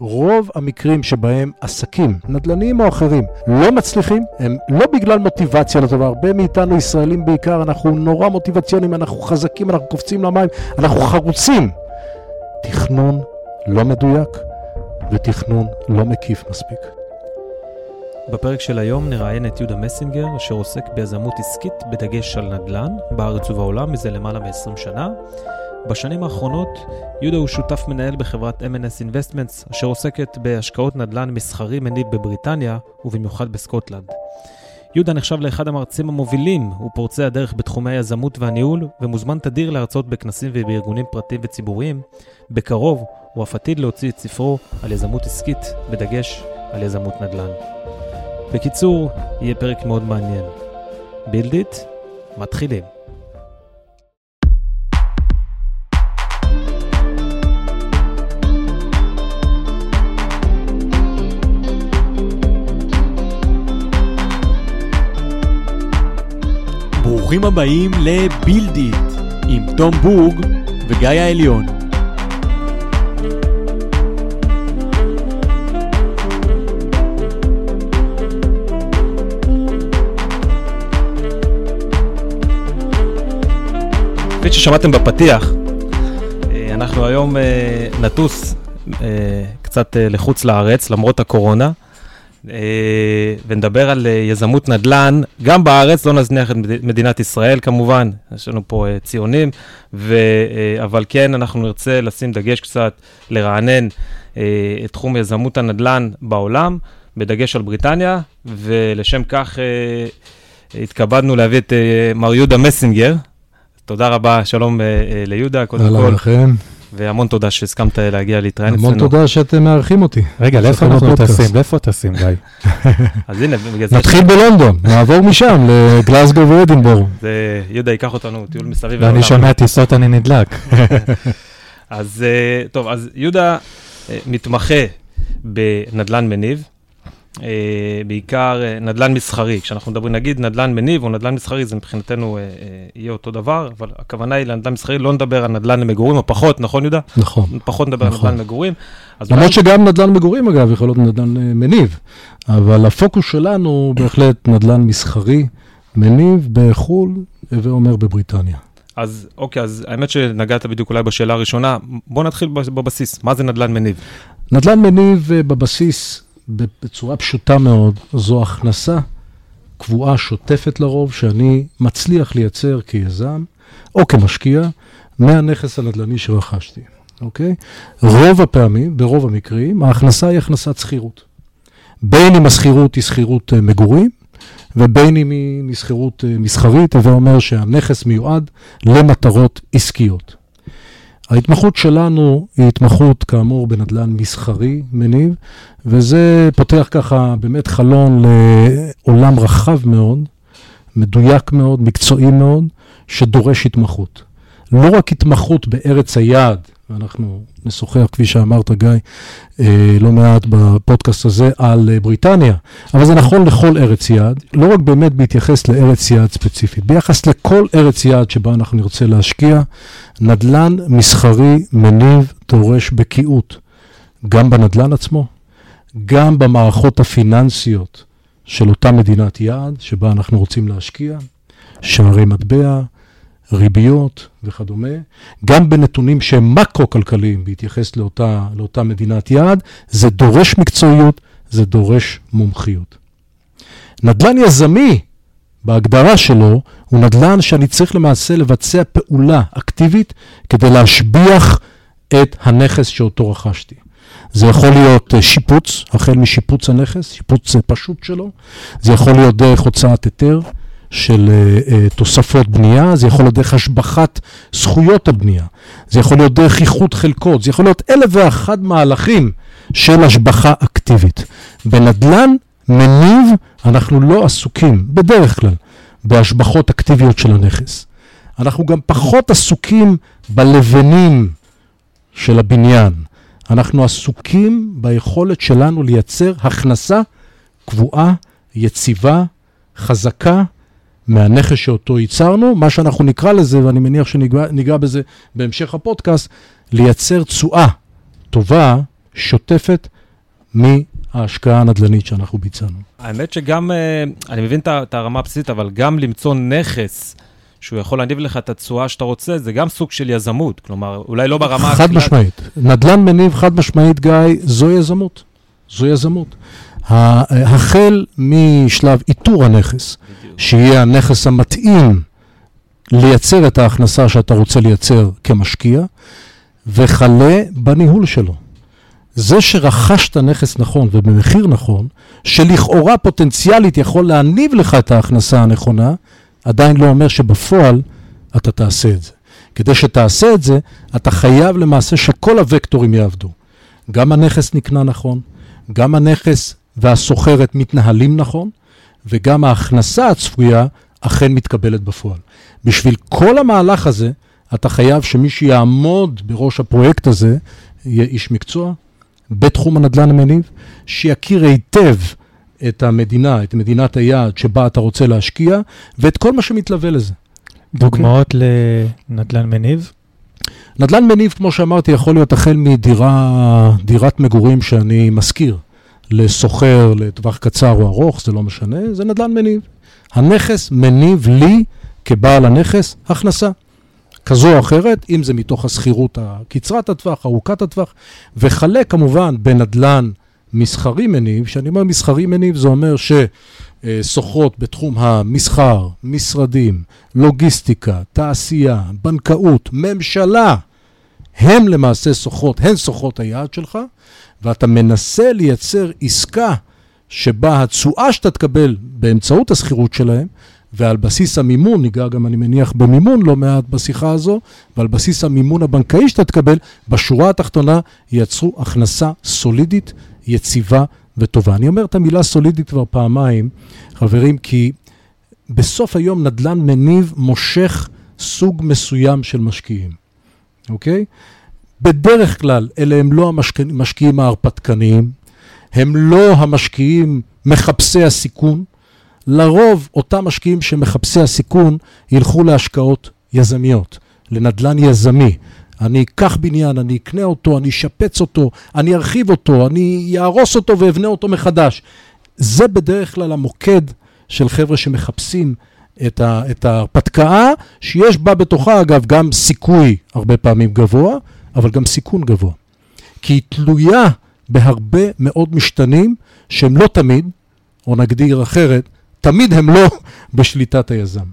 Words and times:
רוב 0.00 0.50
המקרים 0.54 1.02
שבהם 1.02 1.52
עסקים, 1.60 2.18
נדל"ניים 2.28 2.80
או 2.80 2.88
אחרים, 2.88 3.24
לא 3.46 3.72
מצליחים, 3.72 4.24
הם 4.38 4.56
לא 4.68 4.86
בגלל 4.92 5.18
מוטיבציה 5.18 5.80
לטובה. 5.80 6.06
הרבה 6.06 6.32
מאיתנו, 6.32 6.76
ישראלים 6.76 7.24
בעיקר, 7.24 7.62
אנחנו 7.62 7.90
נורא 7.90 8.28
מוטיבציונים, 8.28 8.94
אנחנו 8.94 9.20
חזקים, 9.20 9.70
אנחנו 9.70 9.86
קופצים 9.86 10.24
למים, 10.24 10.48
אנחנו 10.78 11.00
חרוצים. 11.00 11.70
תכנון 12.62 13.20
לא 13.66 13.84
מדויק 13.84 14.28
ותכנון 15.12 15.66
לא 15.88 16.04
מקיף 16.04 16.44
מספיק. 16.50 16.78
בפרק 18.32 18.60
של 18.60 18.78
היום 18.78 19.08
נראיין 19.08 19.46
את 19.46 19.60
יהודה 19.60 19.76
מסינגר, 19.76 20.26
אשר 20.36 20.54
עוסק 20.54 20.84
ביזמות 20.94 21.34
עסקית 21.38 21.72
בדגש 21.90 22.36
על 22.36 22.54
נדל"ן, 22.54 22.96
בארץ 23.10 23.50
ובעולם 23.50 23.92
מזה 23.92 24.10
למעלה 24.10 24.38
מ-20 24.38 24.76
שנה. 24.76 25.08
בשנים 25.88 26.22
האחרונות 26.22 26.78
יהודה 27.22 27.36
הוא 27.36 27.48
שותף 27.48 27.84
מנהל 27.88 28.16
בחברת 28.16 28.62
M&S 28.62 29.02
Investments, 29.04 29.70
אשר 29.70 29.86
עוסקת 29.86 30.38
בהשקעות 30.42 30.96
נדל"ן 30.96 31.30
מסחרי 31.30 31.80
מניב 31.80 32.06
בבריטניה, 32.12 32.78
ובמיוחד 33.04 33.52
בסקוטלנד. 33.52 34.04
יהודה 34.94 35.12
נחשב 35.12 35.40
לאחד 35.40 35.68
המרצים 35.68 36.08
המובילים 36.08 36.70
ופורצי 36.86 37.22
הדרך 37.22 37.54
בתחומי 37.56 37.90
היזמות 37.90 38.38
והניהול, 38.38 38.88
ומוזמן 39.00 39.38
תדיר 39.38 39.70
להרצות 39.70 40.08
בכנסים 40.08 40.50
ובארגונים 40.54 41.04
פרטיים 41.12 41.40
וציבוריים. 41.44 42.00
בקרוב 42.50 43.04
הוא 43.34 43.44
אף 43.44 43.54
עתיד 43.54 43.78
להוציא 43.78 44.10
את 44.10 44.18
ספרו 44.18 44.58
על 44.82 44.92
יזמות 44.92 45.22
עסקית, 45.22 45.74
בדגש 45.90 46.42
על 46.72 46.82
יזמות 46.82 47.14
נדל"ן. 47.20 47.50
בקיצור, 48.52 49.10
יהיה 49.40 49.54
פרק 49.54 49.84
מאוד 49.84 50.02
מעניין. 50.04 50.44
בילדיט, 51.26 51.76
מתחילים. 52.38 52.99
ברוכים 67.10 67.44
הבאים 67.44 67.90
לבילדיט 68.00 68.94
עם 69.48 69.76
תום 69.76 69.90
בורג 69.90 70.46
וגיא 70.88 71.08
העליון. 71.08 71.66
כפי 84.40 84.52
ששמעתם 84.52 84.90
בפתיח, 84.90 85.52
אה, 86.50 86.74
אנחנו 86.74 87.06
היום 87.06 87.36
אה, 87.36 87.42
נטוס 88.00 88.54
אה, 89.00 89.44
קצת 89.62 89.96
לחוץ 90.00 90.44
לארץ 90.44 90.90
למרות 90.90 91.20
הקורונה. 91.20 91.70
ונדבר 93.46 93.90
על 93.90 94.06
יזמות 94.06 94.68
נדל"ן, 94.68 95.20
גם 95.42 95.64
בארץ, 95.64 96.06
לא 96.06 96.12
נזניח 96.12 96.50
את 96.50 96.56
מדינת 96.82 97.20
ישראל 97.20 97.60
כמובן, 97.62 98.10
יש 98.34 98.48
לנו 98.48 98.62
פה 98.66 98.86
ציונים, 99.04 99.50
ו, 99.94 100.16
אבל 100.84 101.04
כן, 101.08 101.34
אנחנו 101.34 101.62
נרצה 101.62 102.00
לשים 102.00 102.32
דגש 102.32 102.60
קצת, 102.60 102.92
לרענן 103.30 103.88
את 104.32 104.40
תחום 104.92 105.16
יזמות 105.16 105.58
הנדל"ן 105.58 106.10
בעולם, 106.22 106.78
בדגש 107.16 107.56
על 107.56 107.62
בריטניה, 107.62 108.20
ולשם 108.46 109.22
כך 109.24 109.58
התכבדנו 110.74 111.36
להביא 111.36 111.58
את 111.58 111.72
מר 112.14 112.34
יהודה 112.34 112.56
מסינגר, 112.56 113.14
תודה 113.84 114.08
רבה, 114.08 114.44
שלום 114.44 114.80
ליהודה, 115.26 115.66
קודם 115.66 115.88
כל. 115.88 115.96
אהלן 115.96 116.14
לכם. 116.14 116.50
והמון 116.92 117.26
תודה 117.26 117.50
שהסכמת 117.50 117.98
להגיע 117.98 118.40
להתראיין 118.40 118.74
אצלנו. 118.74 118.88
המון 118.88 118.98
תודה 118.98 119.28
שאתם 119.28 119.64
מארחים 119.64 120.02
אותי. 120.02 120.22
רגע, 120.40 120.60
לאיפה 120.60 120.86
אנחנו 120.86 121.16
טסים? 121.16 121.54
לאיפה 121.54 121.78
טסים, 121.78 122.12
גיא? 122.14 122.26
אז 123.28 123.42
הנה, 123.42 123.56
בגלל 123.56 123.88
זה... 123.88 123.96
נתחיל 123.96 124.24
בלונדון, 124.24 124.78
נעבור 124.88 125.20
משם 125.20 125.66
לגלסגו 125.70 126.48
ואדינבורו. 126.48 127.06
זה, 127.20 127.62
יהודה 127.70 127.92
ייקח 127.92 128.12
אותנו, 128.12 128.46
טיול 128.50 128.64
מסביב. 128.64 129.02
ואני 129.02 129.22
שומע 129.22 129.52
טיסות, 129.52 129.92
אני 129.92 130.08
נדלק. 130.08 130.48
אז 131.90 132.24
טוב, 132.72 132.88
אז 132.88 133.08
יהודה 133.14 133.56
מתמחה 134.26 134.84
בנדל"ן 135.44 136.28
מניב. 136.28 136.62
אה, 137.42 138.02
בעיקר 138.06 138.60
אה, 138.62 138.78
נדל"ן 138.80 139.14
מסחרי. 139.14 139.60
כשאנחנו 139.60 139.90
מדברים, 139.92 140.12
נגיד 140.12 140.40
נדל"ן 140.40 140.74
מניב 140.74 141.02
או 141.02 141.08
נדל"ן 141.08 141.34
מסחרי, 141.34 141.64
זה 141.64 141.76
מבחינתנו 141.76 142.38
אה, 142.38 142.42
יהיה 142.94 143.12
אותו 143.12 143.30
דבר, 143.30 143.68
אבל 143.78 143.88
הכוונה 143.98 144.34
היא 144.34 144.46
לנדל"ן 144.46 144.72
מסחרי, 144.72 144.98
לא 144.98 145.12
נדבר 145.12 145.44
על 145.44 145.50
נדל"ן 145.50 145.80
למגורים, 145.80 146.16
או 146.16 146.26
פחות, 146.26 146.60
נכון 146.60 146.82
יהודה? 146.82 147.00
נכון. 147.16 147.44
פחות 147.64 147.88
נדבר 147.88 148.06
נכון. 148.06 148.28
על 148.28 148.34
נדל"ן 148.34 148.44
מגורים. 148.44 148.72
למרות 149.30 149.52
שגם 149.52 149.88
נדל"ן 149.88 150.10
מגורים, 150.10 150.48
אגב, 150.48 150.72
יכול 150.72 150.88
להיות 150.88 150.98
נדל"ן 150.98 151.34
מניב, 151.54 151.98
אבל 152.48 152.86
הפוקוס 152.86 153.24
שלנו 153.30 153.68
הוא 153.68 153.94
בהחלט 153.94 154.48
נדל"ן 154.48 154.80
מסחרי, 154.80 155.46
מניב 155.96 156.48
בחו"ל, 156.52 157.14
הווה 157.52 157.70
אומר 157.70 157.96
בבריטניה. 157.96 158.56
אז 158.96 159.28
אוקיי, 159.38 159.62
אז 159.62 159.84
האמת 159.88 160.10
שנגעת 160.10 160.66
בדיוק 160.66 160.90
אולי 160.90 161.02
בשאלה 161.02 161.34
הראשונה, 161.34 161.76
בוא 162.06 162.24
נתחיל 162.24 162.48
בבסיס, 162.48 163.24
מה 163.24 163.34
זה 163.34 163.42
נדל"ן 163.42 163.72
מניב? 163.72 164.00
נדל"ן 164.52 164.78
מניב 164.78 165.32
בבסיס 165.46 166.22
בצורה 166.56 167.16
פשוטה 167.16 167.58
מאוד, 167.58 168.00
זו 168.12 168.42
הכנסה 168.42 168.98
קבועה, 169.78 170.18
שוטפת 170.18 170.80
לרוב, 170.80 171.12
שאני 171.12 171.66
מצליח 171.80 172.34
לייצר 172.34 172.80
כיזם 172.80 173.44
או 173.94 174.06
כמשקיע 174.06 174.62
מהנכס 175.18 175.78
הנדל"ני 175.78 176.18
שרכשתי, 176.18 176.80
אוקיי? 177.20 177.54
רוב 178.02 178.40
הפעמים, 178.40 178.96
ברוב 178.96 179.26
המקרים, 179.26 179.82
ההכנסה 179.82 180.26
היא 180.26 180.38
הכנסת 180.38 180.78
שכירות. 180.78 181.22
בין 182.02 182.34
אם 182.34 182.46
השכירות 182.46 182.94
היא 182.94 183.02
שכירות 183.02 183.52
אה, 183.52 183.60
מגורים, 183.60 184.10
ובין 184.76 185.16
אם 185.16 185.30
היא 185.30 185.62
משכירות 185.62 186.24
אה, 186.24 186.38
מסחרית, 186.38 186.94
הווה 186.94 187.12
אומר 187.12 187.38
שהנכס 187.38 188.06
מיועד 188.06 188.50
למטרות 188.86 189.60
עסקיות. 189.72 190.36
ההתמחות 191.30 191.76
שלנו 191.76 192.46
היא 192.56 192.68
התמחות, 192.68 193.24
כאמור, 193.24 193.66
בנדל"ן 193.66 194.10
מסחרי, 194.10 194.82
מניב, 194.92 195.34
וזה 195.86 196.48
פותח 196.56 196.88
ככה 196.90 197.34
באמת 197.40 197.66
חלון 197.66 198.22
לעולם 198.22 199.40
רחב 199.40 199.88
מאוד, 199.88 200.18
מדויק 200.96 201.52
מאוד, 201.52 201.82
מקצועי 201.82 202.30
מאוד, 202.30 202.64
שדורש 203.06 203.66
התמחות. 203.66 204.22
לא 204.72 204.96
רק 204.96 205.12
התמחות 205.12 205.68
בארץ 205.68 206.16
היעד, 206.16 206.58
ואנחנו 206.90 207.42
נשוחח, 207.64 208.06
כפי 208.12 208.24
שאמרת, 208.24 208.70
גיא, 208.70 208.88
אה, 209.60 209.96
לא 210.00 210.12
מעט 210.12 210.46
בפודקאסט 210.48 211.24
הזה 211.24 211.50
על 211.58 211.90
אה, 211.92 212.00
בריטניה, 212.00 212.54
אבל 212.94 213.04
זה 213.04 213.14
נכון 213.14 213.44
לכל 213.44 213.78
ארץ 213.78 214.10
יעד, 214.10 214.44
לא 214.54 214.72
רק 214.74 214.80
באמת 214.80 215.14
בהתייחס 215.14 215.68
לארץ 215.68 216.10
יעד 216.10 216.32
ספציפית, 216.32 216.84
ביחס 216.84 217.26
לכל 217.26 217.66
ארץ 217.74 218.04
יעד 218.04 218.30
שבה 218.30 218.54
אנחנו 218.54 218.76
נרצה 218.76 219.06
להשקיע, 219.06 219.62
נדל"ן 220.20 220.76
מסחרי 220.88 221.64
מניב 221.72 222.32
דורש 222.48 222.90
בקיאות, 222.90 223.56
גם 224.28 224.50
בנדל"ן 224.50 224.92
עצמו, 224.92 225.26
גם 226.06 226.38
במערכות 226.38 227.00
הפיננסיות 227.00 228.04
של 228.44 228.68
אותה 228.68 228.92
מדינת 228.92 229.40
יעד 229.40 229.74
שבה 229.78 230.12
אנחנו 230.12 230.38
רוצים 230.38 230.68
להשקיע, 230.68 231.18
שערי 231.80 232.24
מטבע, 232.24 232.80
ריביות 233.52 234.28
וכדומה, 234.44 234.88
גם 235.44 235.68
בנתונים 235.68 236.20
שהם 236.20 236.54
מקרו-כלכליים 236.54 237.44
בהתייחס 237.44 237.96
לאותה, 237.96 238.46
לאותה 238.56 238.82
מדינת 238.82 239.30
יעד, 239.30 239.62
זה 239.88 240.10
דורש 240.10 240.58
מקצועיות, 240.58 241.20
זה 241.50 241.64
דורש 241.64 242.20
מומחיות. 242.32 242.96
נדל"ן 244.02 244.38
יזמי, 244.38 245.00
בהגדרה 245.64 246.16
שלו, 246.16 246.62
הוא 246.84 247.00
נדל"ן 247.00 247.40
שאני 247.40 247.66
צריך 247.66 247.94
למעשה 247.94 248.36
לבצע 248.36 248.82
פעולה 248.92 249.42
אקטיבית 249.52 250.14
כדי 250.48 250.70
להשביח 250.70 251.60
את 252.08 252.36
הנכס 252.42 252.86
שאותו 252.86 253.30
רכשתי. 253.30 253.74
זה 254.32 254.46
יכול 254.46 254.68
להיות 254.70 255.14
אה, 255.14 255.22
שיפוץ, 255.22 255.84
החל 255.92 256.12
משיפוץ 256.14 256.68
הנכס, 256.68 257.12
שיפוץ 257.12 257.56
אה, 257.56 257.62
פשוט 257.62 258.04
שלו, 258.04 258.30
זה 258.80 258.92
יכול 258.92 259.12
להיות 259.12 259.36
דרך 259.36 259.60
הוצאת 259.60 260.04
היתר, 260.04 260.40
של 260.90 261.28
uh, 261.28 261.68
uh, 261.68 261.94
תוספות 261.94 262.48
בנייה, 262.48 262.96
זה 262.96 263.06
יכול 263.06 263.24
להיות 263.24 263.34
דרך 263.34 263.54
השבחת 263.54 264.20
זכויות 264.52 265.08
הבנייה, 265.08 265.44
זה 265.88 266.00
יכול 266.00 266.16
להיות 266.16 266.34
דרך 266.34 266.60
איחוד 266.60 266.94
חלקות, 266.94 267.42
זה 267.42 267.50
יכול 267.50 267.64
להיות 267.64 267.82
אלף 267.90 268.06
ואחד 268.10 268.62
מהלכים 268.62 269.32
של 269.74 270.04
השבחה 270.04 270.52
אקטיבית. 270.58 271.24
בנדל"ן 271.64 272.36
מניב 272.68 273.34
אנחנו 273.64 274.00
לא 274.00 274.24
עסוקים, 274.24 274.84
בדרך 274.88 275.40
כלל, 275.40 275.54
בהשבחות 276.04 276.70
אקטיביות 276.70 277.18
של 277.18 277.32
הנכס. 277.32 277.86
אנחנו 278.38 278.66
גם 278.66 278.78
פחות 278.86 279.30
עסוקים 279.30 279.96
בלבנים 280.28 281.30
של 282.14 282.38
הבניין. 282.38 282.92
אנחנו 283.50 283.84
עסוקים 283.84 284.72
ביכולת 284.74 285.40
שלנו 285.40 285.82
לייצר 285.82 286.32
הכנסה 286.40 287.00
קבועה, 287.66 288.14
יציבה, 288.54 289.24
חזקה, 289.76 290.42
מהנכס 291.08 291.58
שאותו 291.58 291.98
ייצרנו, 291.98 292.54
מה 292.54 292.70
שאנחנו 292.70 293.04
נקרא 293.04 293.32
לזה, 293.32 293.64
ואני 293.66 293.80
מניח 293.80 294.06
שניגע 294.06 294.76
בזה 294.76 295.00
בהמשך 295.34 295.74
הפודקאסט, 295.74 296.28
לייצר 296.72 297.22
תשואה 297.22 297.66
טובה 298.30 298.76
שוטפת 299.14 299.88
מההשקעה 300.54 301.60
הנדל"נית 301.60 302.06
שאנחנו 302.06 302.38
ביצענו. 302.38 302.78
האמת 302.98 303.32
שגם, 303.32 303.70
אה, 303.70 304.04
אני 304.28 304.42
מבין 304.42 304.60
את 304.66 304.94
הרמה 304.94 305.18
הבסיסית, 305.18 305.50
אבל 305.50 305.70
גם 305.70 305.98
למצוא 305.98 306.34
נכס 306.34 307.16
שהוא 307.60 307.78
יכול 307.78 307.98
להניב 307.98 308.18
לך 308.18 308.36
את 308.36 308.48
התשואה 308.48 308.88
שאתה 308.88 309.04
רוצה, 309.04 309.38
זה 309.38 309.52
גם 309.52 309.68
סוג 309.68 309.92
של 309.92 310.10
יזמות. 310.10 310.60
כלומר, 310.60 311.02
אולי 311.08 311.28
לא 311.28 311.38
ברמה... 311.38 311.74
חד 311.74 311.92
משמעית. 311.92 312.40
נדל"ן 312.56 313.00
מניב 313.00 313.34
חד 313.34 313.56
משמעית, 313.56 314.00
גיא, 314.00 314.12
זו 314.40 314.70
יזמות. 314.70 315.24
זו 315.70 315.86
יזמות. 315.86 316.36
החל 316.88 318.04
משלב 318.18 319.02
איתור 319.08 319.44
הנכס, 319.44 319.96
שיהיה 320.40 320.82
הנכס 320.82 321.26
המתאים 321.26 322.02
לייצר 322.92 323.46
את 323.46 323.58
ההכנסה 323.58 324.08
שאתה 324.08 324.34
רוצה 324.34 324.60
לייצר 324.60 325.10
כמשקיע, 325.24 325.82
וכלה 326.66 327.42
בניהול 327.50 328.06
שלו. 328.06 328.34
זה 329.14 329.40
שרכשת 329.40 330.16
נכס 330.16 330.58
נכון 330.58 330.88
ובמחיר 330.92 331.46
נכון, 331.46 331.88
שלכאורה 332.24 332.98
פוטנציאלית 332.98 333.78
יכול 333.78 334.06
להניב 334.06 334.54
לך 334.54 334.74
את 334.74 334.90
ההכנסה 334.90 335.42
הנכונה, 335.42 335.94
עדיין 336.44 336.76
לא 336.76 336.86
אומר 336.86 337.08
שבפועל 337.08 337.82
אתה 338.36 338.52
תעשה 338.52 338.88
את 338.88 339.02
זה. 339.02 339.10
כדי 339.54 339.74
שתעשה 339.74 340.34
את 340.34 340.42
זה, 340.42 340.58
אתה 340.96 341.10
חייב 341.10 341.56
למעשה 341.56 341.96
שכל 341.96 342.38
הוקטורים 342.38 342.94
יעבדו. 342.94 343.30
גם 343.90 344.12
הנכס 344.12 344.54
נקנה 344.54 344.82
נכון, 344.82 345.20
גם 345.72 345.94
הנכס 345.94 346.54
והסוחרת 346.76 347.54
מתנהלים 347.54 348.16
נכון, 348.16 348.50
וגם 349.06 349.44
ההכנסה 349.44 350.08
הצפויה 350.08 350.66
אכן 351.00 351.32
מתקבלת 351.32 351.80
בפועל. 351.80 352.18
בשביל 352.64 352.94
כל 353.08 353.38
המהלך 353.38 353.86
הזה, 353.86 354.10
אתה 354.54 354.68
חייב 354.68 355.02
שמי 355.02 355.30
שיעמוד 355.30 356.20
בראש 356.24 356.60
הפרויקט 356.60 357.06
הזה 357.06 357.36
יהיה 357.84 358.04
איש 358.04 358.30
מקצוע 358.30 358.72
בתחום 359.30 359.76
הנדל"ן 359.76 360.10
המניב, 360.10 360.50
שיכיר 360.86 361.44
היטב 361.44 361.96
את 362.68 362.82
המדינה, 362.82 363.42
את 363.42 363.54
מדינת 363.54 363.96
היעד 363.96 364.38
שבה 364.38 364.66
אתה 364.66 364.80
רוצה 364.80 365.06
להשקיע, 365.06 365.60
ואת 365.98 366.16
כל 366.16 366.32
מה 366.32 366.42
שמתלווה 366.42 366.90
לזה. 366.90 367.12
דוגמאות 367.74 368.34
okay. 368.34 368.38
לנדל"ן 369.08 369.50
מניב? 369.50 369.92
נדל"ן 370.78 371.04
מניב, 371.04 371.32
כמו 371.32 371.52
שאמרתי, 371.52 371.92
יכול 371.92 372.14
להיות 372.14 372.32
החל 372.32 372.56
מדירת 372.56 374.20
מגורים 374.20 374.62
שאני 374.62 375.10
משכיר 375.10 375.56
לסוחר 376.10 376.94
לטווח 376.96 377.36
קצר 377.36 377.72
או 377.72 377.86
ארוך, 377.86 378.22
זה 378.24 378.32
לא 378.32 378.42
משנה, 378.42 378.78
זה 378.92 379.04
נדל"ן 379.04 379.32
מניב. 379.32 379.60
הנכס 380.12 380.70
מניב 380.70 381.28
לי, 381.28 381.64
כבעל 382.04 382.44
הנכס, 382.44 382.96
הכנסה. 383.08 383.50
כזו 384.26 384.54
או 384.54 384.60
אחרת, 384.60 385.06
אם 385.10 385.22
זה 385.22 385.34
מתוך 385.34 385.64
השכירות 385.64 386.18
הקצרת 386.20 386.88
הטווח, 386.88 387.26
ארוכת 387.26 387.62
הטווח, 387.62 387.94
וכלה 388.36 388.84
כמובן 388.84 389.34
בנדל"ן 389.42 390.10
מסחרי 390.52 391.06
מניב, 391.06 391.44
כשאני 391.44 391.68
אומר 391.68 391.84
מסחרי 391.84 392.26
מניב 392.26 392.56
זה 392.56 392.68
אומר 392.68 392.94
שסוחרות 392.96 394.58
בתחום 394.58 394.98
המסחר, 394.98 395.88
משרדים, 396.04 396.82
לוגיסטיקה, 397.14 398.02
תעשייה, 398.12 398.82
בנקאות, 399.04 399.68
ממשלה, 399.72 400.56
הן 401.36 401.68
למעשה 401.68 402.14
סוחרות, 402.14 402.60
הן 402.60 402.76
סוחרות 402.76 403.20
היעד 403.20 403.54
שלך, 403.54 403.78
ואתה 404.42 404.66
מנסה 404.66 405.32
לייצר 405.32 405.90
עסקה 406.00 406.54
שבה 407.08 407.62
התשואה 407.62 408.12
שאתה 408.12 408.30
תקבל 408.30 408.76
באמצעות 408.80 409.50
השכירות 409.50 409.94
שלהם, 409.94 410.26
ועל 410.72 410.96
בסיס 410.96 411.38
המימון, 411.38 411.82
ניגע 411.82 412.08
גם, 412.08 412.26
אני 412.26 412.36
מניח, 412.36 412.72
במימון 412.72 413.22
לא 413.22 413.36
מעט 413.36 413.64
בשיחה 413.70 414.10
הזו, 414.10 414.40
ועל 414.76 414.86
בסיס 414.86 415.24
המימון 415.24 415.62
הבנקאי 415.62 416.08
שאתה 416.08 416.24
תקבל, 416.24 416.58
בשורה 416.88 417.30
התחתונה 417.30 417.80
ייצרו 418.12 418.54
הכנסה 418.58 419.12
סולידית, 419.24 419.92
יציבה 420.26 420.84
וטובה. 421.18 421.54
אני 421.54 421.68
אומר 421.68 421.84
את 421.84 421.94
המילה 421.94 422.22
סולידית 422.22 422.68
כבר 422.68 422.84
פעמיים, 422.90 423.48
חברים, 423.94 424.38
כי 424.38 424.72
בסוף 425.50 425.96
היום 425.96 426.26
נדל"ן 426.26 426.58
מניב 426.58 427.12
מושך 427.16 427.88
סוג 428.18 428.62
מסוים 428.64 429.22
של 429.22 429.40
משקיעים, 429.40 429.90
אוקיי? 430.70 431.04
בדרך 431.82 432.40
כלל 432.40 432.68
אלה 432.78 432.96
הם 432.96 433.12
לא 433.12 433.32
המשקיעים 433.58 434.20
ההרפתקניים, 434.20 435.10
הם 435.72 435.96
לא 435.96 436.32
המשקיעים 436.32 437.20
מחפשי 437.46 438.02
הסיכון, 438.02 438.64
לרוב 439.26 439.88
אותם 439.94 440.24
משקיעים 440.24 440.60
שמחפשי 440.60 441.20
הסיכון 441.20 441.78
ילכו 442.12 442.44
להשקעות 442.44 443.10
יזמיות, 443.32 443.98
לנדל"ן 444.30 444.78
יזמי. 444.78 445.36
אני 445.80 446.02
אקח 446.02 446.36
בניין, 446.36 446.78
אני 446.78 446.96
אקנה 446.96 447.22
אותו, 447.22 447.58
אני 447.58 447.68
אשפץ 447.68 448.20
אותו, 448.20 448.50
אני 448.74 448.94
ארחיב 448.94 449.30
אותו, 449.30 449.66
אני 449.66 450.14
אהרוס 450.18 450.56
אותו 450.56 450.78
ואבנה 450.78 451.08
אותו 451.08 451.28
מחדש. 451.28 451.82
זה 452.36 452.68
בדרך 452.68 453.14
כלל 453.14 453.32
המוקד 453.32 453.82
של 454.28 454.48
חבר'ה 454.48 454.76
שמחפשים 454.76 455.54
את, 456.06 456.20
ה, 456.20 456.42
את 456.50 456.64
ההרפתקה, 456.64 457.50
שיש 457.80 458.18
בה 458.18 458.34
בתוכה, 458.34 458.80
אגב, 458.80 459.06
גם 459.06 459.32
סיכוי 459.32 459.96
הרבה 460.14 460.36
פעמים 460.36 460.70
גבוה, 460.72 461.16
אבל 461.56 461.70
גם 461.70 461.86
סיכון 461.86 462.20
גבוה. 462.20 462.52
כי 463.22 463.32
היא 463.32 463.42
תלויה 463.48 464.04
בהרבה 464.48 465.00
מאוד 465.18 465.54
משתנים 465.54 466.14
שהם 466.48 466.76
לא 466.76 466.86
תמיד, 466.86 467.28
או 467.86 467.96
נגדיר 467.96 468.42
אחרת, 468.42 468.88
תמיד 469.20 469.54
הם 469.54 469.70
לא 469.70 469.88
בשליטת 470.34 470.90
היזם. 470.90 471.24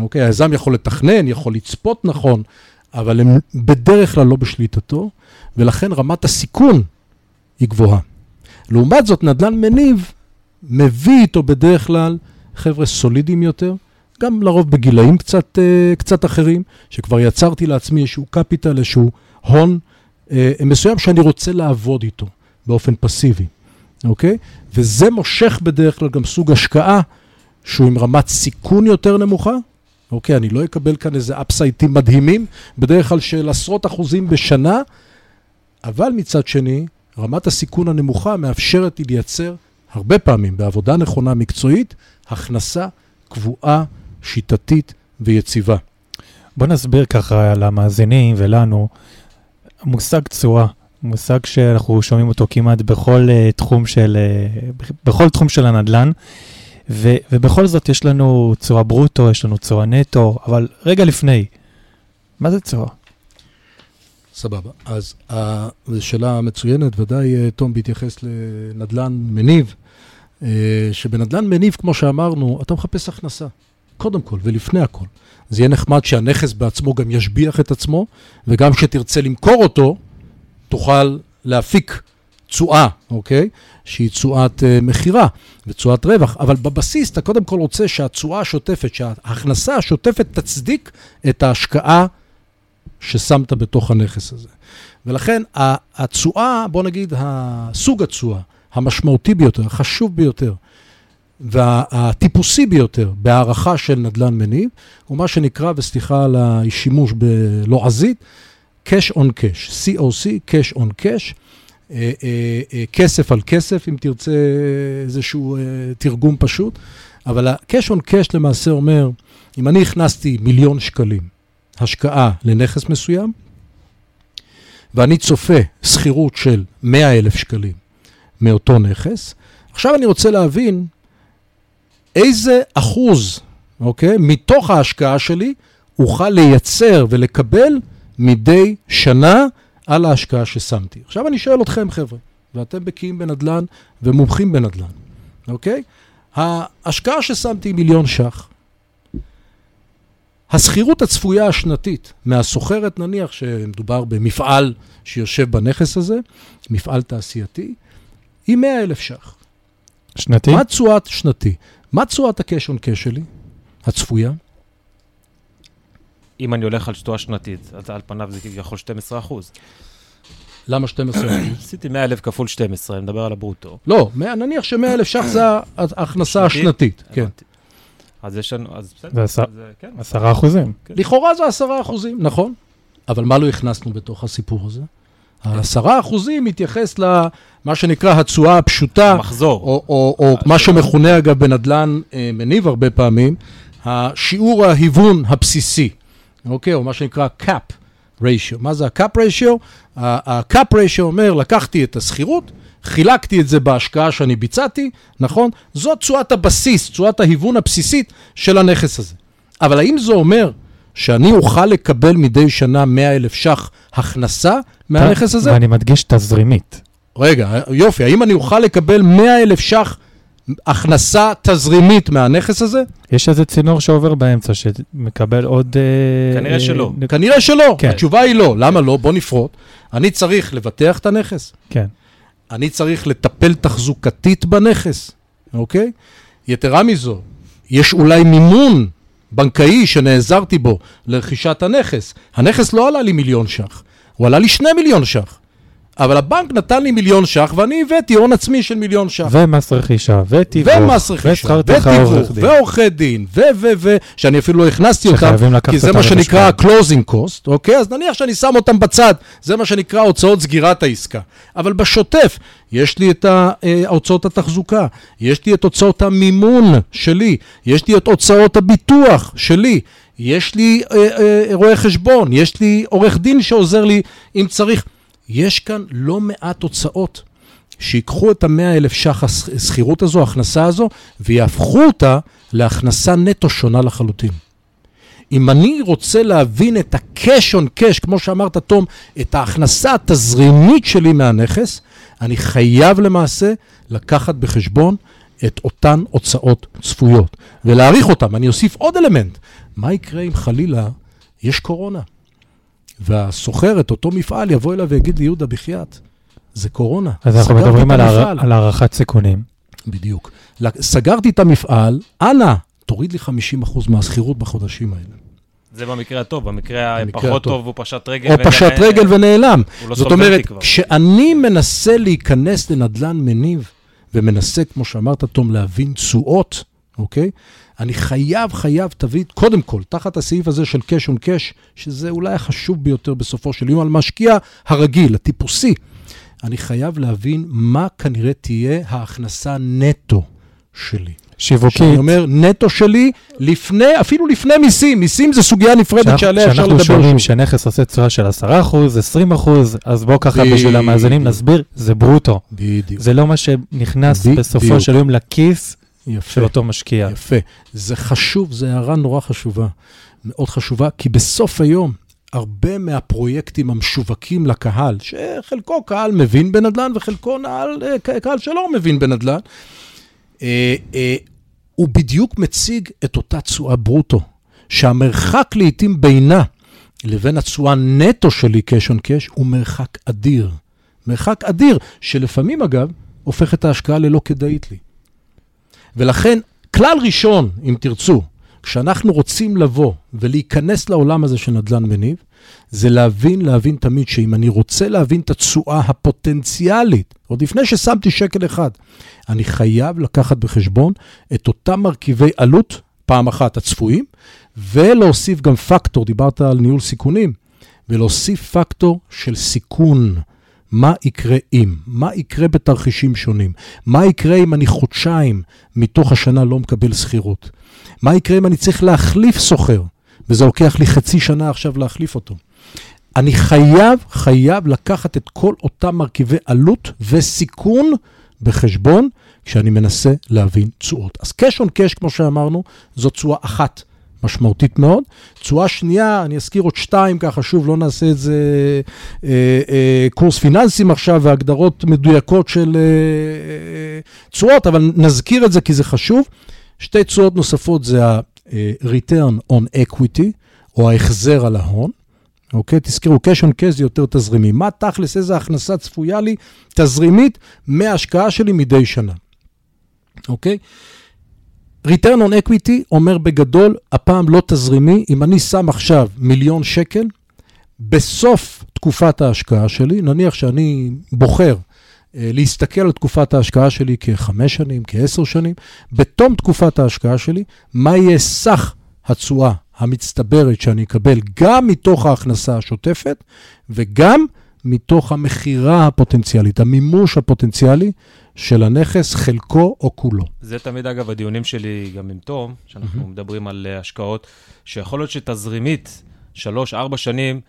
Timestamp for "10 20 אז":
348.26-350.04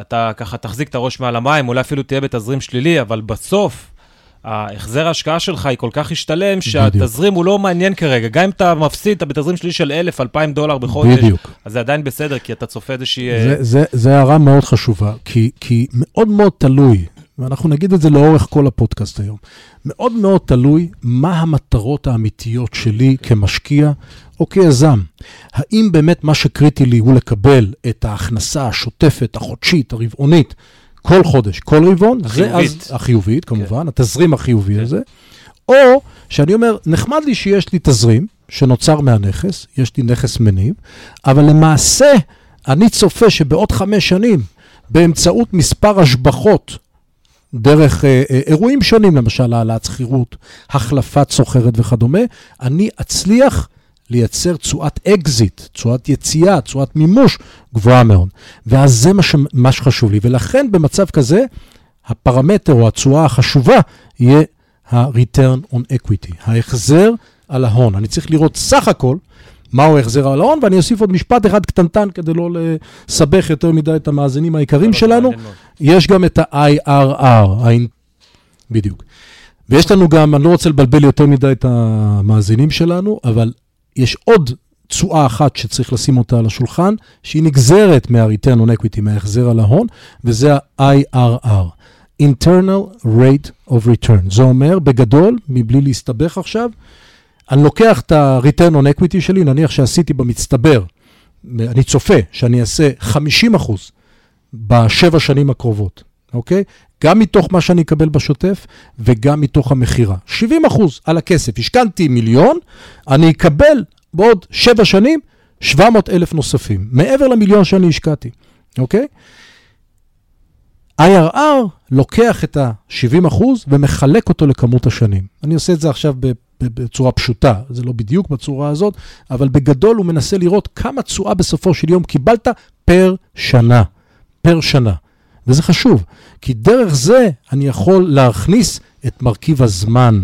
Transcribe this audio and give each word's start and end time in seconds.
אתה 0.00 0.32
ככה 0.36 0.56
תחזיק 0.56 0.88
את 0.88 0.94
הראש 0.94 1.20
מעל 1.20 1.36
המים, 1.36 1.68
אולי 1.68 1.80
אפילו 1.80 2.02
תהיה 2.02 2.20
בתזרים 2.20 2.60
שלילי, 2.60 3.00
אבל 3.00 3.20
בסוף, 3.20 3.90
ההחזר 4.44 5.06
ההשקעה 5.06 5.40
שלך 5.40 5.66
היא 5.66 5.78
כל 5.78 5.90
כך 5.92 6.12
השתלם, 6.12 6.60
שהתזרים 6.60 7.34
הוא 7.34 7.44
לא 7.44 7.58
מעניין 7.58 7.94
כרגע. 7.94 8.28
גם 8.28 8.44
אם 8.44 8.50
אתה 8.50 8.74
מפסיד, 8.74 9.16
אתה 9.16 9.26
בתזרים 9.26 9.56
שלילי 9.56 9.72
של 9.72 9.92
1,000, 9.92 10.20
2,000 10.20 10.52
דולר 10.52 10.78
בחודש, 10.78 11.18
בדיוק. 11.18 11.50
אז 11.64 11.72
זה 11.72 11.80
עדיין 11.80 12.04
בסדר, 12.04 12.38
כי 12.38 12.52
אתה 12.52 12.66
צופה 12.66 12.92
איזושהי... 12.92 13.28
זה, 13.42 13.56
אה, 13.58 13.62
זה, 13.62 13.84
זה 13.92 14.16
הערה 14.16 14.38
מאוד 14.38 14.64
חשובה, 14.64 15.12
כי, 15.24 15.50
כי 15.60 15.86
מאוד 15.92 16.28
מאוד 16.28 16.52
תלוי, 16.58 17.04
ואנחנו 17.38 17.68
נגיד 17.68 17.92
את 17.92 18.00
זה 18.00 18.10
לאורך 18.10 18.46
כל 18.50 18.66
הפודקאסט 18.66 19.20
היום, 19.20 19.36
מאוד 19.84 20.12
מאוד 20.12 20.40
תלוי 20.44 20.88
מה 21.02 21.40
המטרות 21.40 22.06
האמיתיות 22.06 22.74
שלי 22.74 23.16
כמשקיע 23.22 23.92
או 24.40 24.48
כיזם. 24.48 25.00
האם 25.52 25.88
באמת 25.92 26.24
מה 26.24 26.34
שקריטי 26.34 26.86
לי 26.86 26.98
הוא 26.98 27.14
לקבל 27.14 27.72
את 27.88 28.04
ההכנסה 28.04 28.68
השוטפת, 28.68 29.36
החודשית, 29.36 29.92
הרבעונית, 29.92 30.54
כל 31.08 31.24
חודש, 31.24 31.60
כל 31.60 31.88
רבעון, 31.88 32.20
החיובית. 32.24 32.70
זה 32.70 32.86
אז 32.86 32.94
החיובית, 32.94 33.44
כמובן, 33.44 33.82
כן. 33.82 33.88
התזרים 33.88 34.34
החיובי 34.34 34.74
כן. 34.74 34.80
הזה, 34.80 35.00
או 35.68 36.00
שאני 36.28 36.54
אומר, 36.54 36.76
נחמד 36.86 37.20
לי 37.26 37.34
שיש 37.34 37.72
לי 37.72 37.78
תזרים 37.82 38.26
שנוצר 38.48 39.00
מהנכס, 39.00 39.66
יש 39.78 39.96
לי 39.96 40.02
נכס 40.02 40.40
מניב, 40.40 40.74
אבל 41.26 41.44
למעשה 41.44 42.12
אני 42.68 42.90
צופה 42.90 43.30
שבעוד 43.30 43.72
חמש 43.72 44.08
שנים, 44.08 44.42
באמצעות 44.90 45.54
מספר 45.54 46.00
השבחות, 46.00 46.78
דרך 47.54 48.04
אה, 48.04 48.22
אה, 48.30 48.40
אירועים 48.46 48.82
שונים, 48.82 49.16
למשל 49.16 49.52
העלאת 49.52 49.84
שכירות, 49.84 50.36
החלפת 50.70 51.30
שוכרת 51.30 51.78
וכדומה, 51.78 52.20
אני 52.62 52.88
אצליח 53.00 53.68
לייצר 54.10 54.56
תשואת 54.56 55.00
אקזיט, 55.08 55.60
תשואת 55.72 56.08
יציאה, 56.08 56.60
תשואת 56.60 56.96
מימוש 56.96 57.38
גבוהה 57.74 58.04
מאוד. 58.04 58.28
ואז 58.66 58.94
זה 58.94 59.12
מה, 59.12 59.22
ש... 59.22 59.34
מה 59.52 59.72
שחשוב 59.72 60.12
לי. 60.12 60.20
ולכן 60.22 60.66
במצב 60.70 61.04
כזה, 61.06 61.44
הפרמטר 62.06 62.72
או 62.72 62.88
התשואה 62.88 63.24
החשובה 63.24 63.78
יהיה 64.20 64.42
ה-return 64.90 65.74
on 65.74 65.78
equity, 65.78 66.34
ההחזר 66.44 67.10
על 67.48 67.64
ההון. 67.64 67.94
אני 67.94 68.08
צריך 68.08 68.30
לראות 68.30 68.56
סך 68.56 68.88
הכל 68.88 69.16
מהו 69.72 69.96
ההחזר 69.96 70.28
על 70.28 70.40
ההון, 70.40 70.58
ואני 70.62 70.76
אוסיף 70.76 71.00
עוד 71.00 71.12
משפט 71.12 71.46
אחד 71.46 71.66
קטנטן 71.66 72.10
כדי 72.10 72.34
לא 72.34 72.50
לסבך 72.52 73.50
יותר 73.50 73.72
מדי 73.72 73.96
את 73.96 74.08
המאזינים 74.08 74.54
היקרים 74.56 74.92
שלנו. 74.92 75.32
יש 75.80 76.06
גם 76.06 76.24
את 76.24 76.38
ה-IRR, 76.38 77.68
בדיוק. 78.70 79.02
ויש 79.68 79.90
לנו 79.90 80.08
גם, 80.08 80.34
אני 80.34 80.44
לא 80.44 80.48
רוצה 80.48 80.68
לבלבל 80.68 81.04
יותר 81.04 81.26
מדי 81.26 81.52
את 81.52 81.64
המאזינים 81.64 82.70
שלנו, 82.70 83.20
אבל 83.24 83.52
יש 83.96 84.16
עוד 84.24 84.50
תשואה 84.86 85.26
אחת 85.26 85.56
שצריך 85.56 85.92
לשים 85.92 86.18
אותה 86.18 86.38
על 86.38 86.46
השולחן, 86.46 86.94
שהיא 87.22 87.42
נגזרת 87.42 88.10
מה-return 88.10 88.58
on 88.58 88.70
equity, 88.70 89.00
מההחזר 89.00 89.48
על 89.48 89.60
ההון, 89.60 89.86
וזה 90.24 90.54
ה-IRR, 90.54 91.68
internal 92.22 93.04
rate 93.04 93.70
of 93.70 93.72
return. 93.72 94.34
זה 94.34 94.42
אומר, 94.42 94.78
בגדול, 94.78 95.38
מבלי 95.48 95.80
להסתבך 95.80 96.38
עכשיו, 96.38 96.70
אני 97.50 97.62
לוקח 97.62 98.00
את 98.00 98.12
ה-return 98.12 98.72
on 98.72 99.00
equity 99.00 99.20
שלי, 99.20 99.44
נניח 99.44 99.70
שעשיתי 99.70 100.12
במצטבר, 100.12 100.82
אני 101.60 101.84
צופה 101.84 102.14
שאני 102.32 102.60
אעשה 102.60 102.90
50 102.98 103.54
אחוז 103.54 103.90
בשבע 104.54 105.20
שנים 105.20 105.50
הקרובות, 105.50 106.02
אוקיי? 106.34 106.64
גם 107.04 107.18
מתוך 107.18 107.48
מה 107.50 107.60
שאני 107.60 107.82
אקבל 107.82 108.08
בשוטף 108.08 108.66
וגם 108.98 109.40
מתוך 109.40 109.72
המכירה. 109.72 110.16
70 110.26 110.64
אחוז 110.64 111.00
על 111.04 111.18
הכסף. 111.18 111.58
השקנתי 111.58 112.08
מיליון, 112.08 112.58
אני 113.08 113.30
אקבל 113.30 113.84
בעוד 114.14 114.46
שבע 114.50 114.84
שנים 114.84 115.20
700 115.60 116.10
אלף 116.10 116.34
נוספים, 116.34 116.88
מעבר 116.90 117.28
למיליון 117.28 117.64
שאני 117.64 117.88
השקעתי, 117.88 118.30
אוקיי? 118.78 119.06
IRR 121.02 121.68
לוקח 121.90 122.44
את 122.44 122.56
ה-70 122.56 123.28
אחוז 123.28 123.64
ומחלק 123.68 124.28
אותו 124.28 124.46
לכמות 124.46 124.86
השנים. 124.86 125.26
אני 125.44 125.54
עושה 125.54 125.72
את 125.72 125.80
זה 125.80 125.90
עכשיו 125.90 126.14
בצורה 126.60 127.12
פשוטה, 127.12 127.54
זה 127.70 127.82
לא 127.82 127.92
בדיוק 127.92 128.28
בצורה 128.28 128.68
הזאת, 128.68 128.94
אבל 129.30 129.48
בגדול 129.48 129.96
הוא 129.96 130.06
מנסה 130.06 130.38
לראות 130.38 130.68
כמה 130.76 131.02
תשואה 131.02 131.34
בסופו 131.34 131.74
של 131.74 131.90
יום 131.90 132.02
קיבלת 132.02 132.48
פר 132.84 133.14
שנה. 133.34 133.82
פר 134.42 134.60
שנה. 134.60 134.92
וזה 135.48 135.62
חשוב, 135.62 136.04
כי 136.40 136.54
דרך 136.54 136.94
זה 136.94 137.28
אני 137.52 137.66
יכול 137.66 138.08
להכניס 138.08 138.80
את 139.06 139.22
מרכיב 139.22 139.62
הזמן 139.62 140.22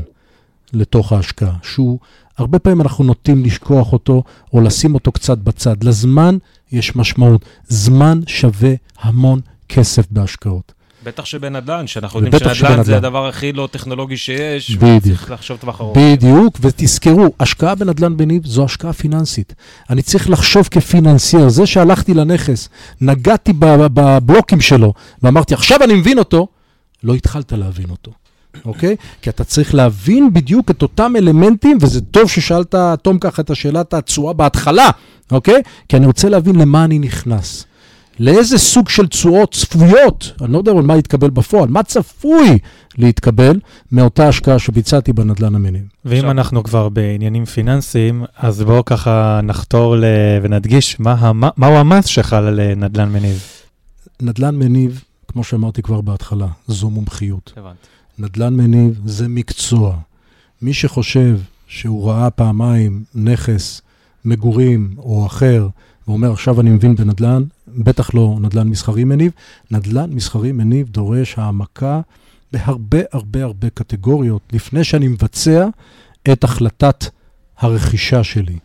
לתוך 0.73 1.13
ההשקעה, 1.13 1.57
שהוא, 1.63 1.99
הרבה 2.39 2.59
פעמים 2.59 2.81
אנחנו 2.81 3.05
נוטים 3.05 3.45
לשכוח 3.45 3.93
אותו 3.93 4.23
או 4.53 4.61
לשים 4.61 4.95
אותו 4.95 5.13
קצת 5.13 5.39
בצד. 5.39 5.85
לזמן 5.85 6.39
יש 6.73 6.97
משמעות. 6.97 7.45
זמן 7.69 8.21
שווה 8.27 8.75
המון 9.01 9.41
כסף 9.69 10.07
בהשקעות. 10.11 10.73
בטח 11.05 11.25
שבנדל"ן, 11.25 11.87
שאנחנו 11.87 12.21
יודעים 12.21 12.55
שנדל"ן 12.55 12.83
זה 12.83 12.97
הדבר 12.97 13.27
הכי 13.27 13.53
לא 13.53 13.69
טכנולוגי 13.71 14.17
שיש. 14.17 14.77
וצריך 14.81 15.31
לחשוב 15.31 15.57
טווח 15.57 15.81
ארוך. 15.81 15.99
בדיוק, 15.99 16.59
ותזכרו, 16.61 17.35
השקעה 17.41 17.75
בנדל"ן 17.75 18.17
בניב 18.17 18.47
זו 18.47 18.65
השקעה 18.65 18.93
פיננסית. 18.93 19.55
אני 19.91 20.03
צריך 20.03 20.31
לחשוב 20.31 20.69
כפיננסייר. 20.71 21.49
זה 21.49 21.67
שהלכתי 21.67 22.15
לנכס, 22.15 22.69
נגעתי 23.01 23.53
בבלוקים 23.59 24.61
שלו, 24.61 24.93
ואמרתי, 25.23 25.55
עכשיו 25.55 25.83
אני 25.83 25.95
מבין 25.95 26.19
אותו, 26.19 26.49
לא 27.03 27.15
התחלת 27.15 27.53
להבין 27.53 27.91
אותו. 27.91 28.11
אוקיי? 28.65 28.97
כי 29.23 29.31
אתה 29.31 29.45
צריך 29.45 29.75
להבין 29.75 30.33
בדיוק 30.33 30.71
את 30.71 30.83
אותם 30.83 31.13
אלמנטים, 31.17 31.79
וזה 31.81 32.01
טוב 32.01 32.31
ששאלת, 32.31 32.75
תום, 33.03 33.19
ככה 33.19 33.43
את 33.43 33.51
השאלת 33.51 33.95
התשואה 33.95 34.33
בהתחלה, 34.33 34.91
אוקיי? 35.33 35.63
כי 35.89 35.97
אני 35.97 36.07
רוצה 36.07 36.29
להבין 36.29 36.57
למה 36.57 36.85
אני 36.85 36.99
נכנס. 36.99 37.67
לאיזה 38.19 38.59
סוג 38.59 38.89
של 38.89 39.07
תשואות 39.07 39.53
צפויות, 39.55 40.33
אני 40.41 40.53
לא 40.53 40.59
יודע 40.59 40.73
על 40.73 40.83
מה 40.83 40.97
יתקבל 40.97 41.31
בפועל, 41.31 41.69
מה 41.69 41.83
צפוי 41.83 42.59
להתקבל 42.99 43.61
מאותה 43.93 44.29
השקעה 44.29 44.59
שביצעתי 44.59 45.13
בנדלן 45.13 45.55
המניב. 45.55 45.83
ואם 46.05 46.17
עכשיו... 46.17 46.31
אנחנו 46.31 46.63
כבר 46.63 46.89
בעניינים 46.89 47.45
פיננסיים, 47.45 48.25
אז 48.37 48.63
בואו 48.63 48.85
ככה 48.85 49.41
נחתור 49.43 49.97
ל... 49.97 50.05
ונדגיש 50.43 51.01
מה, 51.01 51.33
מה, 51.33 51.51
מהו 51.57 51.73
המס 51.75 52.07
שחל 52.07 52.45
על 52.45 52.61
אה, 52.61 52.75
נדלן 52.75 53.13
מניב. 53.13 53.43
נדלן 54.23 54.57
מניב, 54.57 55.03
כמו 55.29 55.45
שאמרתי 55.45 55.83
כבר 55.83 56.01
בהתחלה, 56.01 56.47
זו 56.69 56.91
מומחיות. 56.91 57.53
הבנתי. 57.57 57.87
נדלן 58.19 58.55
מניב 58.55 59.01
זה 59.05 59.29
מקצוע. 59.29 59.97
מי 60.63 60.73
שחושב 60.73 61.39
שהוא 61.67 62.11
ראה 62.11 62.31
פעמיים 62.31 63.05
נכס 63.15 63.83
מגורים 64.25 64.95
או 64.99 65.27
אחר, 65.27 65.69
ואומר, 66.09 66.33
עכשיו 66.33 66.61
אני 66.61 66.71
מבין 66.71 66.97
בנדל"ן, 66.97 67.43
בטח 67.77 68.15
לא 68.15 68.37
נדל"ן 68.41 68.69
מסחרי 68.69 69.05
מניב. 69.05 69.33
נדל"ן 69.71 70.11
מסחרי 70.13 70.53
מניב 70.53 70.89
דורש 70.89 71.39
העמקה 71.39 72.01
בהרבה 72.53 72.99
הרבה 73.13 73.45
הרבה 73.45 73.71
קטגוריות 73.71 74.43
לפני 74.53 74.85
שאני 74.85 75.09
מבצע 75.09 75.67
את 76.33 76.45
החלטת 76.45 77.05
הרכישה 77.59 78.25
שלי. 78.25 78.59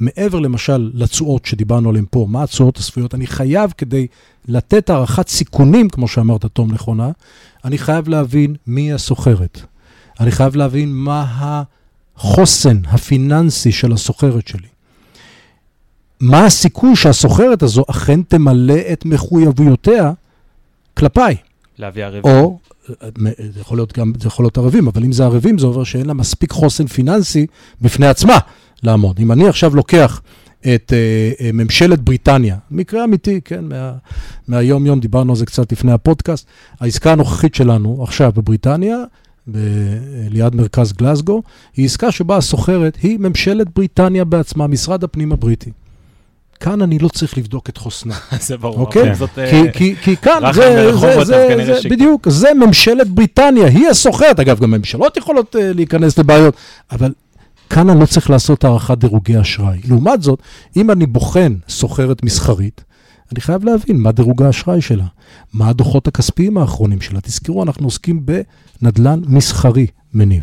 מעבר 0.00 0.40
למשל 0.40 0.90
לתשואות 0.94 1.46
שדיברנו 1.46 1.88
עליהן 1.88 2.04
פה, 2.10 2.26
מה 2.28 2.42
התשואות 2.42 2.76
הצפויות, 2.76 3.14
אני 3.14 3.26
חייב 3.26 3.72
כדי 3.78 4.06
לתת 4.48 4.90
הערכת 4.90 5.28
סיכונים, 5.28 5.88
כמו 5.88 6.08
שאמרת, 6.08 6.44
תום 6.46 6.72
נכונה, 6.72 7.10
אני 7.64 7.78
חייב 7.78 8.08
להבין 8.08 8.56
מי 8.66 8.92
הסוחרת. 8.92 9.60
אני 10.20 10.30
חייב 10.30 10.56
להבין 10.56 10.92
מה 10.92 11.62
החוסן 12.16 12.80
הפיננסי 12.84 13.72
של 13.72 13.92
הסוחרת 13.92 14.48
שלי. 14.48 14.71
מה 16.22 16.44
הסיכוי 16.44 16.96
שהסוחרת 16.96 17.62
הזו 17.62 17.84
אכן 17.90 18.22
תמלא 18.22 18.78
את 18.92 19.04
מחויבויותיה 19.04 20.12
כלפיי. 20.94 21.36
להביא 21.78 22.04
ערבים. 22.04 22.22
או, 22.24 22.58
זה 23.54 23.60
יכול 23.60 23.78
להיות 23.78 23.98
גם, 23.98 24.12
זה 24.20 24.28
יכול 24.28 24.44
להיות 24.44 24.58
ערבים, 24.58 24.88
אבל 24.88 25.04
אם 25.04 25.12
זה 25.12 25.24
ערבים, 25.24 25.58
זה 25.58 25.66
אומר 25.66 25.84
שאין 25.84 26.06
לה 26.06 26.14
מספיק 26.14 26.52
חוסן 26.52 26.86
פיננסי 26.86 27.46
בפני 27.80 28.06
עצמה 28.06 28.38
לעמוד. 28.82 29.18
אם 29.20 29.32
אני 29.32 29.48
עכשיו 29.48 29.76
לוקח 29.76 30.20
את 30.60 30.92
uh, 30.92 31.44
ממשלת 31.52 32.00
בריטניה, 32.00 32.56
מקרה 32.70 33.04
אמיתי, 33.04 33.40
כן, 33.44 33.64
מה, 33.64 33.92
מהיום-יום, 34.48 35.00
דיברנו 35.00 35.32
על 35.32 35.36
זה 35.36 35.46
קצת 35.46 35.72
לפני 35.72 35.92
הפודקאסט, 35.92 36.46
העסקה 36.80 37.12
הנוכחית 37.12 37.54
שלנו 37.54 38.02
עכשיו 38.02 38.32
בבריטניה, 38.36 38.96
ב- 39.50 39.58
ליד 40.30 40.54
מרכז 40.54 40.92
גלסגו, 40.92 41.42
היא 41.76 41.86
עסקה 41.86 42.12
שבה 42.12 42.36
הסוחרת 42.36 42.98
היא 43.02 43.18
ממשלת 43.18 43.66
בריטניה 43.74 44.24
בעצמה, 44.24 44.66
משרד 44.66 45.04
הפנים 45.04 45.32
הבריטי. 45.32 45.70
כאן 46.62 46.82
אני 46.82 46.98
לא 46.98 47.08
צריך 47.08 47.38
לבדוק 47.38 47.68
את 47.68 47.76
חוסנה. 47.76 48.14
זה 48.46 48.56
ברור. 48.56 48.80
אוקיי? 48.80 49.14
זאת, 49.14 49.30
כי, 49.34 49.90
אה, 49.90 49.96
כי, 50.02 50.16
כאן, 50.16 50.52
זה, 50.54 50.92
זה, 51.24 51.24
זה, 51.64 51.88
בדיוק, 51.90 52.28
זה 52.28 52.48
ממשלת 52.54 53.08
בריטניה, 53.08 53.66
היא 53.66 53.88
הסוחרת. 53.88 54.40
אגב, 54.40 54.60
גם 54.60 54.70
ממשלות 54.70 55.16
יכולות 55.16 55.56
uh, 55.56 55.58
להיכנס 55.74 56.18
לבעיות, 56.18 56.54
אבל 56.92 57.12
כאן 57.70 57.90
אני 57.90 58.00
לא 58.00 58.06
צריך 58.06 58.30
לעשות 58.30 58.64
הערכת 58.64 58.98
דירוגי 58.98 59.40
אשראי. 59.40 59.78
לעומת 59.88 60.22
זאת, 60.22 60.38
אם 60.76 60.90
אני 60.90 61.06
בוחן 61.06 61.54
סוחרת 61.68 62.22
מסחרית, 62.24 62.84
אני 63.32 63.40
חייב 63.40 63.64
להבין 63.64 63.96
מה 63.96 64.12
דירוג 64.12 64.42
האשראי 64.42 64.80
שלה, 64.80 65.06
מה 65.52 65.68
הדוחות 65.68 66.08
הכספיים 66.08 66.58
האחרונים 66.58 67.00
שלה. 67.00 67.20
תזכרו, 67.20 67.62
אנחנו 67.62 67.86
עוסקים 67.86 68.26
בנדלן 68.82 69.20
מסחרי, 69.26 69.86
מניב. 70.14 70.42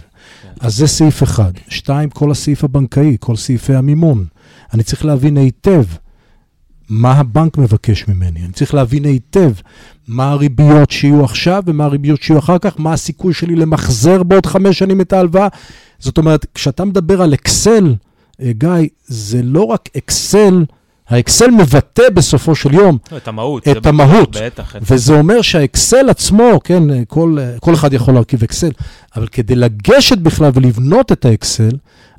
אז 0.59 0.75
זה 0.75 0.87
סעיף 0.87 1.23
אחד. 1.23 1.51
שתיים, 1.67 2.09
כל 2.09 2.31
הסעיף 2.31 2.63
הבנקאי, 2.63 3.17
כל 3.19 3.35
סעיפי 3.35 3.75
המימון. 3.75 4.25
אני 4.73 4.83
צריך 4.83 5.05
להבין 5.05 5.37
היטב 5.37 5.83
מה 6.89 7.11
הבנק 7.11 7.57
מבקש 7.57 8.07
ממני. 8.07 8.39
אני 8.39 8.53
צריך 8.53 8.73
להבין 8.73 9.05
היטב 9.05 9.51
מה 10.07 10.31
הריביות 10.31 10.91
שיהיו 10.91 11.23
עכשיו 11.23 11.63
ומה 11.65 11.85
הריביות 11.85 12.21
שיהיו 12.21 12.39
אחר 12.39 12.57
כך, 12.57 12.73
מה 12.77 12.93
הסיכוי 12.93 13.33
שלי 13.33 13.55
למחזר 13.55 14.23
בעוד 14.23 14.45
חמש 14.45 14.79
שנים 14.79 15.01
את 15.01 15.13
ההלוואה. 15.13 15.47
זאת 15.99 16.17
אומרת, 16.17 16.45
כשאתה 16.53 16.85
מדבר 16.85 17.21
על 17.21 17.33
אקסל, 17.33 17.95
אה, 18.41 18.51
גיא, 18.51 18.87
זה 19.05 19.41
לא 19.43 19.63
רק 19.63 19.89
אקסל, 19.97 20.65
האקסל 21.09 21.51
מבטא 21.51 22.09
בסופו 22.13 22.55
של 22.55 22.73
יום 22.73 22.97
לא, 23.11 23.17
את 23.17 23.27
המהות. 23.27 23.67
את 23.67 23.85
המהות. 23.85 24.37
בטח. 24.41 24.75
וזה 24.81 25.13
אומר 25.13 25.41
שהאקסל 25.41 26.09
עצמו, 26.09 26.59
כן, 26.63 26.83
כל, 27.07 27.37
כל 27.59 27.73
אחד 27.73 27.93
יכול 27.93 28.13
להרכיב 28.13 28.43
אקסל, 28.43 28.71
אבל 29.15 29.27
כדי 29.27 29.55
לגשת 29.55 30.17
בכלל 30.17 30.51
ולבנות 30.53 31.11
את 31.11 31.25
האקסל, 31.25 31.71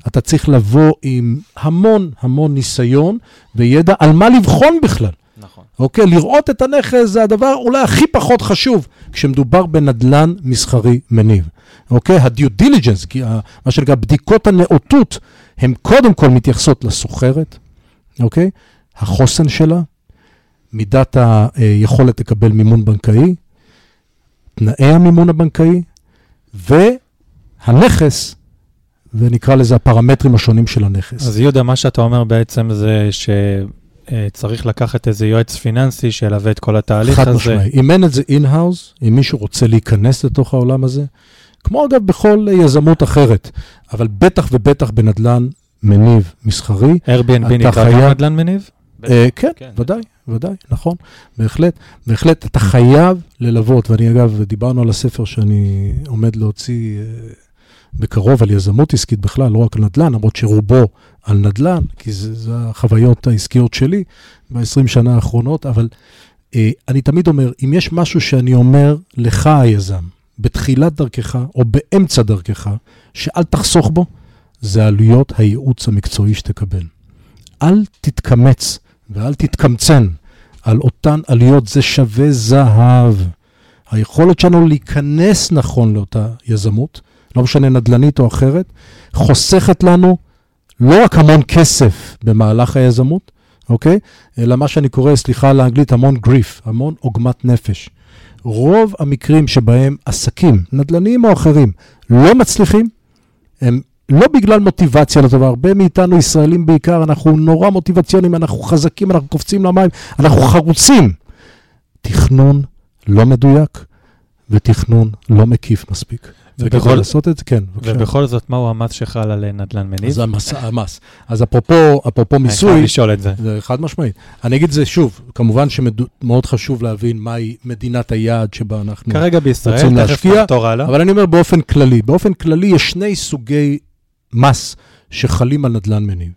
אתה 0.07 0.21
צריך 0.21 0.49
לבוא 0.49 0.93
עם 1.01 1.39
המון 1.55 2.11
המון 2.19 2.53
ניסיון 2.53 3.17
וידע 3.55 3.93
על 3.99 4.11
מה 4.11 4.29
לבחון 4.29 4.79
בכלל. 4.83 5.11
נכון. 5.37 5.63
אוקיי? 5.79 6.05
לראות 6.05 6.49
את 6.49 6.61
הנכס 6.61 7.05
זה 7.05 7.23
הדבר 7.23 7.53
אולי 7.55 7.81
הכי 7.81 8.07
פחות 8.07 8.41
חשוב 8.41 8.87
כשמדובר 9.11 9.65
בנדלן 9.65 10.33
מסחרי 10.43 10.99
מניב. 11.11 11.47
אוקיי? 11.91 12.17
ה-due 12.17 12.61
diligence, 12.61 13.17
מה 13.65 13.71
שנקרא 13.71 13.95
בדיקות 13.95 14.47
הנאותות, 14.47 15.19
הן 15.57 15.73
קודם 15.81 16.13
כל 16.13 16.29
מתייחסות 16.29 16.83
לסוחרת, 16.83 17.57
אוקיי? 18.19 18.49
החוסן 18.97 19.49
שלה, 19.49 19.81
מידת 20.73 21.17
היכולת 21.55 22.19
לקבל 22.19 22.51
מימון 22.51 22.85
בנקאי, 22.85 23.35
תנאי 24.55 24.93
המימון 24.93 25.29
הבנקאי, 25.29 25.81
והנכס, 26.53 28.35
ונקרא 29.13 29.55
לזה 29.55 29.75
הפרמטרים 29.75 30.35
השונים 30.35 30.67
של 30.67 30.83
הנכס. 30.83 31.27
אז 31.27 31.39
יהודה, 31.39 31.63
מה 31.63 31.75
שאתה 31.75 32.01
אומר 32.01 32.23
בעצם 32.23 32.69
זה 32.73 33.09
שצריך 33.11 34.65
לקחת 34.65 35.07
איזה 35.07 35.27
יועץ 35.27 35.55
פיננסי 35.55 36.11
שילווה 36.11 36.51
את 36.51 36.59
כל 36.59 36.77
התהליך 36.77 37.15
חד 37.15 37.27
הזה. 37.27 37.37
משמעי. 37.37 37.69
אם 37.73 37.91
אין 37.91 38.03
את 38.03 38.13
זה 38.13 38.21
in-house, 38.29 38.93
אם 39.07 39.15
מישהו 39.15 39.37
רוצה 39.37 39.67
להיכנס 39.67 40.23
לתוך 40.23 40.53
העולם 40.53 40.83
הזה, 40.83 41.03
כמו 41.63 41.85
אגב 41.85 42.05
בכל 42.05 42.47
יזמות 42.51 43.03
אחרת, 43.03 43.51
אבל 43.93 44.07
בטח 44.17 44.47
ובטח 44.51 44.91
בנדלן 44.91 45.47
מניב 45.83 46.33
מסחרי, 46.45 46.93
Airbnb 47.07 47.53
נקרא 47.53 47.71
חייב- 47.71 48.01
גם 48.01 48.09
נדל"ן 48.09 48.35
מניב? 48.35 48.69
אה, 49.09 49.27
כן, 49.35 49.51
כן. 49.55 49.69
ודאי, 49.77 50.01
ודאי, 50.27 50.51
נכון, 50.71 50.95
בהחלט, 51.37 51.73
בהחלט, 52.07 52.45
אתה 52.45 52.59
חייב 52.59 53.21
ללוות, 53.39 53.89
ואני 53.89 54.11
אגב, 54.11 54.41
דיברנו 54.47 54.81
על 54.81 54.89
הספר 54.89 55.25
שאני 55.25 55.91
עומד 56.07 56.35
להוציא 56.35 56.97
אה, 56.99 57.03
בקרוב 57.93 58.43
על 58.43 58.51
יזמות 58.51 58.93
עסקית 58.93 59.19
בכלל, 59.19 59.51
לא 59.51 59.57
רק 59.57 59.75
על 59.75 59.81
נדל"ן, 59.83 60.13
למרות 60.13 60.35
שרובו 60.35 60.87
על 61.23 61.37
נדל"ן, 61.37 61.83
כי 61.97 62.11
זה, 62.11 62.33
זה 62.33 62.51
החוויות 62.55 63.27
העסקיות 63.27 63.73
שלי 63.73 64.03
ב-20 64.51 64.87
שנה 64.87 65.15
האחרונות, 65.15 65.65
אבל 65.65 65.87
אה, 66.55 66.69
אני 66.87 67.01
תמיד 67.01 67.27
אומר, 67.27 67.51
אם 67.65 67.73
יש 67.73 67.91
משהו 67.91 68.21
שאני 68.21 68.53
אומר 68.53 68.97
לך, 69.17 69.47
היזם, 69.47 70.03
בתחילת 70.39 70.95
דרכך 70.95 71.39
או 71.55 71.63
באמצע 71.65 72.21
דרכך, 72.21 72.69
שאל 73.13 73.43
תחסוך 73.43 73.89
בו, 73.93 74.05
זה 74.61 74.87
עלויות 74.87 75.33
הייעוץ 75.37 75.87
המקצועי 75.87 76.33
שתקבל. 76.33 76.83
אל 77.63 77.83
תתקמץ 78.01 78.79
ואל 79.09 79.33
תתקמצן 79.33 80.07
על 80.61 80.77
אותן 80.77 81.19
עלויות, 81.27 81.67
זה 81.67 81.81
שווה 81.81 82.31
זהב. 82.31 83.15
היכולת 83.91 84.39
שלנו 84.39 84.67
להיכנס 84.67 85.51
נכון 85.51 85.93
לאותה 85.93 86.27
יזמות, 86.47 87.01
לא 87.35 87.43
משנה 87.43 87.69
נדל"נית 87.69 88.19
או 88.19 88.27
אחרת, 88.27 88.73
חוסכת 89.13 89.83
לנו 89.83 90.17
לא 90.79 91.03
רק 91.03 91.15
המון 91.15 91.41
כסף 91.47 92.17
במהלך 92.23 92.77
היזמות, 92.77 93.31
אוקיי? 93.69 93.99
אלא 94.37 94.55
מה 94.55 94.67
שאני 94.67 94.89
קורא, 94.89 95.15
סליחה 95.15 95.49
על 95.49 95.59
האנגלית, 95.59 95.91
המון 95.91 96.17
גריף, 96.17 96.61
המון 96.65 96.93
עוגמת 96.99 97.45
נפש. 97.45 97.89
רוב 98.43 98.93
המקרים 98.99 99.47
שבהם 99.47 99.95
עסקים, 100.05 100.63
נדל"ניים 100.73 101.25
או 101.25 101.33
אחרים, 101.33 101.71
לא 102.09 102.35
מצליחים, 102.35 102.89
הם 103.61 103.81
לא 104.09 104.27
בגלל 104.33 104.59
מוטיבציה 104.59 105.21
לטובה, 105.21 105.47
הרבה 105.47 105.73
מאיתנו 105.73 106.17
ישראלים 106.17 106.65
בעיקר, 106.65 107.03
אנחנו 107.03 107.37
נורא 107.37 107.69
מוטיבציונים, 107.69 108.35
אנחנו 108.35 108.61
חזקים, 108.61 109.11
אנחנו 109.11 109.27
קופצים 109.27 109.65
למים, 109.65 109.89
אנחנו 110.19 110.41
חרוצים. 110.41 111.13
תכנון 112.01 112.61
לא 113.07 113.25
מדויק 113.25 113.85
ותכנון 114.49 115.11
לא 115.29 115.45
מקיף 115.45 115.91
מספיק. 115.91 116.31
ובכל- 116.59 116.95
לעשות 116.95 117.27
את 117.27 117.37
זה, 117.37 117.43
כן, 117.43 117.63
בבקשה. 117.75 117.91
ובכל 117.95 118.25
זאת, 118.27 118.49
מהו 118.49 118.69
המס 118.69 118.91
שחל 118.91 119.31
על 119.31 119.43
אה, 119.45 119.51
נדל"ן 119.51 119.87
מניב? 119.87 120.05
אז 120.05 120.17
המס, 120.19 120.53
המס. 120.53 120.99
אז 121.27 121.43
אפרופו, 121.43 122.01
אפרופו 122.07 122.35
אני 122.35 122.43
מיסוי, 122.43 122.71
חייב 122.71 122.83
לשאול 122.83 123.13
את 123.13 123.21
זה. 123.21 123.33
זה 123.37 123.57
חד 123.61 123.81
משמעית. 123.81 124.15
אני 124.43 124.55
אגיד 124.55 124.67
את 124.67 124.73
זה 124.73 124.85
שוב, 124.85 125.21
כמובן 125.35 125.67
שמאוד 125.69 126.45
חשוב 126.45 126.83
להבין 126.83 127.17
מהי 127.19 127.55
מדינת 127.65 128.11
היעד 128.11 128.53
שבה 128.53 128.81
אנחנו... 128.81 129.13
כרגע 129.13 129.39
בישראל, 129.39 129.75
רוצים 129.75 129.95
להשקיע. 129.97 130.45
אבל 130.85 131.01
אני 131.01 131.11
אומר 131.11 131.25
באופן 131.25 131.61
כללי, 131.61 132.01
באופן 132.01 132.33
כללי 132.33 132.67
יש 132.67 132.91
שני 132.91 133.15
סוגי 133.15 133.77
מס 134.33 134.75
שחלים 135.09 135.65
על 135.65 135.71
נדל"ן 135.71 136.03
מניב. 136.03 136.31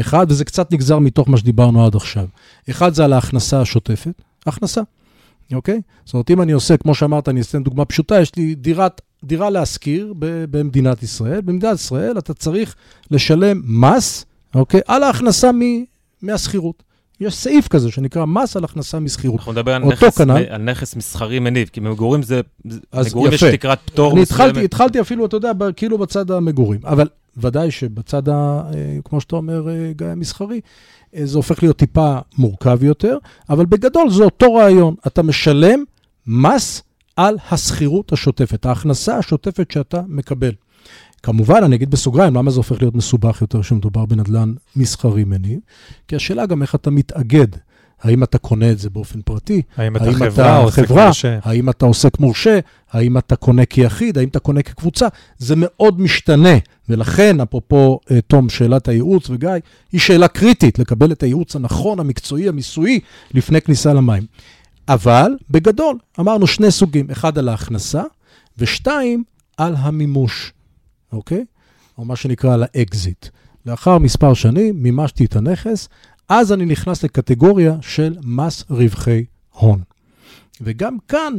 אחד, 0.00 0.26
וזה 0.28 0.44
קצת 0.44 0.72
נגזר 0.72 0.98
מתוך 0.98 1.28
מה 1.28 1.36
שדיברנו 1.36 1.86
עד 1.86 1.94
עכשיו, 1.94 2.26
אחד 2.70 2.94
זה 2.94 3.04
על 3.04 3.12
ההכנסה 3.12 3.60
השוטפת, 3.60 4.22
הכנסה, 4.46 4.80
אוקיי? 5.52 5.80
זאת 6.04 6.14
אומרת, 6.14 6.30
אם 6.30 6.42
אני 6.42 6.52
עושה, 6.52 6.76
כמו 6.76 6.94
שאמרת, 6.94 7.28
אני 7.28 7.40
אתן 7.40 7.62
דוגמה 7.62 7.84
פשוטה, 7.84 8.20
יש 8.20 8.36
לי 8.36 8.54
דירת, 8.54 9.00
דירה 9.24 9.50
להשכיר 9.50 10.14
במדינת 10.50 11.02
ישראל. 11.02 11.40
במדינת 11.40 11.74
ישראל 11.74 12.18
אתה 12.18 12.34
צריך 12.34 12.74
לשלם 13.10 13.62
מס, 13.64 14.24
אוקיי? 14.54 14.80
על 14.86 15.02
ההכנסה 15.02 15.52
מ- 15.52 15.84
מהשכירות. 16.22 16.82
יש 17.20 17.34
סעיף 17.34 17.68
כזה 17.68 17.90
שנקרא 17.90 18.24
מס 18.24 18.56
על 18.56 18.64
הכנסה 18.64 19.00
משכירות. 19.00 19.38
אנחנו 19.38 19.52
נדבר 19.52 19.74
על 19.74 19.84
נכס, 19.84 20.18
כנ"ל. 20.18 20.44
על 20.48 20.62
נכס 20.62 20.96
מסחרי 20.96 21.38
מניב, 21.38 21.68
כי 21.72 21.80
במגורים 21.80 22.22
זה, 22.22 22.40
אז 22.92 23.06
מגורים 23.06 23.32
יפה. 23.32 23.46
יש 23.46 23.54
תקרת 23.54 23.78
פטור 23.84 24.12
אני 24.12 24.20
מסוימת. 24.20 24.42
התחלתי, 24.48 24.64
התחלתי 24.64 25.00
אפילו, 25.00 25.26
אתה 25.26 25.36
יודע, 25.36 25.52
כאילו 25.76 25.98
בצד 25.98 26.30
המגורים, 26.30 26.80
אבל 26.84 27.08
ודאי 27.36 27.70
שבצד, 27.70 28.28
ה, 28.28 28.32
אה, 28.74 28.96
כמו 29.04 29.20
שאתה 29.20 29.36
אומר, 29.36 29.68
אה, 29.68 29.92
גיא 29.96 30.06
המסחרי, 30.06 30.60
אה, 31.16 31.26
זה 31.26 31.38
הופך 31.38 31.62
להיות 31.62 31.76
טיפה 31.76 32.18
מורכב 32.38 32.84
יותר, 32.84 33.18
אבל 33.50 33.66
בגדול 33.66 34.10
זה 34.10 34.24
אותו 34.24 34.54
רעיון, 34.54 34.94
אתה 35.06 35.22
משלם 35.22 35.84
מס 36.26 36.82
על 37.16 37.36
השכירות 37.50 38.12
השוטפת, 38.12 38.66
ההכנסה 38.66 39.18
השוטפת 39.18 39.70
שאתה 39.70 40.00
מקבל. 40.08 40.52
כמובן, 41.22 41.64
אני 41.64 41.76
אגיד 41.76 41.90
בסוגריים, 41.90 42.34
למה 42.34 42.50
זה 42.50 42.56
הופך 42.56 42.82
להיות 42.82 42.94
מסובך 42.94 43.40
יותר 43.40 43.62
כשמדובר 43.62 44.06
בנדל"ן 44.06 44.54
מסחרי 44.76 45.24
מניב? 45.24 45.58
כי 46.08 46.16
השאלה 46.16 46.46
גם 46.46 46.62
איך 46.62 46.74
אתה 46.74 46.90
מתאגד. 46.90 47.48
האם 48.02 48.22
אתה 48.22 48.38
קונה 48.38 48.70
את 48.70 48.78
זה 48.78 48.90
באופן 48.90 49.20
פרטי? 49.22 49.62
האם 49.76 49.96
אתה 49.96 50.04
האם 50.04 50.14
חברה 50.14 50.28
אתה 50.30 50.58
או 50.58 50.62
עוסק 50.64 50.86
חברה? 50.86 51.04
מורשה? 51.04 51.38
האם 51.42 51.70
אתה 51.70 51.86
עוסק 51.86 52.18
מורשה? 52.20 52.58
האם 52.92 53.18
אתה 53.18 53.36
קונה 53.36 53.64
כיחיד? 53.64 54.18
האם 54.18 54.28
אתה 54.28 54.38
קונה 54.38 54.62
כקבוצה? 54.62 55.08
זה 55.38 55.54
מאוד 55.56 56.00
משתנה, 56.00 56.54
ולכן, 56.88 57.40
אפרופו, 57.40 58.00
אה, 58.10 58.20
תום, 58.20 58.48
שאלת 58.48 58.88
הייעוץ 58.88 59.30
וגיא, 59.30 59.50
היא 59.92 60.00
שאלה 60.00 60.28
קריטית, 60.28 60.78
לקבל 60.78 61.12
את 61.12 61.22
הייעוץ 61.22 61.56
הנכון, 61.56 62.00
המקצועי, 62.00 62.48
המיסויי, 62.48 63.00
לפני 63.34 63.60
כניסה 63.60 63.94
למים. 63.94 64.22
אבל, 64.88 65.32
בגדול, 65.50 65.98
אמרנו 66.20 66.46
שני 66.46 66.70
סוגים, 66.70 67.10
אחד 67.10 67.38
על 67.38 67.48
ההכנסה, 67.48 68.02
ושתיים, 68.58 69.24
על 69.56 69.74
המימוש, 69.78 70.52
אוקיי? 71.12 71.44
או 71.98 72.04
מה 72.04 72.16
שנקרא 72.16 72.54
על 72.54 72.62
האקזיט. 72.62 73.26
לאחר 73.66 73.98
מספר 73.98 74.34
שנים, 74.34 74.82
מימשתי 74.82 75.24
את 75.24 75.36
הנכס, 75.36 75.88
אז 76.28 76.52
אני 76.52 76.64
נכנס 76.64 77.02
לקטגוריה 77.02 77.76
של 77.80 78.16
מס 78.22 78.64
רווחי 78.70 79.24
הון. 79.50 79.82
וגם 80.60 80.96
כאן 81.08 81.32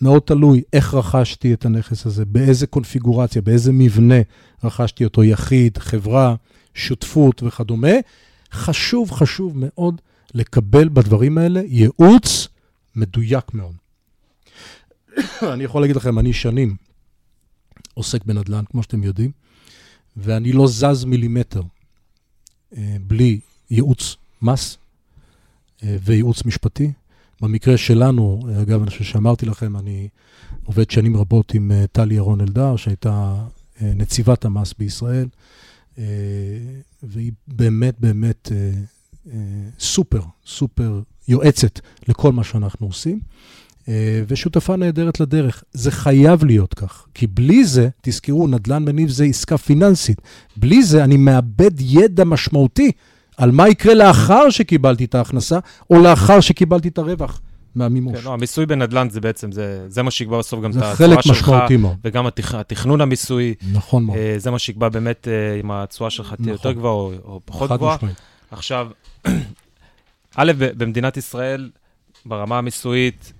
מאוד 0.00 0.22
תלוי 0.22 0.62
איך 0.72 0.94
רכשתי 0.94 1.52
את 1.52 1.64
הנכס 1.64 2.06
הזה, 2.06 2.24
באיזה 2.24 2.66
קונפיגורציה, 2.66 3.42
באיזה 3.42 3.72
מבנה 3.72 4.14
רכשתי 4.64 5.04
אותו, 5.04 5.24
יחיד, 5.24 5.78
חברה, 5.78 6.34
שותפות 6.74 7.42
וכדומה. 7.42 7.92
חשוב, 8.52 9.10
חשוב 9.10 9.52
מאוד 9.56 10.00
לקבל 10.34 10.88
בדברים 10.88 11.38
האלה 11.38 11.60
ייעוץ 11.66 12.48
מדויק 12.96 13.54
מאוד. 13.54 13.74
אני 15.54 15.64
יכול 15.64 15.80
להגיד 15.80 15.96
לכם, 15.96 16.18
אני 16.18 16.32
שנים 16.32 16.76
עוסק 17.94 18.24
בנדל"ן, 18.24 18.64
כמו 18.70 18.82
שאתם 18.82 19.02
יודעים, 19.02 19.30
ואני 20.16 20.52
לא 20.52 20.66
זז 20.68 21.04
מילימטר 21.04 21.62
אה, 22.76 22.96
בלי 23.06 23.40
ייעוץ 23.70 24.16
מס 24.42 24.78
אה, 25.82 25.96
וייעוץ 26.02 26.44
משפטי. 26.44 26.92
במקרה 27.40 27.76
שלנו, 27.76 28.40
אגב, 28.62 28.82
אני 28.82 28.90
חושב 28.90 29.04
שאמרתי 29.04 29.46
לכם, 29.46 29.76
אני 29.76 30.08
עובד 30.64 30.90
שנים 30.90 31.16
רבות 31.16 31.54
עם 31.54 31.72
אה, 31.72 31.84
טלי 31.92 32.14
ירון 32.14 32.40
אלדר, 32.40 32.76
שהייתה 32.76 33.44
נציבת 33.80 34.44
המס 34.44 34.74
בישראל, 34.78 35.28
והיא 37.02 37.32
באמת 37.48 38.00
באמת 38.00 38.52
סופר, 39.78 40.22
סופר 40.46 41.02
יועצת 41.28 41.80
לכל 42.08 42.32
מה 42.32 42.44
שאנחנו 42.44 42.86
עושים. 42.86 43.20
אה, 43.88 44.22
ושותפה 44.28 44.76
נהדרת 44.76 45.20
לדרך. 45.20 45.64
זה 45.72 45.90
חייב 45.90 46.44
להיות 46.44 46.74
כך, 46.74 47.06
כי 47.14 47.26
בלי 47.26 47.64
זה, 47.64 47.88
תזכרו, 48.00 48.46
נדל"ן 48.46 48.84
מניב 48.84 49.08
זה 49.08 49.24
עסקה 49.24 49.58
פיננסית. 49.58 50.20
בלי 50.56 50.82
זה 50.82 51.04
אני 51.04 51.16
מאבד 51.16 51.80
ידע 51.80 52.24
משמעותי 52.24 52.92
על 53.36 53.50
מה 53.50 53.68
יקרה 53.68 53.94
לאחר 53.94 54.50
שקיבלתי 54.50 55.04
את 55.04 55.14
ההכנסה, 55.14 55.58
או 55.90 56.02
לאחר 56.02 56.40
שקיבלתי 56.40 56.88
את 56.88 56.98
הרווח 56.98 57.40
מהמימוש. 57.74 58.18
כן, 58.18 58.24
לא, 58.24 58.32
המיסוי 58.32 58.66
בנדל"ן 58.66 59.10
זה 59.10 59.20
בעצם, 59.20 59.52
זה, 59.52 59.84
זה 59.88 60.02
מה 60.02 60.10
שיקבע 60.10 60.38
בסוף 60.38 60.60
גם 60.60 60.70
את 60.70 60.74
זה 60.74 60.80
התשואה 60.80 60.96
חלק 60.96 61.20
שלך, 61.20 61.48
משמעותי 61.48 61.76
מאוד. 61.76 61.96
וגם 62.04 62.26
התכ... 62.26 62.54
התכנון 62.54 63.00
המיסוי, 63.00 63.54
נכון 63.72 64.04
מאוד. 64.04 64.18
אה, 64.18 64.34
זה 64.38 64.50
מה 64.50 64.58
שיקבע 64.58 64.88
באמת 64.88 65.28
אה, 65.28 65.60
אם 65.60 65.70
התשואה 65.70 66.10
שלך 66.10 66.34
תהיה 66.34 66.52
יותר 66.52 66.70
נכון. 66.70 66.78
גבוהה 66.78 66.94
או, 66.94 67.12
או 67.24 67.40
פחות 67.44 67.70
גבוהה. 67.70 67.96
עכשיו, 68.50 68.88
א', 70.36 70.52
במדינת 70.58 71.16
ישראל, 71.16 71.70
ברמה 72.26 72.58
המיסויית, 72.58 73.32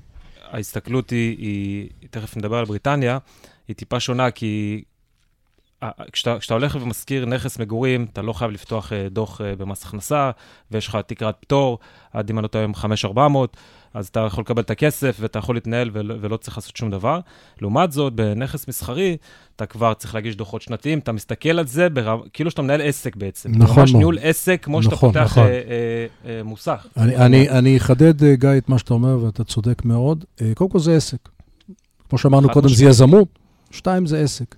ההסתכלות 0.51 1.11
היא, 1.11 1.39
היא, 1.39 1.89
תכף 2.11 2.37
נדבר 2.37 2.57
על 2.57 2.65
בריטניה, 2.65 3.19
היא 3.69 3.77
טיפה 3.77 4.01
שונה, 4.01 4.31
כי 4.31 4.83
אה, 5.83 5.91
כשאתה, 6.13 6.39
כשאתה 6.39 6.55
הולך 6.55 6.77
ומשכיר 6.81 7.27
נכס 7.27 7.59
מגורים, 7.59 8.07
אתה 8.13 8.23
לא 8.23 8.33
חייב 8.33 8.51
לפתוח 8.51 8.93
אה, 8.93 9.09
דוח 9.09 9.41
אה, 9.41 9.57
במס 9.57 9.85
הכנסה, 9.85 10.31
ויש 10.71 10.89
לך 10.89 10.99
תקרת 11.07 11.37
פטור, 11.41 11.79
עד 12.13 12.31
אם 12.31 12.39
אני 12.39 12.43
לא 12.43 12.49
טועה, 12.49 12.67
5,400, 12.75 13.57
אז 13.95 14.07
אתה 14.07 14.21
יכול 14.21 14.43
לקבל 14.43 14.63
את 14.63 14.71
הכסף 14.71 15.17
ואתה 15.21 15.39
יכול 15.39 15.57
להתנהל 15.57 15.91
ולא, 15.93 16.15
ולא 16.21 16.37
צריך 16.37 16.57
לעשות 16.57 16.77
שום 16.77 16.91
דבר. 16.91 17.21
לעומת 17.61 17.93
זאת, 17.93 18.13
בנכס 18.13 18.69
מסחרי, 18.69 19.17
אתה 19.57 19.67
כבר 19.67 19.95
צריך 19.95 20.15
להגיש 20.15 20.37
דוחות 20.37 20.63
שנתיים, 20.63 20.99
אתה 20.99 21.13
מסתכל 21.13 21.59
על 21.59 21.67
זה 21.67 21.89
ברב... 21.89 22.21
כאילו 22.33 22.51
שאתה 22.51 22.63
מנהל 22.63 22.81
עסק 22.81 23.17
בעצם. 23.17 23.51
נכון 23.55 23.79
ממש 23.79 23.91
מאוד. 23.91 23.99
ניהול 23.99 24.19
עסק, 24.23 24.65
כמו 24.65 24.83
שאתה 24.83 24.95
נכון, 24.95 25.13
פותח 25.13 25.25
נכון. 25.25 25.47
אה, 25.47 25.51
אה, 25.51 26.31
אה, 26.31 26.43
מוסך. 26.43 26.87
אני, 26.97 27.17
אני, 27.17 27.51
אני 27.51 27.77
אחדד, 27.77 28.25
אה, 28.25 28.35
גיא, 28.37 28.51
את 28.59 28.69
מה 28.69 28.79
שאתה 28.79 28.95
אומר, 28.95 29.25
ואתה 29.25 29.45
צודק 29.45 29.85
מאוד. 29.85 30.25
אה, 30.41 30.53
קודם 30.55 30.71
כל 30.71 30.79
זה 30.79 30.97
עסק. 30.97 31.29
כמו 32.09 32.19
שאמרנו 32.19 32.49
קודם, 32.51 32.69
זה. 32.69 32.85
יזמות, 32.85 33.39
שתיים 33.71 34.07
זה 34.07 34.21
עסק. 34.21 34.55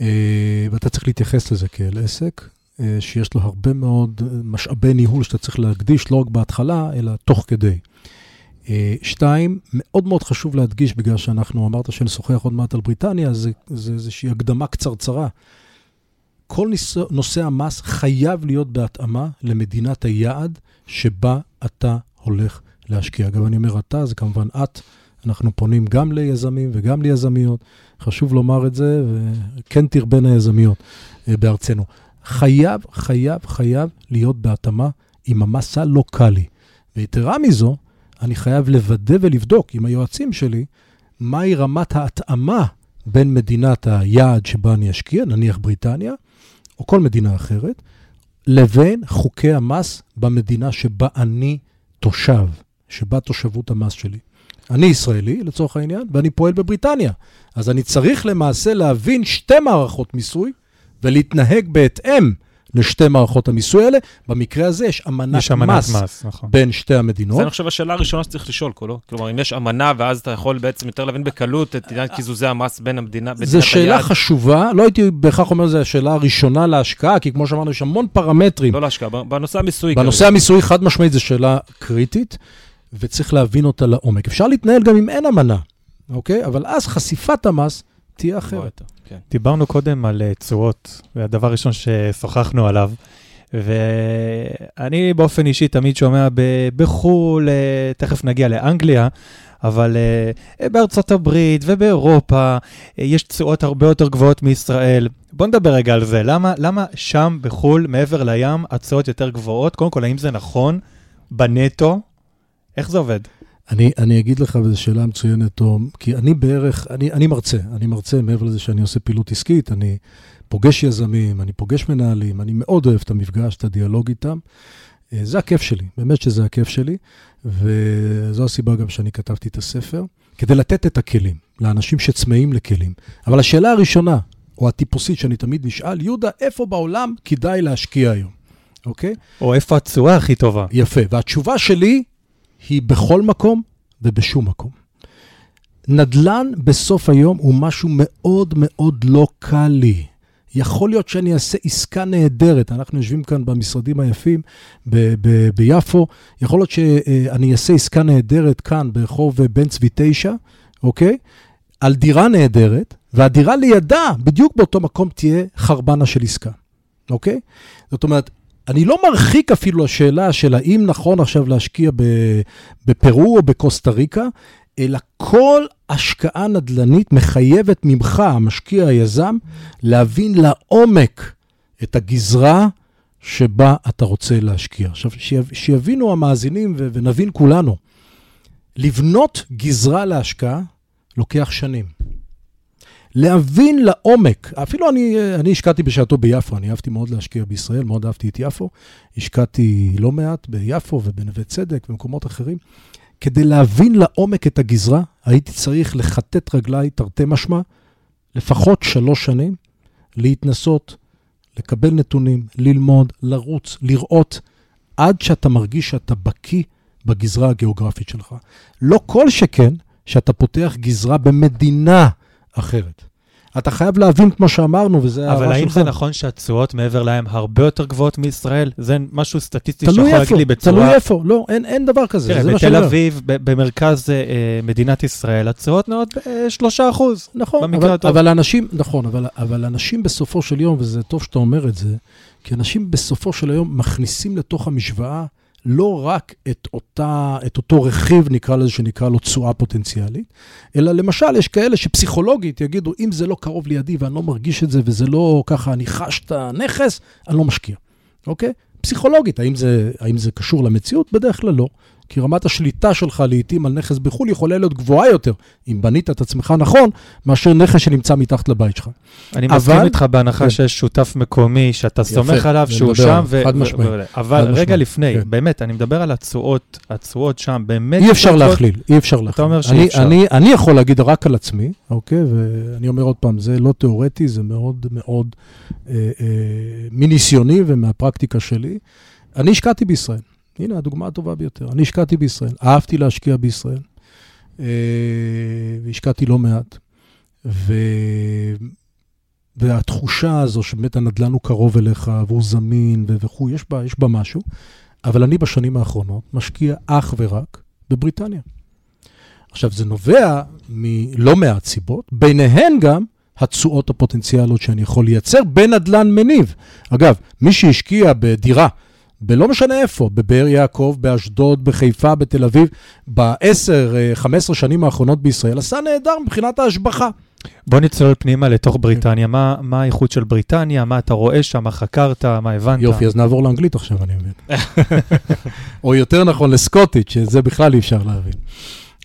אה, 0.00 0.66
ואתה 0.70 0.88
צריך 0.90 1.06
להתייחס 1.06 1.52
לזה 1.52 1.68
כאל 1.68 1.98
עסק, 2.04 2.48
אה, 2.80 2.96
שיש 3.00 3.34
לו 3.34 3.40
הרבה 3.40 3.72
מאוד 3.72 4.22
משאבי 4.44 4.94
ניהול 4.94 5.22
שאתה 5.24 5.38
צריך 5.38 5.58
להקדיש, 5.58 6.10
לא 6.10 6.16
רק 6.16 6.26
בהתחלה, 6.26 6.90
אלא 6.94 7.12
תוך 7.24 7.44
כדי. 7.46 7.78
אה, 8.68 8.94
שתיים, 9.02 9.58
מאוד 9.72 10.06
מאוד 10.06 10.22
חשוב 10.22 10.56
להדגיש, 10.56 10.96
בגלל 10.96 11.16
שאנחנו, 11.16 11.66
אמרת 11.66 11.92
שנשוחח 11.92 12.42
עוד 12.42 12.52
מעט 12.52 12.74
על 12.74 12.80
בריטניה, 12.80 13.32
זה, 13.32 13.50
זה 13.66 13.92
איזושהי 13.92 14.30
הקדמה 14.30 14.66
קצרצרה. 14.66 15.28
כל 16.46 16.70
נושא 17.10 17.44
המס 17.44 17.80
חייב 17.80 18.44
להיות 18.44 18.72
בהתאמה 18.72 19.28
למדינת 19.42 20.04
היעד 20.04 20.58
שבה 20.86 21.38
אתה 21.64 21.96
הולך 22.22 22.60
להשקיע. 22.88 23.28
אגב, 23.28 23.44
אני 23.44 23.56
אומר 23.56 23.78
אתה, 23.78 24.06
זה 24.06 24.14
כמובן 24.14 24.48
את. 24.62 24.80
אנחנו 25.26 25.50
פונים 25.56 25.84
גם 25.84 26.12
ליזמים 26.12 26.70
וגם 26.72 27.02
ליזמיות. 27.02 27.60
חשוב 28.00 28.34
לומר 28.34 28.66
את 28.66 28.74
זה, 28.74 29.04
וכן 29.58 29.86
תרבנה 29.86 30.34
יזמיות 30.34 30.76
אה, 31.28 31.36
בארצנו. 31.36 31.84
חייב, 32.24 32.80
חייב, 32.92 33.46
חייב 33.46 33.90
להיות 34.10 34.36
בהתאמה 34.36 34.88
עם 35.26 35.42
המס 35.42 35.78
הלוקאלי. 35.78 36.44
ויתרה 36.96 37.38
מזו, 37.38 37.76
אני 38.22 38.34
חייב 38.34 38.68
לוודא 38.68 39.16
ולבדוק 39.20 39.74
עם 39.74 39.86
היועצים 39.86 40.32
שלי 40.32 40.64
מהי 41.20 41.54
רמת 41.54 41.96
ההתאמה 41.96 42.66
בין 43.06 43.34
מדינת 43.34 43.86
היעד 43.86 44.46
שבה 44.46 44.74
אני 44.74 44.90
אשקיע, 44.90 45.24
נניח 45.24 45.58
בריטניה, 45.58 46.12
או 46.78 46.86
כל 46.86 47.00
מדינה 47.00 47.34
אחרת, 47.34 47.82
לבין 48.46 49.02
חוקי 49.06 49.52
המס 49.52 50.02
במדינה 50.16 50.72
שבה 50.72 51.08
אני 51.16 51.58
תושב, 52.00 52.46
שבה 52.88 53.20
תושבות 53.20 53.70
המס 53.70 53.92
שלי. 53.92 54.18
אני 54.70 54.86
ישראלי, 54.86 55.42
לצורך 55.42 55.76
העניין, 55.76 56.02
ואני 56.12 56.30
פועל 56.30 56.52
בבריטניה. 56.52 57.12
אז 57.54 57.70
אני 57.70 57.82
צריך 57.82 58.26
למעשה 58.26 58.74
להבין 58.74 59.24
שתי 59.24 59.60
מערכות 59.60 60.14
מיסוי 60.14 60.52
ולהתנהג 61.02 61.68
בהתאם 61.68 62.32
לשתי 62.76 63.08
מערכות 63.08 63.48
המיסוי 63.48 63.84
האלה. 63.84 63.98
במקרה 64.28 64.66
הזה 64.66 64.86
יש 64.86 65.02
אמנת 65.08 65.38
יש 65.38 65.50
אמנת 65.50 65.68
מס 65.68 65.94
מס, 65.94 66.24
נכון. 66.24 66.50
בין 66.52 66.72
שתי 66.72 66.94
המדינות. 66.94 67.36
זה 67.36 67.42
אני 67.42 67.50
חושב 67.50 67.66
השאלה 67.66 67.94
הראשונה 67.94 68.24
שצריך 68.24 68.48
לשאול, 68.48 68.72
כלומר, 68.74 68.96
כלומר, 69.08 69.30
אם 69.30 69.38
יש 69.38 69.52
אמנה, 69.52 69.92
ואז 69.96 70.18
אתה 70.18 70.30
יכול 70.30 70.58
בעצם 70.58 70.86
יותר 70.86 71.04
להבין 71.04 71.24
בקלות 71.24 71.76
את 71.76 71.92
עניין 71.92 72.08
קיזוזי 72.08 72.46
המס 72.46 72.80
בין 72.80 72.98
המדינה, 72.98 73.34
זו 73.34 73.44
מדינת 73.44 73.62
שאלה 73.62 73.84
היעד. 73.84 74.00
חשובה, 74.00 74.70
לא 74.74 74.82
הייתי 74.82 75.10
בהכרח 75.10 75.50
אומר 75.50 75.66
שזו 75.66 75.78
השאלה 75.78 76.12
הראשונה 76.12 76.66
להשקעה, 76.66 77.18
כי 77.18 77.32
כמו 77.32 77.46
שאמרנו, 77.46 77.70
יש 77.70 77.82
המון 77.82 78.06
פרמטרים. 78.12 78.74
לא 78.74 78.80
להשקעה, 78.80 79.08
בנושא 79.08 79.58
המיסוי. 79.58 79.94
בנושא 79.94 80.26
המיסוי, 80.26 80.62
חד 80.62 80.84
משמעית, 80.84 81.12
זו 81.12 81.20
שאלה 81.20 81.58
קריטית, 81.78 82.38
וצריך 82.92 83.34
להבין 83.34 83.64
אותה 83.64 83.86
לעומק. 83.86 84.26
אפשר 84.28 84.46
להתנהל 84.46 84.82
גם 84.82 84.96
אם 84.96 85.08
אין 85.08 85.26
אמנה, 85.26 85.56
אוקיי? 86.10 86.44
אבל 86.44 86.66
אז 86.66 86.86
חשיפת 86.86 87.46
המס 87.46 87.82
תהיה. 88.16 88.38
אחרת. 88.38 88.82
כן. 89.08 89.16
דיברנו 89.30 89.66
קודם 89.66 90.04
על 90.04 90.22
אה, 90.22 90.34
תשואות, 90.34 91.02
והדבר 91.16 91.46
הראשון 91.46 91.72
ששוחחנו 91.72 92.66
עליו, 92.66 92.90
ואני 93.52 95.14
באופן 95.14 95.46
אישי 95.46 95.68
תמיד 95.68 95.96
שומע 95.96 96.28
ב- 96.34 96.68
בחו"ל, 96.76 97.48
אה, 97.48 97.92
תכף 97.96 98.24
נגיע 98.24 98.48
לאנגליה, 98.48 99.08
אבל 99.64 99.96
אה, 100.60 100.68
בארצות 100.68 101.10
הברית 101.10 101.62
ובאירופה 101.66 102.56
אה, 102.98 103.04
יש 103.04 103.22
תשואות 103.22 103.62
הרבה 103.62 103.86
יותר 103.86 104.08
גבוהות 104.08 104.42
מישראל. 104.42 105.08
בוא 105.32 105.46
נדבר 105.46 105.70
רגע 105.70 105.94
על 105.94 106.04
זה, 106.04 106.22
למה, 106.22 106.54
למה 106.58 106.84
שם 106.94 107.38
בחו"ל, 107.40 107.86
מעבר 107.88 108.22
לים, 108.22 108.64
התשואות 108.70 109.08
יותר 109.08 109.28
גבוהות? 109.30 109.76
קודם 109.76 109.90
כל, 109.90 110.04
האם 110.04 110.18
זה 110.18 110.30
נכון 110.30 110.78
בנטו? 111.30 112.00
איך 112.76 112.90
זה 112.90 112.98
עובד? 112.98 113.20
אני, 113.70 113.90
אני 113.98 114.20
אגיד 114.20 114.40
לך, 114.40 114.58
וזו 114.64 114.80
שאלה 114.80 115.06
מצוינת, 115.06 115.50
תום, 115.54 115.88
כי 116.00 116.14
אני 116.14 116.34
בערך, 116.34 116.86
אני, 116.90 117.12
אני 117.12 117.26
מרצה, 117.26 117.58
אני 117.76 117.86
מרצה 117.86 118.22
מעבר 118.22 118.46
לזה 118.46 118.58
שאני 118.58 118.80
עושה 118.80 119.00
פעילות 119.00 119.32
עסקית, 119.32 119.72
אני 119.72 119.98
פוגש 120.48 120.82
יזמים, 120.82 121.40
אני 121.40 121.52
פוגש 121.52 121.88
מנהלים, 121.88 122.40
אני 122.40 122.52
מאוד 122.54 122.86
אוהב 122.86 123.00
את 123.04 123.10
המפגש, 123.10 123.56
את 123.56 123.64
הדיאלוג 123.64 124.08
איתם. 124.08 124.38
אה, 125.12 125.20
זה 125.22 125.38
הכיף 125.38 125.62
שלי, 125.62 125.86
באמת 125.98 126.22
שזה 126.22 126.44
הכיף 126.44 126.68
שלי, 126.68 126.96
וזו 127.44 128.44
הסיבה 128.44 128.76
גם 128.76 128.88
שאני 128.88 129.12
כתבתי 129.12 129.48
את 129.48 129.56
הספר, 129.56 130.04
כדי 130.38 130.54
לתת 130.54 130.86
את 130.86 130.98
הכלים 130.98 131.36
לאנשים 131.60 131.98
שצמאים 131.98 132.52
לכלים. 132.52 132.92
אבל 133.26 133.40
השאלה 133.40 133.70
הראשונה, 133.70 134.18
או 134.58 134.68
הטיפוסית 134.68 135.18
שאני 135.18 135.36
תמיד 135.36 135.66
נשאל, 135.66 136.02
יהודה, 136.02 136.30
איפה 136.40 136.66
בעולם 136.66 137.14
כדאי 137.24 137.62
להשקיע 137.62 138.10
היום, 138.10 138.30
אוקיי? 138.86 139.14
או 139.40 139.54
איפה 139.54 139.76
התשואה 139.76 140.16
הכי 140.16 140.34
טובה? 140.34 140.66
יפה, 140.72 141.00
והתשובה 141.10 141.58
שלי 141.58 142.02
היא 142.68 142.82
בכל 142.82 143.22
מקום 143.22 143.62
ובשום 144.02 144.48
מקום. 144.48 144.70
נדל"ן 145.88 146.46
בסוף 146.64 147.08
היום 147.08 147.38
הוא 147.38 147.54
משהו 147.54 147.88
מאוד 147.92 148.54
מאוד 148.56 149.04
לא 149.04 149.26
קל 149.38 149.68
לי. 149.68 150.06
יכול 150.54 150.90
להיות 150.90 151.08
שאני 151.08 151.34
אעשה 151.34 151.58
עסקה 151.64 152.04
נהדרת. 152.04 152.72
אנחנו 152.72 152.98
יושבים 152.98 153.22
כאן 153.22 153.44
במשרדים 153.44 154.00
היפים 154.00 154.42
ב- 154.86 155.14
ב- 155.20 155.48
ביפו, 155.56 156.06
יכול 156.40 156.58
להיות 156.58 156.70
שאני 156.70 157.52
אעשה 157.52 157.72
עסקה 157.72 158.02
נהדרת 158.02 158.60
כאן 158.60 158.92
ברחוב 158.92 159.36
בן 159.36 159.68
צבי 159.68 159.88
9, 159.94 160.32
אוקיי? 160.82 161.18
על 161.80 161.94
דירה 161.94 162.28
נהדרת, 162.28 162.94
והדירה 163.14 163.56
לידה, 163.56 164.12
בדיוק 164.18 164.52
באותו 164.56 164.80
מקום, 164.80 165.08
תהיה 165.14 165.44
חרבנה 165.56 166.06
של 166.06 166.22
עסקה, 166.22 166.50
אוקיי? 167.10 167.40
זאת 167.90 168.04
אומרת, 168.04 168.30
אני 168.68 168.84
לא 168.84 168.98
מרחיק 169.08 169.52
אפילו 169.52 169.84
לשאלה 169.84 170.32
של 170.32 170.54
האם 170.54 170.84
נכון 170.86 171.20
עכשיו 171.20 171.46
להשקיע 171.46 171.90
בפרו 172.86 173.36
או 173.36 173.42
בקוסטה 173.42 173.90
ריקה, 173.90 174.26
אלא 174.78 174.98
כל 175.16 175.64
השקעה 175.88 176.48
נדל"נית 176.48 177.12
מחייבת 177.12 177.80
ממך, 177.84 178.20
המשקיע, 178.20 178.86
היזם, 178.86 179.36
להבין 179.82 180.34
לעומק 180.34 181.32
את 181.82 181.96
הגזרה 181.96 182.68
שבה 183.20 183.74
אתה 183.88 184.04
רוצה 184.04 184.40
להשקיע. 184.40 184.88
עכשיו, 184.88 185.10
שיבינו 185.52 186.12
המאזינים 186.12 186.74
ונבין 186.76 187.30
כולנו, 187.32 187.76
לבנות 188.76 189.44
גזרה 189.52 190.04
להשקעה 190.04 190.60
לוקח 191.16 191.50
שנים. 191.50 191.84
להבין 193.16 193.84
לעומק, 193.84 194.52
אפילו 194.54 194.90
אני, 194.90 195.16
אני 195.34 195.52
השקעתי 195.52 195.82
בשעתו 195.82 196.18
ביפו, 196.18 196.56
אני 196.56 196.70
אהבתי 196.70 196.90
מאוד 196.90 197.10
להשקיע 197.10 197.44
בישראל, 197.44 197.84
מאוד 197.84 198.06
אהבתי 198.06 198.28
את 198.28 198.36
יפו. 198.38 198.70
השקעתי 199.16 199.96
לא 199.98 200.12
מעט 200.12 200.46
ביפו 200.48 201.02
ובנווה 201.04 201.44
צדק 201.44 201.86
ובמקומות 201.88 202.26
אחרים. 202.26 202.58
כדי 203.20 203.44
להבין 203.44 203.94
לעומק 203.94 204.46
את 204.46 204.58
הגזרה, 204.58 205.02
הייתי 205.24 205.52
צריך 205.52 205.96
לכתת 205.96 206.54
רגליי, 206.54 206.90
תרתי 206.90 207.22
משמע, 207.26 207.60
לפחות 208.34 208.82
שלוש 208.82 209.24
שנים, 209.24 209.54
להתנסות, 210.16 210.96
לקבל 211.58 211.90
נתונים, 211.90 212.46
ללמוד, 212.58 213.12
לרוץ, 213.22 213.78
לראות, 213.82 214.40
עד 214.96 215.20
שאתה 215.20 215.48
מרגיש 215.48 215.90
שאתה 215.90 216.14
בקיא 216.14 216.62
בגזרה 217.06 217.48
הגיאוגרפית 217.50 218.08
שלך. 218.08 218.34
לא 218.82 219.00
כל 219.06 219.30
שכן 219.30 219.74
שאתה 220.06 220.32
פותח 220.32 220.76
גזרה 220.80 221.18
במדינה 221.18 222.08
אחרת. 222.58 223.02
אתה 223.58 223.70
חייב 223.70 223.98
להבין, 223.98 224.30
כמו 224.30 224.48
שאמרנו, 224.48 225.02
וזה 225.02 225.22
הערה 225.22 225.36
שלך. 225.36 225.46
אבל 225.46 225.52
האם 225.52 225.68
זה 225.68 225.84
נכון 225.84 226.12
שהתשואות 226.12 226.74
מעבר 226.74 227.02
להם 227.02 227.24
הרבה 227.28 227.64
יותר 227.64 227.84
גבוהות 227.84 228.18
מישראל? 228.18 228.70
זה 228.78 228.96
משהו 229.12 229.40
סטטיסטי 229.40 229.86
שיכול 229.86 230.04
להגיד 230.10 230.36
לי 230.36 230.44
בצורה... 230.44 230.82
תלוי 230.82 230.94
איפה, 230.94 231.22
לא, 231.24 231.44
אין, 231.48 231.64
אין 231.64 231.86
דבר 231.86 232.06
כזה, 232.06 232.34
תראה, 232.34 232.54
בתל 232.54 232.76
אביב, 232.76 233.20
במרכז 233.26 234.10
אה, 234.10 234.14
מדינת 234.62 235.02
ישראל, 235.02 235.48
התשואות 235.48 235.88
נעות 235.88 236.14
ב-3 236.16 236.90
אחוז. 236.90 237.28
נכון, 237.34 237.74
אבל, 237.74 237.90
הטוב. 237.90 238.10
אבל 238.10 238.28
אנשים, 238.28 238.68
נכון, 238.72 239.06
אבל, 239.06 239.26
אבל 239.38 239.64
אנשים 239.64 240.02
בסופו 240.02 240.42
של 240.42 240.60
יום, 240.60 240.76
וזה 240.78 241.02
טוב 241.02 241.22
שאתה 241.22 241.38
אומר 241.38 241.68
את 241.68 241.76
זה, 241.76 241.94
כי 242.44 242.54
אנשים 242.54 242.90
בסופו 242.90 243.32
של 243.32 243.50
היום 243.50 243.78
מכניסים 243.78 244.36
לתוך 244.36 244.66
המשוואה 244.66 245.24
לא 245.68 246.06
רק 246.06 246.34
את, 246.50 246.68
אותה, 246.74 247.38
את 247.46 247.56
אותו 247.56 247.82
רכיב, 247.82 248.28
נקרא 248.30 248.56
לזה, 248.56 248.70
שנקרא 248.70 249.08
לו 249.08 249.18
תשואה 249.18 249.54
פוטנציאלית, 249.54 250.32
אלא 250.76 250.92
למשל, 250.92 251.36
יש 251.36 251.48
כאלה 251.48 251.76
שפסיכולוגית 251.76 252.60
יגידו, 252.60 252.92
אם 253.00 253.12
זה 253.12 253.26
לא 253.26 253.36
קרוב 253.40 253.66
לידי 253.66 253.96
ואני 253.96 254.14
לא 254.14 254.22
מרגיש 254.22 254.64
את 254.64 254.70
זה, 254.70 254.80
וזה 254.84 255.06
לא 255.06 255.42
ככה, 255.46 255.72
אני 255.72 255.86
חש 255.86 256.22
את 256.24 256.32
הנכס, 256.32 257.00
אני 257.28 257.36
לא 257.36 257.44
משקיע, 257.44 257.76
אוקיי? 258.26 258.52
פסיכולוגית, 258.80 259.40
האם 259.40 259.54
זה, 259.54 259.92
האם 260.00 260.18
זה 260.18 260.30
קשור 260.30 260.64
למציאות? 260.64 261.12
בדרך 261.12 261.40
כלל 261.40 261.54
לא. 261.54 261.66
כי 262.08 262.20
רמת 262.20 262.44
השליטה 262.44 262.94
שלך 262.94 263.24
לעיתים 263.28 263.66
על 263.66 263.72
נכס 263.72 263.98
בחו"ל 263.98 264.28
יכולה 264.28 264.58
להיות 264.58 264.74
גבוהה 264.74 265.08
יותר, 265.08 265.32
אם 265.68 265.82
בנית 265.82 266.10
את 266.10 266.20
עצמך 266.20 266.54
נכון, 266.58 266.90
מאשר 267.26 267.52
נכס 267.52 267.80
שנמצא 267.80 268.14
מתחת 268.16 268.48
לבית 268.48 268.76
שלך. 268.76 268.88
אני 269.36 269.46
אבל... 269.46 269.56
מסכים 269.56 269.82
איתך 269.82 270.04
בהנחה 270.10 270.44
כן. 270.44 270.50
שיש 270.50 270.78
שותף 270.78 271.12
מקומי 271.16 271.72
שאתה 271.72 272.02
יפה, 272.02 272.14
סומך 272.14 272.46
עליו 272.46 272.66
שהוא 272.70 272.94
שם. 272.94 273.24
ו... 273.26 273.42
חד 273.44 273.56
משמעית. 273.56 273.90
ו... 273.90 274.02
אבל 274.16 274.44
חד 274.44 274.50
רגע 274.50 274.62
משמע. 274.62 274.76
לפני, 274.76 275.14
כן. 275.14 275.30
באמת, 275.30 275.62
אני 275.62 275.72
מדבר 275.72 276.02
על 276.02 276.10
התשואות, 276.10 276.78
התשואות 276.90 277.38
שם, 277.38 277.62
באמת... 277.66 278.02
אי 278.02 278.10
אפשר 278.10 278.36
להכליל, 278.36 278.74
אי 278.90 278.98
אפשר 278.98 279.16
להכליל. 279.16 279.30
אתה 279.30 279.42
אומר 279.42 279.60
שאי 279.60 279.86
אפשר. 279.86 280.02
אני, 280.02 280.26
אני 280.30 280.48
יכול 280.48 280.74
להגיד 280.74 281.00
רק 281.00 281.26
על 281.26 281.34
עצמי, 281.34 281.72
אוקיי? 281.90 282.18
ואני 282.22 282.88
אומר 282.88 283.02
עוד 283.02 283.16
פעם, 283.16 283.38
זה 283.38 283.58
לא 283.58 283.74
תיאורטי, 283.78 284.28
זה 284.28 284.42
מאוד 284.42 284.86
מאוד 284.90 285.26
אה, 285.88 285.94
אה, 285.94 286.26
מניסיוני 286.90 287.60
ומהפרקטיקה 287.66 288.40
שלי. 288.40 288.78
אני 289.36 289.50
השקעתי 289.50 289.84
בישראל. 289.84 290.35
הנה 290.58 290.78
הדוגמה 290.78 291.06
הטובה 291.06 291.34
ביותר. 291.34 291.72
אני 291.72 291.82
השקעתי 291.82 292.16
בישראל, 292.16 292.52
אהבתי 292.62 292.98
להשקיע 292.98 293.36
בישראל, 293.36 293.80
אה, 294.60 294.66
והשקעתי 295.84 296.26
לא 296.26 296.38
מעט. 296.38 296.78
ו... 297.44 297.74
והתחושה 299.56 300.40
הזו 300.40 300.62
שבאמת 300.62 300.96
הנדל"ן 300.96 301.32
הוא 301.32 301.40
קרוב 301.40 301.78
אליך 301.78 302.10
והוא 302.28 302.42
זמין 302.42 303.06
וכו', 303.08 303.50
יש 303.50 303.64
יש 303.84 303.98
בה 303.98 304.08
משהו, 304.08 304.40
אבל 305.04 305.22
אני 305.22 305.38
בשנים 305.38 305.76
האחרונות 305.76 306.22
משקיע 306.32 306.74
אך 306.86 307.14
ורק 307.18 307.62
בבריטניה. 307.90 308.40
עכשיו, 309.52 309.70
זה 309.70 309.84
נובע 309.84 310.42
מלא 310.68 311.36
מעט 311.36 311.64
סיבות, 311.64 312.04
ביניהן 312.12 312.78
גם 312.80 313.04
התשואות 313.38 313.90
הפוטנציאליות 313.90 314.62
שאני 314.62 314.82
יכול 314.82 315.04
לייצר 315.04 315.44
בנדל"ן 315.44 316.10
מניב. 316.10 316.54
אגב, 316.90 317.14
מי 317.40 317.52
שהשקיע 317.52 318.12
בדירה 318.18 318.68
בלא 319.20 319.48
משנה 319.48 319.80
איפה, 319.80 320.10
בבאר 320.14 320.46
יעקב, 320.46 320.96
באשדוד, 321.00 321.64
בחיפה, 321.64 322.14
בתל 322.14 322.44
אביב, 322.44 322.68
ב-10-15 323.14 324.54
שנים 324.54 324.84
האחרונות 324.84 325.22
בישראל, 325.22 325.58
עשה 325.58 325.78
נהדר 325.80 326.14
מבחינת 326.24 326.58
ההשבחה. 326.58 327.08
בוא 327.66 327.80
נצלול 327.80 328.14
פנימה 328.18 328.48
לתוך 328.48 328.76
בריטניה. 328.80 329.26
מה, 329.26 329.56
מה 329.62 329.82
האיכות 329.82 330.12
של 330.12 330.24
בריטניה? 330.24 330.84
מה 330.84 330.98
אתה 330.98 331.14
רואה 331.14 331.42
שם? 331.42 331.64
מה 331.64 331.70
חקרת? 331.70 332.24
מה 332.24 332.52
הבנת? 332.52 332.82
יופי, 332.82 333.06
אז 333.06 333.16
נעבור 333.16 333.42
לאנגלית 333.42 333.74
עכשיו, 333.74 333.98
אני 334.02 334.12
מבין. 334.14 334.58
או 335.84 335.94
יותר 335.94 336.24
נכון, 336.24 336.50
לסקוטית, 336.50 337.08
שזה 337.08 337.42
בכלל 337.42 337.74
אי 337.74 337.78
אפשר 337.78 338.02
להבין. 338.02 338.34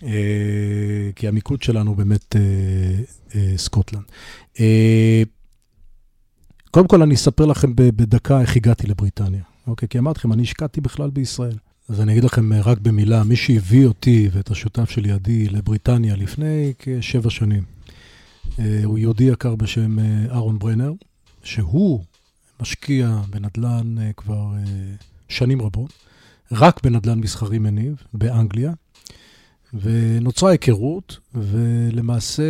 אה, 0.04 1.10
כי 1.16 1.28
המיקוד 1.28 1.62
שלנו 1.62 1.94
באמת 1.94 2.36
אה, 2.36 2.40
אה, 3.34 3.52
סקוטלנד. 3.56 4.02
קודם 6.70 6.86
כל, 6.86 7.02
אני 7.02 7.14
אספר 7.14 7.46
לכם 7.46 7.72
בדקה 7.76 8.40
איך 8.40 8.56
הגעתי 8.56 8.86
לבריטניה. 8.86 9.51
אוקיי? 9.66 9.88
כי 9.88 9.98
אמרתי 9.98 10.18
לכם, 10.18 10.32
אני 10.32 10.42
השקעתי 10.42 10.80
בכלל 10.80 11.10
בישראל. 11.10 11.56
אז 11.88 12.00
אני 12.00 12.12
אגיד 12.12 12.24
לכם 12.24 12.52
אה, 12.52 12.60
רק 12.60 12.78
במילה, 12.78 13.24
מי 13.24 13.36
שהביא 13.36 13.86
אותי 13.86 14.28
ואת 14.32 14.50
השותף 14.50 14.90
שלידי 14.90 15.48
לבריטניה 15.48 16.16
לפני 16.16 16.72
כשבע 16.78 17.30
שנים, 17.30 17.62
אה, 18.58 18.80
הוא 18.84 18.98
יהודי 18.98 19.24
יקר 19.24 19.54
בשם 19.54 19.98
אה, 19.98 20.04
אהרון 20.30 20.58
ברנר, 20.58 20.92
שהוא 21.42 22.04
משקיע 22.60 23.20
בנדל"ן 23.30 23.94
כבר 24.16 24.52
שנים 25.28 25.62
רבות, 25.62 25.92
רק 26.52 26.82
בנדל"ן 26.82 27.18
מסחרי 27.18 27.58
מניב 27.58 27.96
באנגליה, 28.14 28.72
ונוצרה 29.74 30.50
היכרות, 30.50 31.18
ולמעשה, 31.34 32.42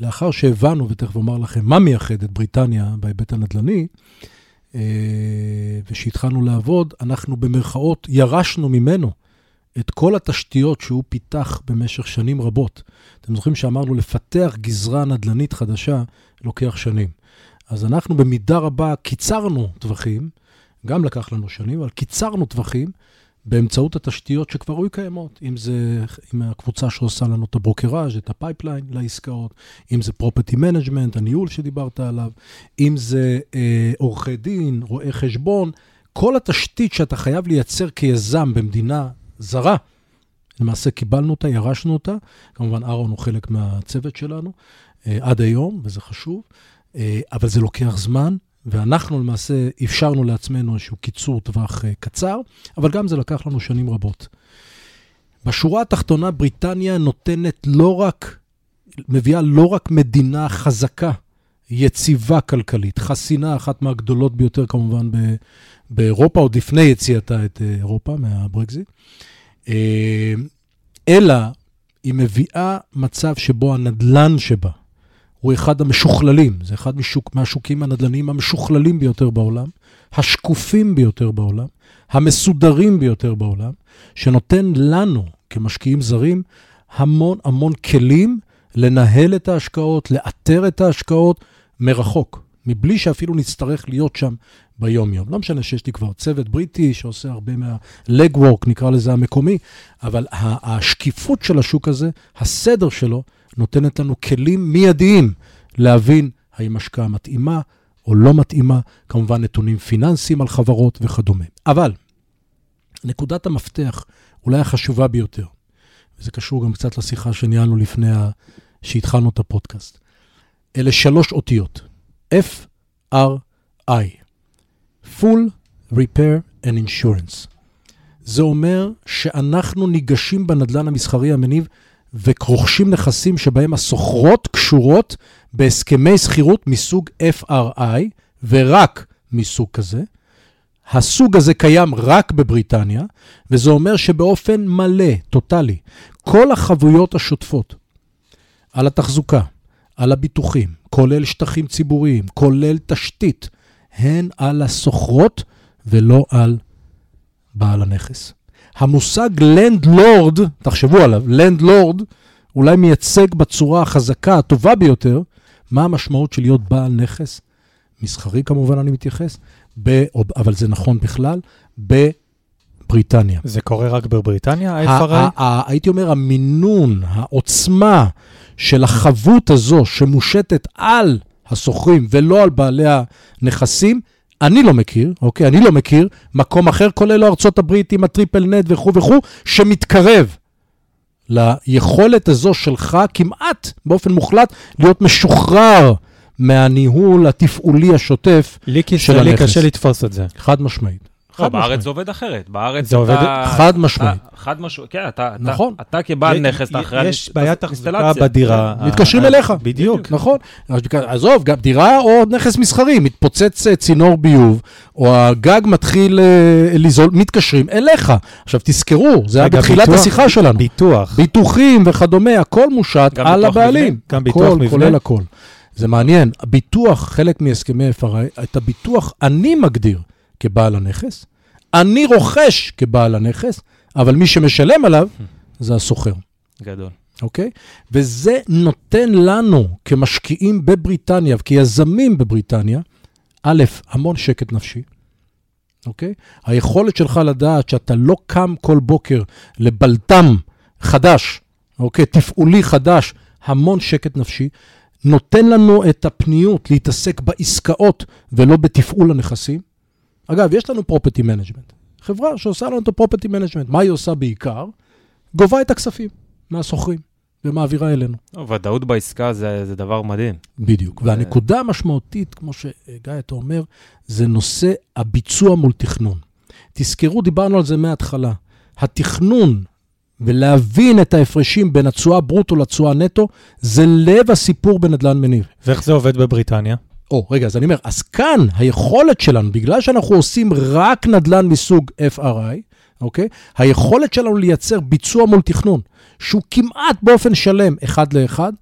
לאחר 0.00 0.30
שהבנו, 0.30 0.90
ותכף 0.90 1.16
אומר 1.16 1.38
לכם 1.38 1.64
מה 1.64 1.78
מייחד 1.78 2.22
את 2.22 2.30
בריטניה 2.30 2.94
בהיבט 3.00 3.32
הנדל"ני, 3.32 3.86
אה, 4.76 5.80
ושהתחלנו 5.90 6.42
לעבוד, 6.42 6.94
אנחנו 7.00 7.36
במרכאות 7.36 8.06
ירשנו 8.10 8.68
ממנו 8.68 9.10
את 9.78 9.90
כל 9.90 10.14
התשתיות 10.14 10.80
שהוא 10.80 11.04
פיתח 11.08 11.60
במשך 11.66 12.06
שנים 12.06 12.40
רבות. 12.42 12.82
אתם 13.20 13.34
זוכרים 13.34 13.54
שאמרנו 13.54 13.94
לפתח 13.94 14.56
גזרה 14.60 15.04
נדל"נית 15.04 15.52
חדשה 15.52 16.02
לוקח 16.44 16.76
שנים. 16.76 17.08
אז 17.68 17.84
אנחנו 17.84 18.16
במידה 18.16 18.58
רבה 18.58 18.94
קיצרנו 18.96 19.68
טווחים, 19.78 20.30
גם 20.86 21.04
לקח 21.04 21.32
לנו 21.32 21.48
שנים, 21.48 21.80
אבל 21.80 21.90
קיצרנו 21.90 22.46
טווחים 22.46 22.88
באמצעות 23.46 23.96
התשתיות 23.96 24.50
שכבר 24.50 24.76
היו 24.76 24.90
קיימות, 24.90 25.38
אם 25.42 25.56
זה 25.56 26.04
עם 26.32 26.42
הקבוצה 26.42 26.90
שעושה 26.90 27.24
לנו 27.24 27.44
את 27.44 27.54
ה 27.54 27.60
brokerage, 27.60 28.16
את 28.16 28.30
ה 28.30 28.36
pipeline 28.36 28.84
לעסקאות, 28.90 29.54
אם 29.92 30.02
זה 30.02 30.12
property 30.12 30.56
management, 30.56 31.16
הניהול 31.16 31.48
שדיברת 31.48 32.00
עליו, 32.00 32.30
אם 32.80 32.96
זה 32.96 33.38
אה, 33.54 33.92
עורכי 33.98 34.36
דין, 34.36 34.82
רואי 34.82 35.12
חשבון, 35.12 35.70
כל 36.12 36.36
התשתית 36.36 36.92
שאתה 36.92 37.16
חייב 37.16 37.46
לייצר 37.46 37.90
כיזם 37.90 38.54
במדינה 38.54 39.08
זרה, 39.38 39.76
למעשה 40.60 40.90
קיבלנו 40.90 41.30
אותה, 41.30 41.48
ירשנו 41.48 41.92
אותה, 41.92 42.14
כמובן 42.54 42.84
אהרון 42.84 43.10
הוא 43.10 43.18
חלק 43.18 43.50
מהצוות 43.50 44.16
שלנו 44.16 44.52
אה, 45.06 45.18
עד 45.20 45.40
היום, 45.40 45.80
וזה 45.84 46.00
חשוב, 46.00 46.42
אה, 46.96 47.20
אבל 47.32 47.48
זה 47.48 47.60
לוקח 47.60 47.96
זמן, 47.96 48.36
ואנחנו 48.66 49.20
למעשה 49.20 49.68
אפשרנו 49.84 50.24
לעצמנו 50.24 50.74
איזשהו 50.74 50.96
קיצור 50.96 51.40
טווח 51.40 51.84
uh, 51.84 51.86
קצר, 52.00 52.40
אבל 52.78 52.90
גם 52.90 53.08
זה 53.08 53.16
לקח 53.16 53.46
לנו 53.46 53.60
שנים 53.60 53.90
רבות. 53.90 54.28
בשורה 55.44 55.82
התחתונה, 55.82 56.30
בריטניה 56.30 56.98
נותנת 56.98 57.66
לא 57.66 58.00
רק, 58.00 58.36
מביאה 59.08 59.42
לא 59.42 59.66
רק 59.66 59.90
מדינה 59.90 60.48
חזקה, 60.48 61.12
יציבה 61.70 62.40
כלכלית, 62.40 62.98
חסינה, 62.98 63.56
אחת 63.56 63.82
מהגדולות 63.82 64.36
ביותר 64.36 64.66
כמובן 64.66 65.10
באירופה, 65.90 66.40
עוד 66.40 66.56
לפני 66.56 66.82
יציאתה 66.82 67.44
את 67.44 67.62
אה, 67.62 67.74
אירופה 67.74 68.16
מהברקזיט, 68.16 68.90
אלא 71.08 71.34
היא 72.02 72.14
מביאה 72.14 72.78
מצב 72.94 73.36
שבו 73.36 73.74
הנדלן 73.74 74.38
שבה, 74.38 74.70
הוא 75.46 75.54
אחד 75.54 75.80
המשוכללים, 75.80 76.58
זה 76.62 76.74
אחד 76.74 76.96
משוק, 76.96 77.34
מהשוקים 77.34 77.82
הנדל"ניים 77.82 78.30
המשוכללים 78.30 78.98
ביותר 78.98 79.30
בעולם, 79.30 79.66
השקופים 80.12 80.94
ביותר 80.94 81.30
בעולם, 81.30 81.66
המסודרים 82.10 83.00
ביותר 83.00 83.34
בעולם, 83.34 83.70
שנותן 84.14 84.72
לנו, 84.76 85.24
כמשקיעים 85.50 86.00
זרים, 86.00 86.42
המון 86.96 87.38
המון 87.44 87.72
כלים 87.72 88.38
לנהל 88.74 89.34
את 89.34 89.48
ההשקעות, 89.48 90.10
לאתר 90.10 90.68
את 90.68 90.80
ההשקעות 90.80 91.44
מרחוק, 91.80 92.42
מבלי 92.66 92.98
שאפילו 92.98 93.34
נצטרך 93.34 93.88
להיות 93.88 94.16
שם 94.16 94.34
ביום-יום. 94.78 95.28
לא 95.28 95.38
משנה 95.38 95.62
שיש 95.62 95.86
לי 95.86 95.92
כבר 95.92 96.12
צוות 96.12 96.48
בריטי 96.48 96.94
שעושה 96.94 97.30
הרבה 97.30 97.56
מה-legwork, 97.56 98.66
נקרא 98.66 98.90
לזה 98.90 99.12
המקומי, 99.12 99.58
אבל 100.02 100.26
השקיפות 100.62 101.42
של 101.42 101.58
השוק 101.58 101.88
הזה, 101.88 102.10
הסדר 102.36 102.88
שלו, 102.88 103.22
נותנת 103.56 103.98
לנו 103.98 104.20
כלים 104.20 104.72
מיידיים 104.72 105.32
להבין 105.78 106.30
האם 106.52 106.76
השקעה 106.76 107.08
מתאימה 107.08 107.60
או 108.06 108.14
לא 108.14 108.34
מתאימה, 108.34 108.80
כמובן 109.08 109.44
נתונים 109.44 109.78
פיננסיים 109.78 110.40
על 110.40 110.48
חברות 110.48 110.98
וכדומה. 111.02 111.44
אבל 111.66 111.92
נקודת 113.04 113.46
המפתח, 113.46 114.04
אולי 114.44 114.58
החשובה 114.58 115.08
ביותר, 115.08 115.46
וזה 116.18 116.30
קשור 116.30 116.64
גם 116.64 116.72
קצת 116.72 116.98
לשיחה 116.98 117.32
שניהלנו 117.32 117.76
לפני 117.76 118.10
ה... 118.10 118.30
שהתחלנו 118.82 119.28
את 119.28 119.38
הפודקאסט. 119.38 119.98
אלה 120.76 120.92
שלוש 120.92 121.32
אותיות, 121.32 121.80
F-R-I, 122.34 123.90
Full 125.20 125.50
Repair 125.92 126.66
and 126.66 126.76
Insurance. 126.86 127.46
זה 128.22 128.42
אומר 128.42 128.90
שאנחנו 129.06 129.86
ניגשים 129.86 130.46
בנדלן 130.46 130.88
המסחרי 130.88 131.32
המניב 131.32 131.68
ורוכשים 132.24 132.90
נכסים 132.90 133.38
שבהם 133.38 133.74
הסוחרות 133.74 134.48
קשורות 134.52 135.16
בהסכמי 135.52 136.18
שכירות 136.18 136.66
מסוג 136.66 137.10
FRI, 137.40 138.00
ורק 138.48 139.06
מסוג 139.32 139.68
כזה. 139.72 140.02
הסוג 140.90 141.36
הזה 141.36 141.54
קיים 141.54 141.94
רק 141.94 142.32
בבריטניה, 142.32 143.02
וזה 143.50 143.70
אומר 143.70 143.96
שבאופן 143.96 144.68
מלא, 144.68 145.14
טוטאלי, 145.30 145.76
כל 146.22 146.52
החבויות 146.52 147.14
השוטפות 147.14 147.74
על 148.72 148.86
התחזוקה, 148.86 149.40
על 149.96 150.12
הביטוחים, 150.12 150.68
כולל 150.90 151.24
שטחים 151.24 151.66
ציבוריים, 151.66 152.24
כולל 152.34 152.78
תשתית, 152.86 153.48
הן 153.94 154.28
על 154.36 154.62
הסוחרות 154.62 155.44
ולא 155.86 156.24
על 156.30 156.58
בעל 157.54 157.82
הנכס. 157.82 158.32
המושג 158.78 159.30
לנדלורד, 159.40 160.38
תחשבו 160.62 160.98
עליו, 160.98 161.22
לנדלורד, 161.26 162.02
אולי 162.56 162.76
מייצג 162.76 163.34
בצורה 163.34 163.82
החזקה, 163.82 164.38
הטובה 164.38 164.74
ביותר, 164.74 165.20
מה 165.70 165.84
המשמעות 165.84 166.32
של 166.32 166.42
להיות 166.42 166.60
בעל 166.70 166.92
נכס, 166.92 167.40
מסחרי 168.02 168.42
כמובן 168.44 168.78
אני 168.78 168.90
מתייחס, 168.90 169.38
ב, 169.82 170.04
אבל 170.36 170.54
זה 170.54 170.68
נכון 170.68 170.98
בכלל, 170.98 171.40
בבריטניה. 171.78 173.40
זה 173.44 173.60
קורה 173.60 173.88
רק 173.88 174.06
בבריטניה, 174.06 174.76
ה-FRI? 174.76 175.42
הייתי 175.66 175.88
אומר, 175.88 176.10
המינון, 176.10 177.02
העוצמה 177.06 178.06
של 178.56 178.84
החבות 178.84 179.50
הזו 179.50 179.84
שמושתת 179.84 180.68
על 180.74 181.18
השוכרים 181.48 182.06
ולא 182.10 182.42
על 182.42 182.50
בעלי 182.50 182.84
הנכסים, 183.42 184.00
אני 184.42 184.62
לא 184.62 184.74
מכיר, 184.74 185.12
אוקיי? 185.22 185.46
אני 185.46 185.60
לא 185.60 185.72
מכיר 185.72 186.08
מקום 186.34 186.68
אחר, 186.68 186.88
כולל 186.94 187.24
ארצות 187.24 187.58
הברית 187.58 187.92
עם 187.92 188.04
הטריפל 188.04 188.44
נט 188.44 188.64
וכו' 188.68 188.92
וכו', 188.94 189.20
שמתקרב 189.44 190.36
ליכולת 191.28 192.28
הזו 192.28 192.54
שלך 192.54 192.98
כמעט 193.14 193.72
באופן 193.86 194.12
מוחלט 194.12 194.52
להיות 194.78 195.00
משוחרר 195.00 195.94
מהניהול 196.38 197.26
התפעולי 197.26 197.94
השוטף 197.94 198.58
של 198.62 198.70
הנכס. 198.70 198.74
לי 198.74 198.82
כישראלי 198.82 199.36
קשה 199.36 199.62
לתפוס 199.62 200.04
את 200.04 200.12
זה. 200.12 200.26
חד 200.38 200.62
משמעית. 200.62 201.08
לא, 201.38 201.48
בארץ 201.48 201.82
זה 201.82 201.88
עובד 201.88 202.08
אחרת. 202.08 202.48
בארץ 202.48 202.88
זה 202.88 202.96
עובד 202.96 203.16
חד 203.44 203.78
משמעית. 203.78 204.20
חד 204.36 204.60
משמעית, 204.60 204.90
כן, 204.90 205.08
אתה, 205.08 205.30
נכון. 205.38 205.74
אתה 205.80 206.02
כבעל 206.02 206.38
נכס, 206.38 206.70
אתה 206.70 206.80
אחראי 206.80 207.08
יש 207.08 207.30
בעיית 207.34 207.60
תחזוקה 207.60 208.12
בדירה. 208.20 208.74
מתקשרים 208.86 209.24
אליך. 209.24 209.52
בדיוק. 209.62 210.00
נכון. 210.10 210.38
עזוב, 210.92 211.44
גם 211.44 211.56
דירה 211.56 211.98
או 211.98 212.22
נכס 212.30 212.58
מסחרי, 212.58 212.98
מתפוצץ 212.98 213.66
אה, 213.66 213.76
צינור 213.76 214.16
ביוב, 214.16 214.62
או 214.96 215.16
הגג 215.16 215.60
מתחיל 215.64 216.20
אה, 216.20 216.78
לזול, 216.78 217.10
מתקשרים 217.12 217.66
אליך. 217.72 218.12
עכשיו, 218.44 218.60
תזכרו, 218.64 219.22
זה 219.26 219.38
היה 219.38 219.48
בתחילת 219.48 219.88
השיחה 219.88 220.28
שלנו. 220.28 220.58
ביטוח. 220.58 221.14
ביטוחים 221.16 221.82
וכדומה, 221.86 222.38
הכל 222.38 222.70
מושת 222.70 223.12
על 223.24 223.44
הבעלים. 223.44 223.98
גם 224.12 224.24
ביטוח 224.24 224.54
מבנה. 224.54 224.70
כולל 224.70 224.94
הכל. 224.94 225.20
זה 225.76 225.88
מעניין. 225.88 226.30
הביטוח, 226.40 227.08
חלק 227.08 227.40
מהסכמי 227.40 227.90
FRI, 228.00 228.42
את 228.42 228.56
הביטוח 228.56 229.12
אני 229.22 229.54
מגדיר 229.54 229.98
כבעל 230.40 230.74
הנכס, 230.74 231.26
אני 231.74 232.06
רוכש 232.06 232.70
כבעל 232.70 233.14
הנכס, 233.14 233.60
אבל 233.96 234.14
מי 234.14 234.26
שמשלם 234.26 234.84
עליו 234.84 235.08
זה 235.58 235.74
השוכר. 235.74 236.12
גדול. 236.62 236.90
אוקיי? 237.22 237.50
וזה 237.92 238.38
נותן 238.48 239.12
לנו, 239.12 239.68
כמשקיעים 239.84 240.66
בבריטניה 240.66 241.36
וכיזמים 241.36 242.18
בבריטניה, 242.18 242.80
א', 243.42 243.64
המון 243.88 244.16
שקט 244.16 244.52
נפשי, 244.52 244.82
אוקיי? 245.86 246.14
היכולת 246.44 246.96
שלך 246.96 247.20
לדעת 247.24 247.68
שאתה 247.68 247.94
לא 247.94 248.16
קם 248.26 248.54
כל 248.60 248.78
בוקר 248.78 249.22
לבלת"ם 249.58 250.34
חדש, 250.80 251.40
אוקיי? 251.78 252.06
תפעולי 252.06 252.62
חדש, 252.62 253.14
המון 253.44 253.80
שקט 253.80 254.16
נפשי. 254.16 254.48
נותן 255.04 255.46
לנו 255.48 255.90
את 255.90 256.04
הפניות 256.04 256.70
להתעסק 256.70 257.20
בעסקאות 257.20 258.04
ולא 258.32 258.56
בתפעול 258.56 259.10
הנכסים. 259.10 259.60
אגב, 260.26 260.54
יש 260.54 260.70
לנו 260.70 260.86
property 260.86 261.22
management. 261.22 261.72
חברה 262.00 262.38
שעושה 262.38 262.66
לנו 262.66 262.78
את 262.78 262.88
ה 262.88 262.92
property 262.92 263.28
management. 263.28 263.68
מה 263.68 263.80
היא 263.80 263.90
עושה 263.90 264.14
בעיקר? 264.14 264.66
גובה 265.34 265.60
את 265.60 265.70
הכספים 265.70 266.08
מהשוכרים 266.50 266.98
ומעבירה 267.44 267.92
אלינו. 267.92 268.16
ודאות 268.48 268.84
בעסקה 268.84 269.32
זה, 269.32 269.64
זה 269.64 269.76
דבר 269.76 270.02
מדהים. 270.02 270.34
בדיוק. 270.58 271.02
זה... 271.02 271.08
והנקודה 271.08 271.60
המשמעותית, 271.60 272.34
כמו 272.34 272.52
שגיא, 272.52 273.18
אתה 273.18 273.34
אומר, 273.34 273.62
זה 274.06 274.26
נושא 274.26 274.72
הביצוע 274.96 275.56
מול 275.56 275.72
תכנון. 275.72 276.18
תזכרו, 276.72 277.22
דיברנו 277.22 277.56
על 277.56 277.64
זה 277.64 277.76
מההתחלה. 277.76 278.32
התכנון 278.78 279.62
ולהבין 280.20 281.00
את 281.00 281.14
ההפרשים 281.14 281.72
בין 281.72 281.86
התשואה 281.86 282.20
ברוטו 282.20 282.56
לתשואה 282.56 282.94
נטו, 282.94 283.28
זה 283.58 283.84
לב 283.86 284.30
הסיפור 284.30 284.78
בנדל"ן 284.78 285.20
מניב. 285.20 285.46
ואיך 285.66 285.84
זה 285.84 285.92
עובד 285.92 286.16
בבריטניה? 286.16 286.76
או, 287.10 287.26
רגע, 287.30 287.46
אז 287.46 287.56
אני 287.56 287.64
אומר, 287.64 287.76
אז 287.84 288.02
כאן 288.02 288.46
היכולת 288.56 289.20
שלנו, 289.20 289.52
בגלל 289.52 289.80
שאנחנו 289.80 290.16
עושים 290.16 290.52
רק 290.52 291.06
נדל"ן 291.06 291.46
מסוג 291.46 291.90
FRI, 292.16 292.60
אוקיי? 293.00 293.28
היכולת 293.58 294.12
שלנו 294.12 294.36
לייצר 294.36 294.80
ביצוע 294.80 295.26
מול 295.26 295.40
תכנון, 295.40 295.80
שהוא 296.18 296.42
כמעט 296.50 296.96
באופן 297.02 297.34
שלם 297.34 297.74
אחד 297.84 298.12
לאחד, 298.12 298.52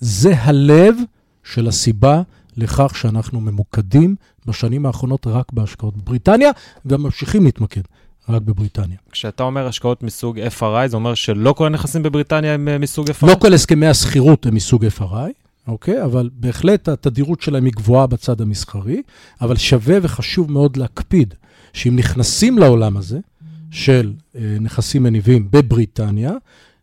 זה 0.00 0.34
הלב 0.38 0.96
של 1.44 1.68
הסיבה 1.68 2.22
לכך 2.56 2.96
שאנחנו 2.96 3.40
ממוקדים 3.40 4.16
בשנים 4.46 4.86
האחרונות 4.86 5.26
רק 5.26 5.52
בהשקעות 5.52 5.96
בבריטניה, 5.96 6.50
וממשיכים 6.86 7.44
להתמקד 7.44 7.80
רק 8.28 8.42
בבריטניה. 8.42 8.96
כשאתה 9.10 9.42
אומר 9.42 9.66
השקעות 9.66 10.02
מסוג 10.02 10.38
FRI, 10.58 10.86
זה 10.86 10.96
אומר 10.96 11.14
שלא 11.14 11.52
כל 11.52 11.66
הנכסים 11.66 12.02
בבריטניה 12.02 12.54
הם 12.54 12.68
אה, 12.68 12.78
מסוג 12.78 13.10
FRI? 13.10 13.26
לא 13.26 13.34
כל 13.34 13.54
הסכמי 13.54 13.86
השכירות 13.86 14.46
הם 14.46 14.54
מסוג 14.54 14.84
FRI, 14.98 15.47
אוקיי? 15.68 16.04
אבל 16.04 16.30
בהחלט 16.32 16.88
התדירות 16.88 17.42
שלהם 17.42 17.64
היא 17.64 17.72
גבוהה 17.72 18.06
בצד 18.06 18.40
המסחרי, 18.40 19.02
אבל 19.40 19.56
שווה 19.56 19.98
וחשוב 20.02 20.52
מאוד 20.52 20.76
להקפיד 20.76 21.34
שאם 21.72 21.96
נכנסים 21.96 22.58
לעולם 22.58 22.96
הזה 22.96 23.18
של 23.70 24.12
אה, 24.36 24.56
נכסים 24.60 25.02
מניבים 25.02 25.48
בבריטניה, 25.50 26.32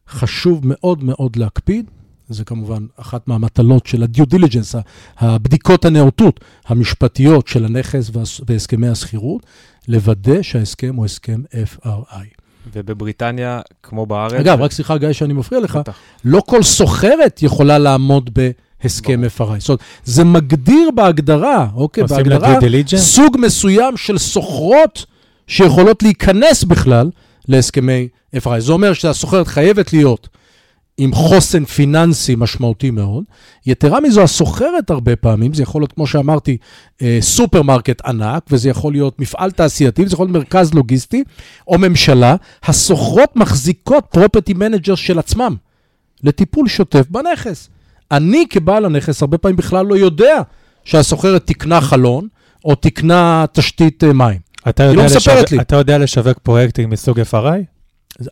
חשוב 0.10 0.62
מאוד 0.64 1.04
מאוד 1.04 1.36
להקפיד, 1.36 1.90
זה 2.30 2.46
כמובן 2.46 2.86
אחת 2.98 3.28
מהמטלות 3.28 3.86
של 3.86 4.04
ה-due 4.04 4.36
diligence, 4.36 4.78
הבדיקות 5.18 5.86
הנאותות 5.86 6.40
המשפטיות 6.66 7.48
של 7.48 7.66
הנכס 7.66 8.12
והסכמי 8.48 8.88
השכירות, 8.88 9.46
לוודא 9.88 10.42
שההסכם 10.42 10.96
הוא 10.96 11.06
הסכם 11.06 11.42
FRI. 11.76 12.26
ובבריטניה, 12.74 13.62
כמו 13.84 14.06
בארץ... 14.06 14.34
אגב, 14.34 14.62
רק 14.62 14.72
סליחה, 14.72 14.98
גיא, 14.98 15.12
שאני 15.12 15.34
מפריע 15.34 15.62
לך, 15.62 15.80
לא 16.26 16.42
כל 16.46 16.64
סוחרת 16.64 17.44
יכולה 17.44 17.78
לעמוד 17.78 18.30
ב... 18.34 18.52
הסכם 18.86 19.22
FRI. 19.38 19.60
זאת 19.60 19.70
אומרת, 19.70 19.80
זה 20.04 20.24
מגדיר 20.24 20.92
בהגדרה, 20.96 21.68
אוקיי, 21.76 22.04
בהגדרה, 22.04 22.60
סוג 22.96 23.38
מסוים 23.40 23.98
של 23.98 24.18
סוחרות 24.18 25.06
שיכולות 25.48 26.04
להיכנס 26.04 26.64
בכלל 26.64 27.10
להסכמי 27.48 28.08
FRI. 28.36 28.60
זה 28.60 28.72
אומר 28.72 28.94
שהסוחרת 28.94 29.48
חייבת 29.48 29.94
להיות 29.94 30.30
עם 30.98 31.14
חוסן 31.14 31.66
פיננסי 31.66 32.36
משמעותי 32.38 32.92
מאוד. 32.92 33.24
יתרה 33.66 34.00
מזו, 34.00 34.22
הסוחרת 34.22 34.90
הרבה 34.90 35.16
פעמים, 35.16 35.54
זה 35.54 35.64
יכול 35.64 35.82
להיות, 35.82 35.92
כמו 35.94 36.08
שאמרתי, 36.08 36.58
אה, 37.02 37.18
סופרמרקט 37.22 38.02
ענק, 38.06 38.44
וזה 38.52 38.70
יכול 38.70 38.94
להיות 38.94 39.20
מפעל 39.20 39.52
תעשייתי, 39.52 40.04
וזה 40.04 40.14
יכול 40.14 40.28
להיות 40.28 40.36
מרכז 40.36 40.74
לוגיסטי, 40.74 41.24
או 41.68 41.78
ממשלה. 41.78 42.36
השוכרות 42.64 43.36
מחזיקות 43.36 44.06
property 44.12 44.54
manager 44.54 44.96
של 44.96 45.20
עצמם 45.20 45.56
לטיפול 46.24 46.68
שוטף 46.68 47.06
בנכס. 47.10 47.70
אני 48.12 48.46
כבעל 48.50 48.86
הנכס 48.86 49.22
הרבה 49.22 49.38
פעמים 49.38 49.56
בכלל 49.56 49.86
לא 49.86 49.98
יודע 49.98 50.42
שהשוכרת 50.84 51.48
תיקנה 51.48 51.82
חלון 51.82 52.28
או 52.66 52.76
תיקנה 52.76 53.46
תשתית 53.54 54.04
אה, 54.04 54.14
מים. 54.14 54.40
אתה 54.70 54.84
יודע, 54.84 54.96
לא 54.96 55.06
לשווק, 55.06 55.52
לי. 55.52 55.60
אתה 55.62 55.76
יודע 55.76 55.98
לשווק 55.98 56.40
פרויקטים 56.40 56.90
מסוג 56.90 57.20
FRI? 57.32 57.76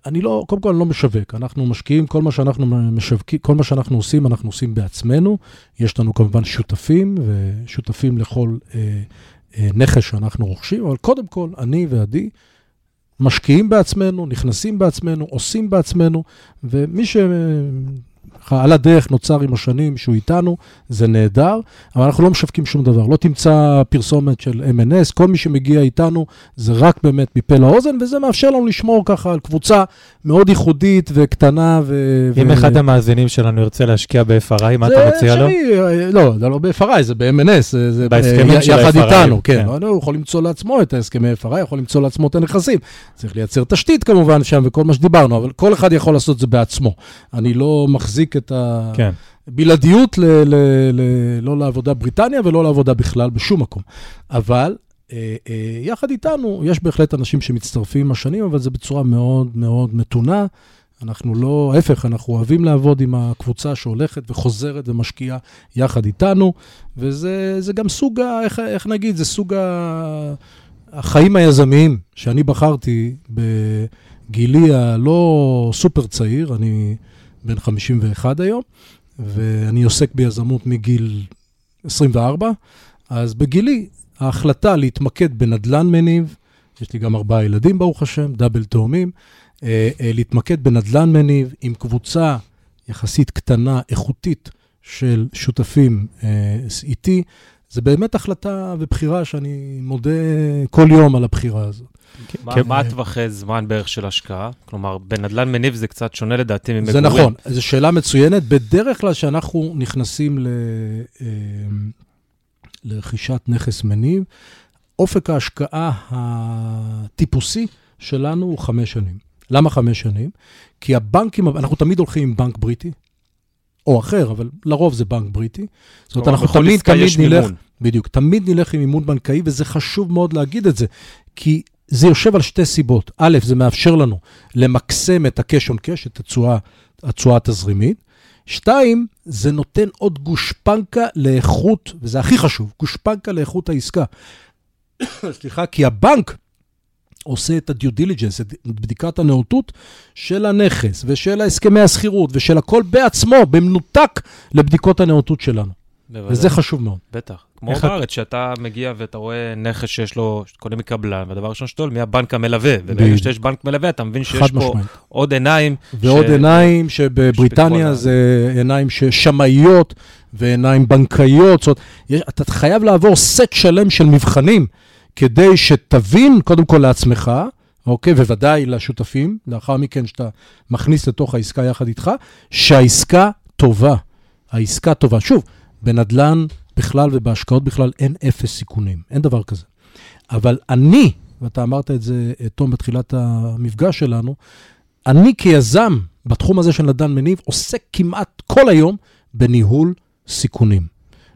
אני 0.05 0.21
לא, 0.21 0.43
קודם 0.47 0.61
כל 0.61 0.69
אני 0.69 0.79
לא 0.79 0.85
משווק, 0.85 1.35
אנחנו 1.35 1.65
משקיעים, 1.65 2.07
כל 2.07 2.21
מה 2.21 2.31
שאנחנו 2.31 2.65
משווקים, 2.65 3.39
כל 3.39 3.55
מה 3.55 3.63
שאנחנו 3.63 3.97
עושים, 3.97 4.27
אנחנו 4.27 4.49
עושים 4.49 4.73
בעצמנו. 4.73 5.37
יש 5.79 5.99
לנו 5.99 6.13
כמובן 6.13 6.43
שותפים, 6.43 7.15
ושותפים 7.25 8.17
לכל 8.17 8.57
אה, 8.75 8.79
אה, 9.57 9.69
נכס 9.73 10.03
שאנחנו 10.03 10.45
רוכשים, 10.45 10.85
אבל 10.85 10.97
קודם 10.97 11.27
כל, 11.27 11.49
אני 11.57 11.85
ועדי 11.89 12.29
משקיעים 13.19 13.69
בעצמנו, 13.69 14.25
נכנסים 14.25 14.79
בעצמנו, 14.79 15.27
עושים 15.29 15.69
בעצמנו, 15.69 16.23
ומי 16.63 17.05
ש... 17.05 17.17
ככה, 18.45 18.63
על 18.63 18.71
הדרך 18.71 19.11
נוצר 19.11 19.41
עם 19.41 19.53
השנים 19.53 19.97
שהוא 19.97 20.15
איתנו, 20.15 20.57
זה 20.89 21.07
נהדר, 21.07 21.59
אבל 21.95 22.05
אנחנו 22.05 22.23
לא 22.23 22.29
משווקים 22.29 22.65
שום 22.65 22.83
דבר. 22.83 23.07
לא 23.07 23.17
תמצא 23.17 23.81
פרסומת 23.89 24.41
של 24.41 24.63
M&S, 24.77 25.13
כל 25.13 25.27
מי 25.27 25.37
שמגיע 25.37 25.81
איתנו 25.81 26.25
זה 26.55 26.73
רק 26.73 26.99
באמת 27.03 27.27
מפה 27.35 27.55
לאוזן, 27.55 27.97
וזה 28.01 28.19
מאפשר 28.19 28.49
לנו 28.49 28.65
לשמור 28.65 29.03
ככה 29.05 29.31
על 29.33 29.39
קבוצה 29.39 29.83
מאוד 30.25 30.49
ייחודית 30.49 31.09
וקטנה. 31.13 31.81
ו... 31.83 32.31
אם 32.41 32.49
ו... 32.49 32.53
אחד 32.53 32.77
המאזינים 32.77 33.27
שלנו 33.27 33.61
ירצה 33.61 33.85
להשקיע 33.85 34.23
ב-FRI, 34.23 34.77
מה 34.77 34.87
אתה 34.87 35.09
מציע 35.15 35.35
לו? 35.35 35.47
זה 35.47 35.51
אפשרי, 35.51 36.11
לא, 36.11 36.33
זה 36.39 36.49
לא 36.49 36.57
ב-FRI, 36.57 37.01
זה 37.01 37.15
ב-M&S, 37.15 37.61
זה, 37.89 38.09
בהסכמים 38.09 38.57
ב- 38.57 38.61
של 38.61 38.71
יחד 38.71 38.97
ה-FRI, 38.97 39.05
איתנו, 39.05 39.41
כן. 39.43 39.65
כן. 39.79 39.83
הוא 39.85 39.97
יכול 39.97 40.15
למצוא 40.15 40.41
לעצמו 40.41 40.81
את 40.81 40.93
ההסכמי 40.93 41.33
FRI, 41.43 41.59
יכול 41.59 41.77
למצוא 41.77 42.01
לעצמו 42.01 42.27
את 42.27 42.35
הנכסים. 42.35 42.79
צריך 43.15 43.35
לייצר 43.35 43.63
תשתית 43.63 44.03
כמובן 44.03 44.43
שם 44.43 44.63
וכל 44.65 44.83
מה 44.83 44.93
שדיברנו, 44.93 45.37
אבל 45.37 45.51
כל 45.51 45.73
אחד 45.73 45.93
יכול 45.93 46.13
לעשות 46.13 46.35
את 46.35 46.39
זה 46.39 46.47
בעצמו. 46.47 46.95
אני 47.33 47.53
לא 47.53 47.85
מחזיק 47.89 48.32
את 48.37 48.51
ה... 48.51 48.91
כן. 48.95 49.11
ל, 50.17 50.25
ל, 50.25 50.55
ל, 50.93 51.01
לא 51.41 51.57
לעבודה 51.57 51.93
בריטניה 51.93 52.41
ולא 52.43 52.63
לעבודה 52.63 52.93
בכלל 52.93 53.29
בשום 53.29 53.61
מקום. 53.61 53.83
אבל 54.31 54.75
אה, 55.11 55.35
אה, 55.49 55.79
יחד 55.81 56.09
איתנו, 56.11 56.61
יש 56.65 56.83
בהחלט 56.83 57.13
אנשים 57.13 57.41
שמצטרפים 57.41 58.05
עם 58.05 58.11
השנים, 58.11 58.43
אבל 58.43 58.59
זה 58.59 58.69
בצורה 58.69 59.03
מאוד 59.03 59.57
מאוד 59.57 59.95
מתונה. 59.95 60.45
אנחנו 61.03 61.35
לא, 61.35 61.71
ההפך, 61.75 62.05
אנחנו 62.05 62.33
אוהבים 62.33 62.65
לעבוד 62.65 63.01
עם 63.01 63.15
הקבוצה 63.15 63.75
שהולכת 63.75 64.31
וחוזרת 64.31 64.89
ומשקיעה 64.89 65.37
יחד 65.75 66.05
איתנו, 66.05 66.53
וזה 66.97 67.61
זה 67.61 67.73
גם 67.73 67.89
סוג, 67.89 68.19
ה, 68.19 68.41
איך, 68.43 68.59
איך 68.59 68.87
נגיד, 68.87 69.15
זה 69.15 69.25
סוג 69.25 69.53
ה, 69.53 70.33
החיים 70.91 71.35
היזמיים 71.35 71.97
שאני 72.15 72.43
בחרתי 72.43 73.15
בגילי 73.29 74.73
הלא 74.73 75.71
סופר 75.73 76.07
צעיר, 76.07 76.55
אני 76.55 76.95
בן 77.45 77.59
51 77.59 78.39
היום, 78.39 78.61
ואני 79.19 79.83
עוסק 79.83 80.15
ביזמות 80.15 80.67
מגיל 80.67 81.23
24, 81.83 82.51
אז 83.09 83.33
בגילי 83.33 83.87
ההחלטה 84.19 84.75
להתמקד 84.75 85.37
בנדל"ן 85.37 85.87
מניב, 85.87 86.35
יש 86.81 86.93
לי 86.93 86.99
גם 86.99 87.15
ארבעה 87.15 87.45
ילדים 87.45 87.79
ברוך 87.79 88.01
השם, 88.01 88.33
double 88.33 88.63
תאומים, 88.63 89.11
אה, 89.63 89.89
אה, 90.01 90.11
להתמקד 90.13 90.63
בנדל"ן 90.63 91.13
מניב 91.13 91.53
עם 91.61 91.73
קבוצה 91.73 92.37
יחסית 92.89 93.31
קטנה, 93.31 93.81
איכותית 93.89 94.49
של 94.81 95.27
שותפים 95.33 96.07
אה, 96.23 96.57
איתי, 96.83 97.23
זה 97.69 97.81
באמת 97.81 98.15
החלטה 98.15 98.75
ובחירה 98.79 99.25
שאני 99.25 99.79
מודה 99.81 100.09
כל 100.69 100.87
יום 100.91 101.15
על 101.15 101.23
הבחירה 101.23 101.63
הזאת. 101.63 101.92
מה- 102.43 102.55
כן. 102.55 102.61
מה 102.67 102.79
הטווחי 102.79 103.29
זמן 103.29 103.67
בערך 103.67 103.87
של 103.89 104.05
השקעה? 104.05 104.49
כלומר, 104.65 104.97
בנדל"ן 104.97 105.51
מניב 105.51 105.75
זה 105.75 105.87
קצת 105.87 106.15
שונה 106.15 106.37
לדעתי 106.37 106.73
ממגורים. 106.73 106.93
זה 106.93 107.01
נכון, 107.01 107.33
זו 107.45 107.61
שאלה 107.61 107.91
מצוינת. 107.91 108.43
בדרך 108.43 109.01
כלל 109.01 109.13
כשאנחנו 109.13 109.73
נכנסים 109.77 110.37
ל, 110.39 110.47
אה, 111.21 111.27
לרכישת 112.83 113.41
נכס 113.47 113.83
מניב, 113.83 114.23
אופק 114.99 115.29
ההשקעה 115.29 115.91
הטיפוסי 116.09 117.67
שלנו 117.99 118.45
הוא 118.45 118.57
חמש 118.59 118.91
שנים. 118.91 119.17
למה 119.49 119.69
חמש 119.69 119.99
שנים? 119.99 120.29
כי 120.81 120.95
הבנקים, 120.95 121.47
אנחנו 121.47 121.75
תמיד 121.75 121.99
הולכים 121.99 122.23
עם 122.23 122.35
בנק 122.35 122.57
בריטי, 122.57 122.91
או 123.87 123.99
אחר, 123.99 124.31
אבל 124.31 124.49
לרוב 124.65 124.93
זה 124.93 125.05
בנק 125.05 125.29
בריטי. 125.31 125.65
זאת 126.07 126.15
אומרת, 126.15 126.27
אנחנו 126.27 126.47
תמיד, 126.47 126.79
תמיד 126.79 127.09
נלך, 127.19 127.43
מימון. 127.43 127.55
בדיוק, 127.81 128.07
תמיד 128.07 128.49
נלך 128.49 128.73
עם 128.73 128.79
מימון 128.79 129.05
בנקאי, 129.05 129.41
וזה 129.45 129.65
חשוב 129.65 130.11
מאוד 130.11 130.33
להגיד 130.33 130.67
את 130.67 130.77
זה, 130.77 130.85
כי 131.35 131.61
זה 131.93 132.07
יושב 132.07 132.35
על 132.35 132.41
שתי 132.41 132.65
סיבות. 132.65 133.11
א', 133.17 133.37
זה 133.43 133.55
מאפשר 133.55 133.95
לנו 133.95 134.19
למקסם 134.55 135.25
את 135.25 135.39
ה-cash 135.39 135.69
on 135.69 135.75
cash, 135.75 136.07
את 136.07 136.19
התשואה, 136.19 136.57
התשואה 137.03 137.37
התזרימית. 137.37 138.03
שתיים, 138.45 139.07
זה 139.25 139.51
נותן 139.51 139.87
עוד 139.97 140.19
גושפנקה 140.19 141.05
לאיכות, 141.15 141.93
וזה 142.01 142.19
הכי 142.19 142.37
חשוב, 142.37 142.73
גושפנקה 142.79 143.31
לאיכות 143.31 143.69
העסקה. 143.69 144.03
סליחה, 145.39 145.65
כי 145.65 145.85
הבנק 145.85 146.37
עושה 147.23 147.57
את 147.57 147.69
ה-due 147.69 147.91
diligence, 147.99 148.41
את 148.41 148.53
בדיקת 148.65 149.19
הנאותות 149.19 149.71
של 150.15 150.45
הנכס 150.45 151.03
ושל 151.07 151.41
הסכמי 151.41 151.79
השכירות 151.79 152.29
ושל 152.33 152.57
הכל 152.57 152.83
בעצמו, 152.89 153.45
במנותק 153.49 154.21
לבדיקות 154.53 154.99
הנאותות 154.99 155.41
שלנו. 155.41 155.82
בוודאי. 156.09 156.31
וזה 156.31 156.49
חשוב 156.49 156.81
מאוד. 156.83 156.97
בטח. 157.13 157.45
כמו 157.57 157.71
איך 157.71 157.85
בארץ, 157.85 158.11
שאתה 158.11 158.53
מגיע 158.59 158.93
ואתה 158.97 159.17
רואה 159.17 159.53
נכס 159.55 159.89
שיש 159.89 160.15
לו, 160.15 160.43
קונה 160.59 160.75
מקבלן, 160.75 161.23
והדבר 161.27 161.45
הראשון 161.45 161.67
שתול, 161.67 161.89
מי 161.89 161.99
הבנק 161.99 162.33
המלווה. 162.33 162.75
וברגע. 162.85 163.17
שיש 163.17 163.39
בנק 163.39 163.65
מלווה, 163.65 163.89
אתה 163.89 164.03
מבין 164.03 164.23
שיש 164.23 164.51
פה 164.51 164.57
משמעית. 164.57 164.87
עוד 165.09 165.33
עיניים. 165.33 165.75
ועוד 165.93 166.25
ש- 166.27 166.29
עיניים 166.29 166.89
שבבריטניה 166.89 167.93
זה 167.93 168.13
עיניים 168.55 168.87
שמאיות 168.89 169.93
ועיניים 170.33 170.87
בנקאיות. 170.87 171.63
זאת 171.63 171.79
אומרת, 172.09 172.29
אתה 172.29 172.51
חייב 172.51 172.83
לעבור 172.83 173.15
סט 173.15 173.53
שלם 173.53 173.89
של 173.89 174.05
מבחנים 174.05 174.65
כדי 175.15 175.57
שתבין, 175.57 176.39
קודם 176.43 176.65
כל 176.65 176.77
לעצמך, 176.77 177.31
אוקיי, 177.87 178.13
וודאי 178.13 178.65
לשותפים, 178.65 179.37
לאחר 179.47 179.77
מכן 179.77 180.07
שאתה 180.07 180.29
מכניס 180.71 181.07
לתוך 181.07 181.35
העסקה 181.35 181.63
יחד 181.63 181.87
איתך, 181.87 182.11
שהעסקה 182.51 183.29
טובה. 183.55 183.95
העסקה 184.51 184.93
טובה. 184.93 185.19
שוב, 185.19 185.43
בנדל"ן 185.83 186.45
בכלל 186.77 187.09
ובהשקעות 187.13 187.63
בכלל 187.63 187.91
אין 187.99 188.15
אפס 188.27 188.57
סיכונים, 188.57 189.01
אין 189.11 189.21
דבר 189.21 189.43
כזה. 189.43 189.63
אבל 190.31 190.57
אני, 190.69 191.11
ואתה 191.41 191.63
אמרת 191.63 191.91
את 191.91 192.01
זה, 192.01 192.33
אה, 192.41 192.49
תום, 192.55 192.71
בתחילת 192.71 193.13
המפגש 193.13 193.99
שלנו, 193.99 194.35
אני 195.07 195.33
כיזם 195.37 195.99
בתחום 196.25 196.59
הזה 196.59 196.73
של 196.73 196.83
נדל"ן 196.83 197.15
מניב 197.15 197.41
עוסק 197.45 197.81
כמעט 197.93 198.41
כל 198.47 198.69
היום 198.69 198.95
בניהול 199.33 199.93
סיכונים. 200.27 200.87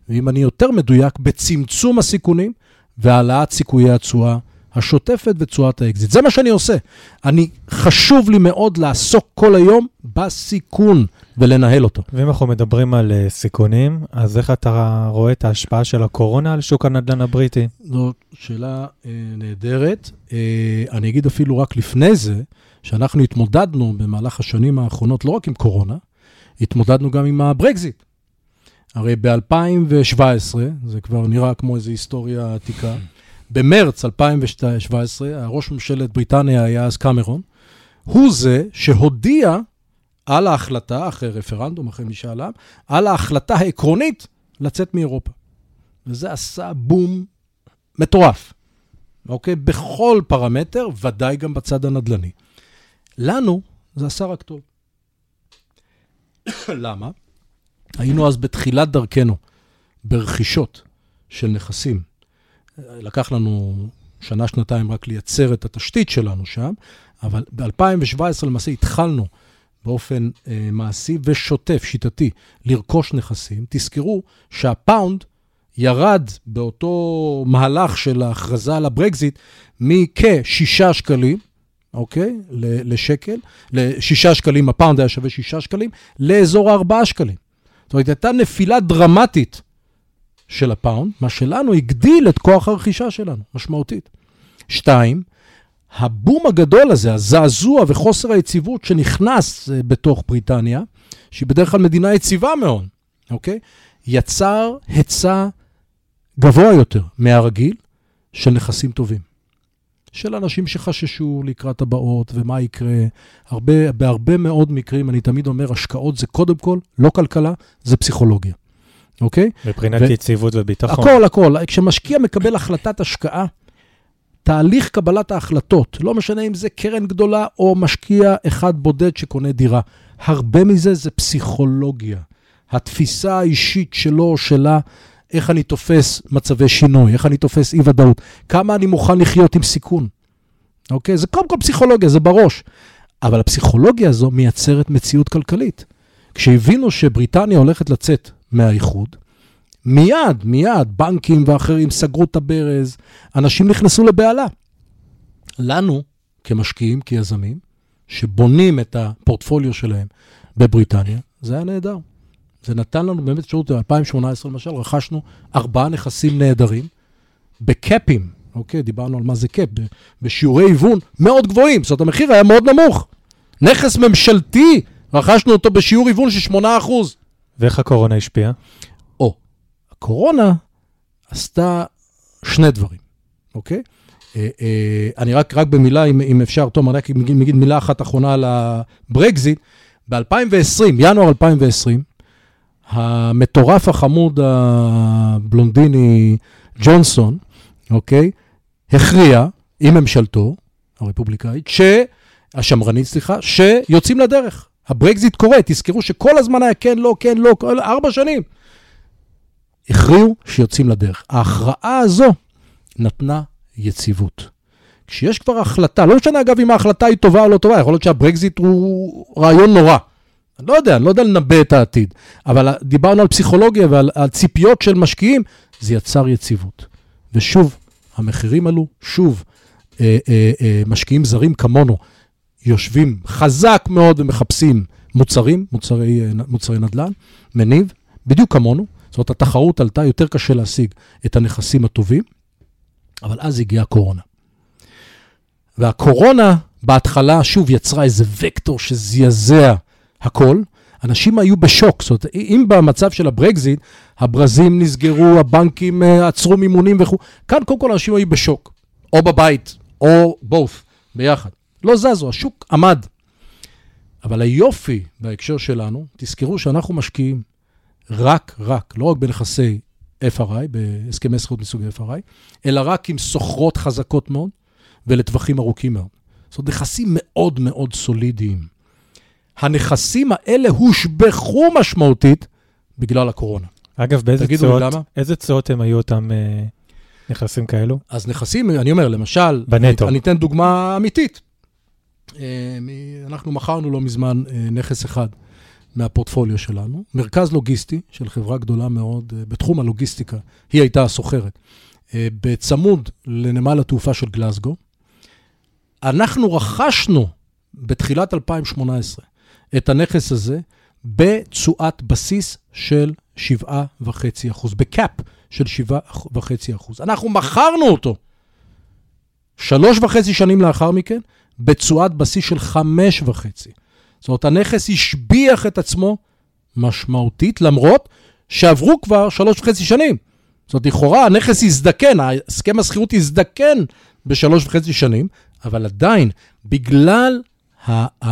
ואם 0.09 0.29
אני 0.29 0.39
יותר 0.39 0.71
מדויק, 0.71 1.19
בצמצום 1.19 1.99
הסיכונים 1.99 2.53
והעלאת 2.97 3.51
סיכויי 3.51 3.91
התשואה 3.91 4.37
השוטפת 4.77 5.35
ותשואת 5.37 5.81
האקזיט. 5.81 6.11
זה 6.11 6.21
מה 6.21 6.31
שאני 6.31 6.49
עושה. 6.49 6.75
אני, 7.25 7.49
חשוב 7.69 8.29
לי 8.29 8.37
מאוד 8.37 8.77
לעסוק 8.77 9.25
כל 9.33 9.55
היום 9.55 9.87
בסיכון 10.15 11.05
ולנהל 11.37 11.83
אותו. 11.83 12.03
ואם 12.13 12.27
אנחנו 12.27 12.47
מדברים 12.47 12.93
על 12.93 13.11
אה, 13.11 13.29
סיכונים, 13.29 13.99
אז 14.11 14.37
איך 14.37 14.51
אתה 14.51 15.07
רואה 15.11 15.31
את 15.31 15.45
ההשפעה 15.45 15.83
של 15.83 16.03
הקורונה 16.03 16.53
על 16.53 16.61
שוק 16.61 16.85
הנדל"ן 16.85 17.21
הבריטי? 17.21 17.67
זו 17.83 18.13
שאלה 18.33 18.85
אה, 19.05 19.11
נהדרת. 19.37 20.11
אה, 20.33 20.83
אני 20.91 21.09
אגיד 21.09 21.25
אפילו 21.25 21.57
רק 21.57 21.77
לפני 21.77 22.15
זה, 22.15 22.41
שאנחנו 22.83 23.23
התמודדנו 23.23 23.93
במהלך 23.97 24.39
השנים 24.39 24.79
האחרונות 24.79 25.25
לא 25.25 25.31
רק 25.31 25.47
עם 25.47 25.53
קורונה, 25.53 25.95
התמודדנו 26.61 27.11
גם 27.11 27.25
עם 27.25 27.41
הברקזיט. 27.41 28.03
הרי 28.95 29.15
ב-2017, 29.15 30.57
זה 30.85 31.01
כבר 31.01 31.27
נראה 31.27 31.53
כמו 31.53 31.75
איזו 31.75 31.91
היסטוריה 31.91 32.55
עתיקה, 32.55 32.95
במרץ 33.51 34.05
2017, 34.05 35.43
הראש 35.43 35.71
ממשלת 35.71 36.13
בריטניה 36.13 36.63
היה 36.63 36.85
אז 36.85 36.97
קמרון, 36.97 37.41
הוא 38.03 38.33
זה 38.33 38.63
שהודיע 38.73 39.57
על 40.25 40.47
ההחלטה, 40.47 41.07
אחרי 41.07 41.29
רפרנדום, 41.29 41.87
אחרי 41.87 42.05
משאל 42.05 42.41
עם, 42.41 42.51
על 42.87 43.07
ההחלטה 43.07 43.55
העקרונית 43.55 44.27
לצאת 44.59 44.93
מאירופה. 44.93 45.31
וזה 46.07 46.31
עשה 46.31 46.73
בום 46.73 47.25
מטורף, 47.99 48.53
אוקיי? 49.29 49.55
בכל 49.55 50.21
פרמטר, 50.27 50.87
ודאי 51.01 51.37
גם 51.37 51.53
בצד 51.53 51.85
הנדל"ני. 51.85 52.31
לנו 53.17 53.61
זה 53.95 54.05
עשה 54.05 54.25
רק 54.25 54.41
טוב. 54.41 54.61
למה? 56.69 57.09
היינו 57.97 58.27
אז 58.27 58.37
בתחילת 58.37 58.91
דרכנו 58.91 59.37
ברכישות 60.03 60.81
של 61.29 61.47
נכסים. 61.47 62.01
לקח 62.77 63.31
לנו 63.31 63.75
שנה, 64.19 64.47
שנתיים 64.47 64.91
רק 64.91 65.07
לייצר 65.07 65.53
את 65.53 65.65
התשתית 65.65 66.09
שלנו 66.09 66.45
שם, 66.45 66.73
אבל 67.23 67.43
ב-2017 67.51 68.45
למעשה 68.45 68.71
התחלנו 68.71 69.25
באופן 69.85 70.29
אה, 70.47 70.69
מעשי 70.71 71.17
ושוטף, 71.23 71.83
שיטתי, 71.83 72.29
לרכוש 72.65 73.13
נכסים. 73.13 73.65
תזכרו 73.69 74.23
שהפאונד 74.49 75.23
ירד 75.77 76.29
באותו 76.45 77.43
מהלך 77.47 77.97
של 77.97 78.21
ההכרזה 78.21 78.75
על 78.75 78.85
הברקזיט 78.85 79.39
מכ-6 79.79 80.93
שקלים, 80.93 81.37
אוקיי? 81.93 82.35
לשקל, 82.51 83.37
ל-6 83.73 84.33
שקלים, 84.33 84.69
הפאונד 84.69 84.99
היה 84.99 85.09
שווה 85.09 85.29
6 85.29 85.55
שקלים, 85.55 85.89
לאזור 86.19 86.71
ה-4 86.71 87.05
שקלים. 87.05 87.35
זאת 87.85 87.93
אומרת, 87.93 88.07
הייתה 88.07 88.31
נפילה 88.31 88.79
דרמטית 88.79 89.61
של 90.47 90.71
הפאונד, 90.71 91.11
מה 91.21 91.29
שלנו 91.29 91.73
הגדיל 91.73 92.29
את 92.29 92.39
כוח 92.39 92.67
הרכישה 92.67 93.11
שלנו, 93.11 93.43
משמעותית. 93.55 94.09
שתיים, 94.67 95.23
הבום 95.97 96.47
הגדול 96.47 96.91
הזה, 96.91 97.13
הזעזוע 97.13 97.83
וחוסר 97.87 98.31
היציבות 98.31 98.85
שנכנס 98.85 99.69
אה, 99.69 99.83
בתוך 99.83 100.23
בריטניה, 100.27 100.81
שהיא 101.31 101.47
בדרך 101.47 101.71
כלל 101.71 101.81
מדינה 101.81 102.13
יציבה 102.13 102.49
מאוד, 102.59 102.87
אוקיי? 103.31 103.59
יצר 104.07 104.77
היצע 104.87 105.47
גבוה 106.39 106.73
יותר 106.73 107.01
מהרגיל 107.17 107.73
של 108.33 108.51
נכסים 108.51 108.91
טובים. 108.91 109.27
של 110.11 110.35
אנשים 110.35 110.67
שחששו 110.67 111.43
לקראת 111.45 111.81
הבאות 111.81 112.31
ומה 112.35 112.61
יקרה. 112.61 113.05
הרבה, 113.47 113.91
בהרבה 113.91 114.37
מאוד 114.37 114.71
מקרים, 114.71 115.09
אני 115.09 115.21
תמיד 115.21 115.47
אומר, 115.47 115.71
השקעות 115.71 116.17
זה 116.17 116.27
קודם 116.27 116.55
כל 116.55 116.79
לא 116.99 117.09
כלכלה, 117.09 117.53
זה 117.83 117.97
פסיכולוגיה, 117.97 118.53
אוקיי? 119.21 119.49
מבחינת 119.65 120.01
ו... 120.01 120.05
יציבות 120.11 120.53
וביטחון. 120.55 121.07
הכל, 121.07 121.23
הכל. 121.23 121.55
כשמשקיע 121.67 122.19
מקבל 122.19 122.55
החלטת 122.55 122.99
השקעה, 122.99 123.45
תהליך 124.43 124.89
קבלת 124.89 125.31
ההחלטות, 125.31 125.97
לא 126.01 126.13
משנה 126.13 126.41
אם 126.41 126.53
זה 126.53 126.69
קרן 126.69 127.07
גדולה 127.07 127.45
או 127.59 127.75
משקיע 127.75 128.35
אחד 128.47 128.73
בודד 128.77 129.17
שקונה 129.17 129.51
דירה, 129.51 129.81
הרבה 130.19 130.63
מזה 130.63 130.93
זה 130.93 131.11
פסיכולוגיה. 131.11 132.17
התפיסה 132.71 133.39
האישית 133.39 133.93
שלו 133.93 134.23
או 134.23 134.37
שלה, 134.37 134.79
איך 135.33 135.49
אני 135.49 135.63
תופס 135.63 136.21
מצבי 136.31 136.69
שינוי, 136.69 137.13
איך 137.13 137.25
אני 137.25 137.37
תופס 137.37 137.73
אי-ודאות, 137.73 138.21
כמה 138.49 138.75
אני 138.75 138.85
מוכן 138.85 139.17
לחיות 139.17 139.55
עם 139.55 139.63
סיכון. 139.63 140.07
אוקיי? 140.91 141.17
זה 141.17 141.27
קודם 141.27 141.47
כל 141.47 141.55
פסיכולוגיה, 141.59 142.09
זה 142.09 142.19
בראש. 142.19 142.63
אבל 143.23 143.39
הפסיכולוגיה 143.39 144.09
הזו 144.09 144.31
מייצרת 144.31 144.89
מציאות 144.89 145.29
כלכלית. 145.29 145.85
כשהבינו 146.33 146.91
שבריטניה 146.91 147.57
הולכת 147.57 147.89
לצאת 147.89 148.29
מהאיחוד, 148.51 149.15
מיד, 149.85 150.43
מיד, 150.43 150.97
בנקים 150.97 151.43
ואחרים 151.47 151.89
סגרו 151.89 152.23
את 152.23 152.35
הברז, 152.35 152.97
אנשים 153.35 153.67
נכנסו 153.67 154.03
לבהלה. 154.03 154.45
לנו, 155.59 156.03
כמשקיעים, 156.43 157.01
כיזמים, 157.01 157.59
שבונים 158.07 158.79
את 158.79 158.95
הפורטפוליו 158.95 159.73
שלהם 159.73 160.07
בבריטניה, 160.57 161.19
זה 161.41 161.53
היה 161.53 161.63
נהדר. 161.63 161.97
זה 162.63 162.75
נתן 162.75 163.05
לנו 163.05 163.25
באמת 163.25 163.39
אפשרות, 163.39 163.71
ב-2018 163.71 164.15
למשל, 164.45 164.69
רכשנו 164.69 165.21
ארבעה 165.55 165.89
נכסים 165.89 166.37
נהדרים, 166.37 166.87
בקאפים, 167.61 168.27
אוקיי? 168.55 168.81
דיברנו 168.81 169.17
על 169.17 169.23
מה 169.23 169.35
זה 169.35 169.47
קאפ, 169.47 169.69
בשיעורי 170.21 170.63
היוון 170.65 170.99
מאוד 171.19 171.47
גבוהים, 171.47 171.83
זאת 171.83 171.91
אומרת, 171.91 172.01
המחיר 172.01 172.33
היה 172.33 172.43
מאוד 172.43 172.69
נמוך. 172.69 173.07
נכס 173.61 173.97
ממשלתי, 173.97 174.81
רכשנו 175.13 175.53
אותו 175.53 175.69
בשיעור 175.69 176.07
היוון 176.07 176.29
של 176.31 176.53
8%. 176.53 176.57
ואיך 177.59 177.79
הקורונה 177.79 178.15
השפיעה? 178.15 178.51
או, 179.19 179.35
הקורונה 179.91 180.53
עשתה 181.31 181.83
שני 182.45 182.71
דברים, 182.71 182.99
אוקיי? 183.55 183.81
אה, 184.35 184.47
אה, 184.61 185.09
אני 185.17 185.33
רק, 185.33 185.53
רק 185.53 185.67
במילה, 185.67 186.03
אם, 186.03 186.21
אם 186.21 186.41
אפשר, 186.41 186.69
תומר, 186.69 186.91
רק 186.91 187.09
אגיד 187.09 187.55
מילה 187.55 187.77
אחת 187.77 188.01
אחרונה 188.01 188.33
על 188.33 188.43
הברקזיט. 188.47 189.59
ב-2020, 190.09 190.83
ינואר 190.97 191.27
2020, 191.27 192.03
המטורף 192.87 193.87
החמוד 193.87 194.39
הבלונדיני 194.43 196.37
ג'ונסון, 196.79 197.37
אוקיי, 197.91 198.31
הכריע 198.91 199.47
עם 199.79 199.93
ממשלתו, 199.93 200.55
הרפובליקאית, 200.99 201.67
ש... 201.67 201.81
השמרנית, 202.53 203.05
סליחה, 203.05 203.41
שיוצאים 203.41 204.19
לדרך. 204.19 204.69
הברקזיט 204.87 205.35
קורה, 205.35 205.57
תזכרו 205.65 206.01
שכל 206.01 206.37
הזמן 206.37 206.63
היה 206.63 206.73
כן, 206.73 206.97
לא, 206.97 207.15
כן, 207.19 207.37
לא, 207.37 207.55
כל, 207.59 207.79
ארבע 207.79 208.11
שנים. 208.11 208.41
הכריעו 209.89 210.35
שיוצאים 210.45 210.89
לדרך. 210.89 211.23
ההכרעה 211.29 211.99
הזו 211.99 212.33
נתנה 212.99 213.41
יציבות. 213.77 214.49
כשיש 215.07 215.39
כבר 215.39 215.59
החלטה, 215.59 216.05
לא 216.05 216.15
משנה 216.15 216.41
אגב 216.41 216.59
אם 216.59 216.71
ההחלטה 216.71 217.05
היא 217.05 217.17
טובה 217.17 217.41
או 217.41 217.49
לא 217.49 217.57
טובה, 217.57 217.79
יכול 217.79 217.93
להיות 217.93 218.03
שהברקזיט 218.03 218.59
הוא 218.59 219.25
רעיון 219.37 219.73
נורא. 219.73 219.97
אני 220.59 220.67
לא 220.67 220.73
יודע, 220.73 220.95
אני 220.95 221.05
לא 221.05 221.09
יודע 221.09 221.23
לנבא 221.23 221.61
את 221.61 221.73
העתיד, 221.73 222.13
אבל 222.45 222.69
דיברנו 222.83 223.21
על 223.21 223.27
פסיכולוגיה 223.27 223.87
ועל 223.89 224.09
על 224.15 224.29
ציפיות 224.29 224.81
של 224.81 224.93
משקיעים, 224.93 225.43
זה 225.79 225.93
יצר 225.93 226.27
יציבות. 226.27 226.85
ושוב, 227.33 227.77
המחירים 228.15 228.67
עלו, 228.67 228.87
שוב, 229.01 229.43
אה, 230.01 230.17
אה, 230.29 230.51
אה, 230.61 230.83
משקיעים 230.87 231.25
זרים 231.25 231.53
כמונו 231.53 231.97
יושבים 232.67 233.19
חזק 233.25 233.85
מאוד 233.89 234.19
ומחפשים 234.19 234.85
מוצרים, 235.15 235.65
מוצרי, 235.71 236.21
מוצרי 236.47 236.79
נדל"ן, 236.79 237.11
מניב, 237.55 237.93
בדיוק 238.27 238.53
כמונו. 238.53 238.85
זאת 239.09 239.17
אומרת, 239.17 239.29
התחרות 239.29 239.79
עלתה, 239.79 240.05
יותר 240.05 240.27
קשה 240.27 240.53
להשיג 240.53 240.93
את 241.25 241.35
הנכסים 241.35 241.85
הטובים, 241.85 242.23
אבל 243.23 243.37
אז 243.39 243.59
הגיעה 243.59 243.83
הקורונה. 243.83 244.21
והקורונה 245.77 246.55
בהתחלה, 246.83 247.43
שוב, 247.43 247.69
יצרה 247.69 248.03
איזה 248.03 248.25
וקטור 248.41 248.79
שזעזע 248.79 249.73
הכל. 250.21 250.61
אנשים 251.03 251.39
היו 251.39 251.57
בשוק, 251.57 252.03
זאת 252.03 252.09
אומרת, 252.09 252.25
אם 252.35 252.65
במצב 252.67 253.11
של 253.11 253.27
הברקזיט, 253.27 253.79
הברזים 254.19 254.81
נסגרו, 254.81 255.39
הבנקים 255.39 256.03
אה, 256.03 256.27
עצרו 256.27 256.57
מימונים 256.57 256.97
וכו', 256.99 257.17
כאן 257.47 257.63
קודם 257.65 257.79
כל 257.79 257.91
אנשים 257.91 258.15
היו 258.15 258.29
בשוק, 258.29 258.73
או 259.13 259.21
בבית, 259.21 259.77
או 260.01 260.37
both, 260.51 260.71
ביחד. 261.15 261.49
לא 261.87 261.95
זזו, 261.95 262.29
השוק 262.29 262.65
עמד. 262.71 263.05
אבל 264.23 264.41
היופי 264.41 265.03
בהקשר 265.19 265.57
שלנו, 265.57 266.05
תזכרו 266.17 266.59
שאנחנו 266.59 266.93
משקיעים 266.93 267.41
רק, 268.09 268.55
רק, 268.59 268.93
לא 268.97 269.05
רק 269.05 269.17
בנכסי 269.17 269.79
FRI, 270.23 270.67
בהסכמי 270.71 271.37
זכות 271.37 271.59
מסוג 271.59 271.81
FRI, 271.97 272.21
אלא 272.65 272.81
רק 272.85 273.09
עם 273.09 273.17
סוחרות 273.17 273.77
חזקות 273.77 274.29
מאוד 274.29 274.49
ולטווחים 275.07 275.59
ארוכים 275.59 275.93
מאוד. 275.93 276.07
זאת 276.49 276.57
אומרת, 276.57 276.69
נכסים 276.69 277.07
מאוד 277.11 277.59
מאוד 277.59 277.93
סולידיים. 277.93 278.59
הנכסים 279.57 280.31
האלה 280.31 280.69
הושבחו 280.69 281.63
משמעותית 281.79 282.47
בגלל 282.99 283.29
הקורונה. 283.29 283.67
אגב, 283.95 284.21
באיזה 284.21 284.47
צועות, 284.57 284.83
איזה 285.17 285.35
צועות 285.35 285.69
הם 285.69 285.81
היו 285.81 285.97
אותם 285.97 286.31
אה, 286.31 286.63
נכסים 287.29 287.65
כאלו? 287.65 287.99
אז 288.09 288.27
נכסים, 288.27 288.71
אני 288.71 288.91
אומר, 288.91 289.07
למשל, 289.07 289.65
בנטו. 289.67 290.05
אני, 290.05 290.11
אני 290.11 290.19
אתן 290.19 290.37
דוגמה 290.37 290.97
אמיתית. 290.97 291.41
אה, 292.39 292.77
אנחנו 293.27 293.51
מכרנו 293.51 293.91
לא 293.91 294.01
מזמן 294.01 294.43
אה, 294.49 294.69
נכס 294.71 295.05
אחד 295.05 295.27
מהפורטפוליו 295.95 296.57
שלנו, 296.57 297.03
מרכז 297.13 297.51
לוגיסטי 297.51 298.01
של 298.11 298.29
חברה 298.29 298.57
גדולה 298.57 298.89
מאוד 298.89 299.33
אה, 299.37 299.43
בתחום 299.47 299.79
הלוגיסטיקה, 299.79 300.37
היא 300.73 300.81
הייתה 300.81 301.03
הסוחרת, 301.03 301.59
בצמוד 302.15 303.09
לנמל 303.27 303.79
התעופה 303.79 304.13
של 304.13 304.25
גלסגו. 304.25 304.75
אנחנו 306.03 306.53
רכשנו 306.53 307.27
בתחילת 307.73 308.33
2018 308.33 309.25
את 309.77 309.89
הנכס 309.89 310.31
הזה 310.31 310.59
בתשואת 311.05 312.03
בסיס 312.03 312.57
של 312.73 313.13
7.5%, 313.37 314.75
בקאפ 314.75 315.11
של 315.49 315.63
7.5%. 315.87 317.03
אנחנו 317.03 317.29
מכרנו 317.29 317.87
אותו 317.87 318.15
שלוש 319.57 319.97
וחצי 320.01 320.33
שנים 320.33 320.61
לאחר 320.61 320.91
מכן 320.91 321.19
בתשואת 321.59 322.13
בסיס 322.13 322.45
של 322.45 322.57
5.5%. 322.57 322.77
זאת 324.19 324.27
אומרת, 324.27 324.45
הנכס 324.45 324.89
השביח 324.89 325.65
את 325.65 325.77
עצמו 325.77 326.17
משמעותית, 326.77 327.61
למרות 327.61 328.09
שעברו 328.49 329.01
כבר 329.01 329.29
שלוש 329.29 329.59
וחצי 329.59 329.83
שנים. 329.83 330.17
זאת 330.67 330.73
אומרת, 330.73 330.85
לכאורה 330.85 331.25
הנכס 331.25 331.63
הזדקן, 331.63 332.17
הסכם 332.47 332.79
השכירות 332.79 333.13
הזדקן 333.13 333.77
בשלוש 334.25 334.65
וחצי 334.65 334.93
שנים, 334.93 335.27
אבל 335.65 335.85
עדיין, 335.85 336.29
בגלל 336.65 337.41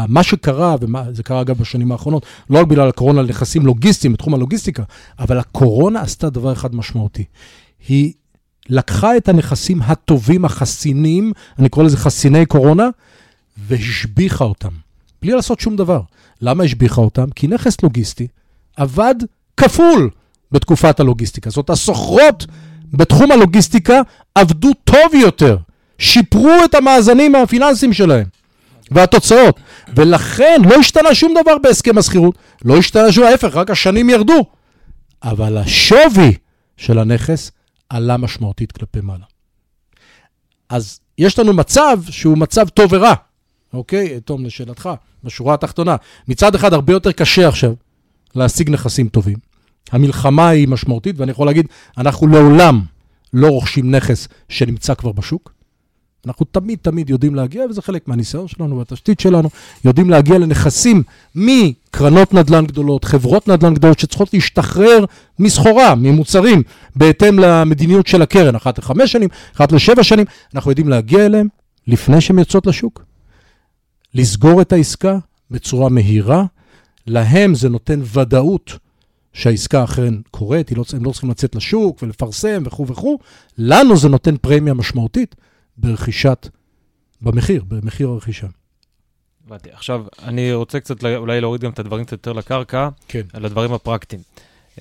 מה 0.07 0.23
שקרה, 0.23 0.75
וזה 0.81 1.23
קרה 1.23 1.41
אגב 1.41 1.57
בשנים 1.57 1.91
האחרונות, 1.91 2.25
לא 2.49 2.59
רק 2.59 2.67
בגלל 2.67 2.89
הקורונה 2.89 3.21
לנכסים 3.21 3.65
לוגיסטיים 3.65 4.13
בתחום 4.13 4.33
הלוגיסטיקה, 4.33 4.83
אבל 5.19 5.39
הקורונה 5.39 6.01
עשתה 6.01 6.29
דבר 6.29 6.53
אחד 6.53 6.75
משמעותי. 6.75 7.23
היא 7.87 8.13
לקחה 8.69 9.17
את 9.17 9.29
הנכסים 9.29 9.81
הטובים, 9.81 10.45
החסינים, 10.45 11.31
אני 11.59 11.69
קורא 11.69 11.85
לזה 11.85 11.97
חסיני 11.97 12.45
קורונה, 12.45 12.89
והשביחה 13.57 14.43
אותם, 14.43 14.73
בלי 15.21 15.31
לעשות 15.31 15.59
שום 15.59 15.75
דבר. 15.75 16.01
למה 16.41 16.63
השביחה 16.63 17.01
אותם? 17.01 17.29
כי 17.35 17.47
נכס 17.47 17.83
לוגיסטי 17.83 18.27
עבד 18.77 19.15
כפול 19.57 20.09
בתקופת 20.51 20.99
הלוגיסטיקה. 20.99 21.49
זאת 21.49 21.69
הסוחרות 21.69 22.45
בתחום 22.93 23.31
הלוגיסטיקה 23.31 24.01
עבדו 24.35 24.73
טוב 24.83 25.13
יותר, 25.13 25.57
שיפרו 25.97 26.51
את 26.65 26.75
המאזנים 26.75 27.35
הפיננסיים 27.35 27.93
שלהם. 27.93 28.25
והתוצאות. 28.91 29.59
ולכן 29.95 30.61
לא 30.69 30.75
השתנה 30.75 31.15
שום 31.15 31.33
דבר 31.41 31.57
בהסכם 31.57 31.97
השכירות, 31.97 32.37
לא 32.65 32.77
השתנה 32.77 33.11
שום, 33.11 33.23
ההפך, 33.23 33.55
רק 33.55 33.69
השנים 33.69 34.09
ירדו. 34.09 34.45
אבל 35.23 35.57
השווי 35.57 36.37
של 36.77 36.99
הנכס 36.99 37.51
עלה 37.89 38.17
משמעותית 38.17 38.71
כלפי 38.71 39.01
מעלה. 39.01 39.25
אז 40.69 40.99
יש 41.17 41.39
לנו 41.39 41.53
מצב 41.53 41.99
שהוא 42.09 42.37
מצב 42.37 42.69
טוב 42.69 42.93
ורע, 42.93 43.13
אוקיי? 43.75 44.19
תום, 44.19 44.45
לשאלתך, 44.45 44.89
בשורה 45.23 45.53
התחתונה. 45.53 45.95
מצד 46.27 46.55
אחד, 46.55 46.73
הרבה 46.73 46.93
יותר 46.93 47.11
קשה 47.11 47.47
עכשיו 47.47 47.73
להשיג 48.35 48.69
נכסים 48.69 49.07
טובים. 49.07 49.37
המלחמה 49.91 50.49
היא 50.49 50.67
משמעותית, 50.67 51.19
ואני 51.19 51.31
יכול 51.31 51.47
להגיד, 51.47 51.67
אנחנו 51.97 52.27
לעולם 52.27 52.81
לא 53.33 53.47
רוכשים 53.47 53.91
נכס 53.91 54.27
שנמצא 54.49 54.93
כבר 54.93 55.11
בשוק. 55.11 55.55
אנחנו 56.25 56.45
תמיד 56.45 56.79
תמיד 56.81 57.09
יודעים 57.09 57.35
להגיע, 57.35 57.65
וזה 57.69 57.81
חלק 57.81 58.07
מהניסיון 58.07 58.47
שלנו 58.47 58.77
והתשתית 58.77 59.19
שלנו, 59.19 59.49
יודעים 59.85 60.09
להגיע 60.09 60.37
לנכסים 60.37 61.03
מקרנות 61.35 62.33
נדל"ן 62.33 62.65
גדולות, 62.65 63.05
חברות 63.05 63.47
נדל"ן 63.47 63.73
גדולות 63.73 63.99
שצריכות 63.99 64.33
להשתחרר 64.33 65.05
מסחורה, 65.39 65.95
ממוצרים, 65.95 66.63
בהתאם 66.95 67.39
למדיניות 67.39 68.07
של 68.07 68.21
הקרן, 68.21 68.55
אחת 68.55 68.77
לחמש 68.77 69.11
שנים, 69.11 69.29
אחת 69.55 69.71
לשבע 69.71 70.03
שנים, 70.03 70.25
אנחנו 70.55 70.71
יודעים 70.71 70.89
להגיע 70.89 71.25
אליהם 71.25 71.47
לפני 71.87 72.21
שהן 72.21 72.39
יוצאות 72.39 72.67
לשוק, 72.67 73.03
לסגור 74.15 74.61
את 74.61 74.73
העסקה 74.73 75.17
בצורה 75.51 75.89
מהירה, 75.89 76.45
להם 77.07 77.55
זה 77.55 77.69
נותן 77.69 78.01
ודאות 78.13 78.77
שהעסקה 79.33 79.83
אכן 79.83 80.13
קורית, 80.31 80.71
לא, 80.71 80.83
הם 80.93 81.03
לא 81.03 81.11
צריכים 81.11 81.29
לצאת 81.29 81.55
לשוק 81.55 82.03
ולפרסם 82.03 82.63
וכו' 82.65 82.87
וכו', 82.87 83.19
לנו 83.57 83.97
זה 83.97 84.09
נותן 84.09 84.37
פרמיה 84.37 84.73
משמעותית. 84.73 85.35
ברכישת, 85.77 86.47
במחיר, 87.21 87.63
במחיר 87.67 88.09
הרכישה. 88.09 88.47
הבנתי. 89.47 89.69
עכשיו, 89.71 90.05
אני 90.23 90.53
רוצה 90.53 90.79
קצת 90.79 91.03
אולי 91.03 91.41
להוריד 91.41 91.61
גם 91.61 91.71
את 91.71 91.79
הדברים 91.79 92.05
קצת 92.05 92.11
יותר 92.11 92.33
לקרקע, 92.33 92.89
כן. 93.07 93.21
על 93.33 93.45
הדברים 93.45 93.73
הפרקטיים. 93.73 94.21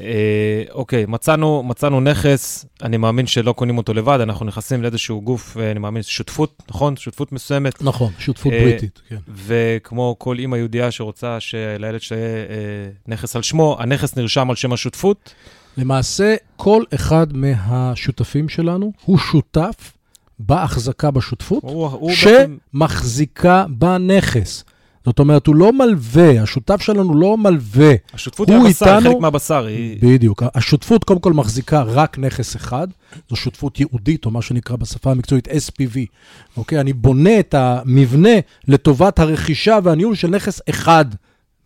אה, 0.00 0.62
אוקיי, 0.70 1.04
מצאנו, 1.08 1.62
מצאנו 1.62 2.00
נכס, 2.00 2.66
אני 2.82 2.96
מאמין 2.96 3.26
שלא 3.26 3.52
קונים 3.52 3.78
אותו 3.78 3.94
לבד, 3.94 4.18
אנחנו 4.20 4.46
נכנסים 4.46 4.82
לאיזשהו 4.82 5.22
גוף, 5.22 5.56
אה, 5.56 5.70
אני 5.70 5.78
מאמין, 5.78 6.02
שותפות, 6.02 6.62
נכון? 6.68 6.96
שותפות 6.96 7.32
מסוימת. 7.32 7.82
נכון, 7.82 8.12
שותפות 8.18 8.52
אה, 8.52 8.60
בריטית, 8.60 9.00
כן. 9.08 9.16
וכמו 9.28 10.16
כל 10.18 10.38
אימא 10.38 10.56
יהודייה 10.56 10.90
שרוצה 10.90 11.40
שלילד 11.40 12.00
שיהיה 12.00 12.20
אה, 12.20 12.90
נכס 13.06 13.36
על 13.36 13.42
שמו, 13.42 13.76
הנכס 13.80 14.16
נרשם 14.16 14.50
על 14.50 14.56
שם 14.56 14.72
השותפות. 14.72 15.34
למעשה, 15.76 16.34
כל 16.56 16.82
אחד 16.94 17.26
מהשותפים 17.32 18.48
שלנו 18.48 18.92
הוא 19.04 19.18
שותף 19.18 19.92
בהחזקה 20.38 21.10
בשותפות, 21.10 21.62
הוא, 21.62 21.86
הוא 21.86 22.12
שמחזיקה. 22.12 23.64
בנכס. 23.68 24.64
זאת 25.04 25.18
אומרת, 25.18 25.46
הוא 25.46 25.56
לא 25.56 25.72
מלווה, 25.72 26.42
השותף 26.42 26.82
שלנו 26.82 27.20
לא 27.20 27.36
מלווה. 27.36 27.92
השותפות 28.14 28.48
היא 28.48 28.56
הבשר, 28.56 29.00
חלק 29.00 29.16
מהבשר. 29.20 29.66
היא... 29.66 29.98
בדיוק. 30.02 30.42
השותפות 30.54 31.04
קודם 31.04 31.20
כל 31.20 31.32
מחזיקה 31.32 31.82
רק 31.82 32.18
נכס 32.18 32.56
אחד, 32.56 32.88
זו 33.30 33.36
שותפות 33.36 33.80
ייעודית, 33.80 34.26
או 34.26 34.30
מה 34.30 34.42
שנקרא 34.42 34.76
בשפה 34.76 35.10
המקצועית 35.10 35.48
SPV. 35.48 35.98
אוקיי? 36.56 36.80
אני 36.80 36.92
בונה 36.92 37.40
את 37.40 37.54
המבנה 37.54 38.38
לטובת 38.68 39.18
הרכישה 39.18 39.78
והניהול 39.82 40.14
של 40.14 40.28
נכס 40.28 40.60
אחד 40.70 41.04